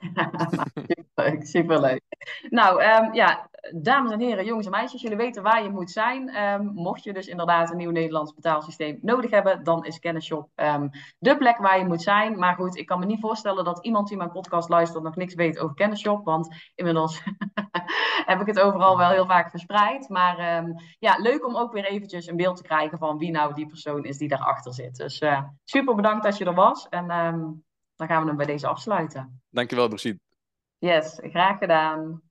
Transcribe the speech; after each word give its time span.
superleuk, 1.15 1.47
superleuk. 1.47 2.03
Nou, 2.49 2.83
um, 2.83 3.15
ja, 3.15 3.49
dames 3.73 4.13
en 4.13 4.21
heren, 4.21 4.45
jongens 4.45 4.67
en 4.67 4.73
meisjes, 4.73 5.03
jullie 5.03 5.17
weten 5.17 5.43
waar 5.43 5.63
je 5.63 5.71
moet 5.71 5.91
zijn. 5.91 6.37
Um, 6.37 6.73
mocht 6.75 7.05
je 7.05 7.13
dus 7.13 7.27
inderdaad 7.27 7.71
een 7.71 7.77
nieuw 7.77 7.91
Nederlands 7.91 8.35
betaalsysteem 8.35 8.99
nodig 9.03 9.31
hebben, 9.31 9.65
dan 9.65 9.85
is 9.85 9.99
Kennisshop 9.99 10.49
um, 10.57 10.91
de 11.19 11.37
plek 11.37 11.59
waar 11.59 11.79
je 11.79 11.85
moet 11.85 12.03
zijn. 12.03 12.39
Maar 12.39 12.55
goed, 12.55 12.77
ik 12.77 12.87
kan 12.87 12.99
me 12.99 13.07
niet 13.07 13.21
voorstellen 13.21 13.65
dat 13.65 13.85
iemand 13.85 14.09
die 14.09 14.17
mijn 14.17 14.31
podcast 14.31 14.69
luistert 14.69 15.05
nog 15.05 15.17
niks 15.17 15.35
weet 15.35 15.59
over 15.59 15.75
Kennisshop, 15.75 16.25
want 16.25 16.55
inmiddels 16.75 17.23
heb 18.27 18.41
ik 18.41 18.47
het 18.47 18.61
overal 18.61 18.99
wel 18.99 19.11
heel 19.11 19.27
vaak 19.27 19.51
verspreid. 19.51 20.09
Maar 20.09 20.65
ja, 20.99 21.17
leuk 21.19 21.47
om 21.47 21.57
ook 21.57 21.73
weer 21.73 21.85
eventjes 21.85 22.27
een 22.27 22.37
beeld 22.37 22.57
te 22.57 22.63
krijgen 22.63 22.99
van 22.99 23.19
wie 23.19 23.31
nou 23.31 23.55
die 23.55 23.67
persoon 23.67 24.05
is 24.05 24.19
die 24.19 24.29
daarachter 24.29 24.75
zit. 24.75 24.97
Dus 24.97 25.21
uh, 25.21 25.43
super 25.65 25.95
bedankt 25.95 26.25
dat 26.25 26.39
je 26.39 26.45
er 26.45 26.55
was 26.55 26.89
en 26.89 27.11
dan 27.97 28.09
gaan 28.09 28.21
we 28.21 28.27
hem 28.29 28.37
bij 28.37 28.47
deze 28.47 28.67
afsluiten. 28.67 29.43
Dankjewel, 29.51 29.89
Brigitte. 29.89 30.21
Yes, 30.79 31.19
graag 31.23 31.59
gedaan. 31.59 32.23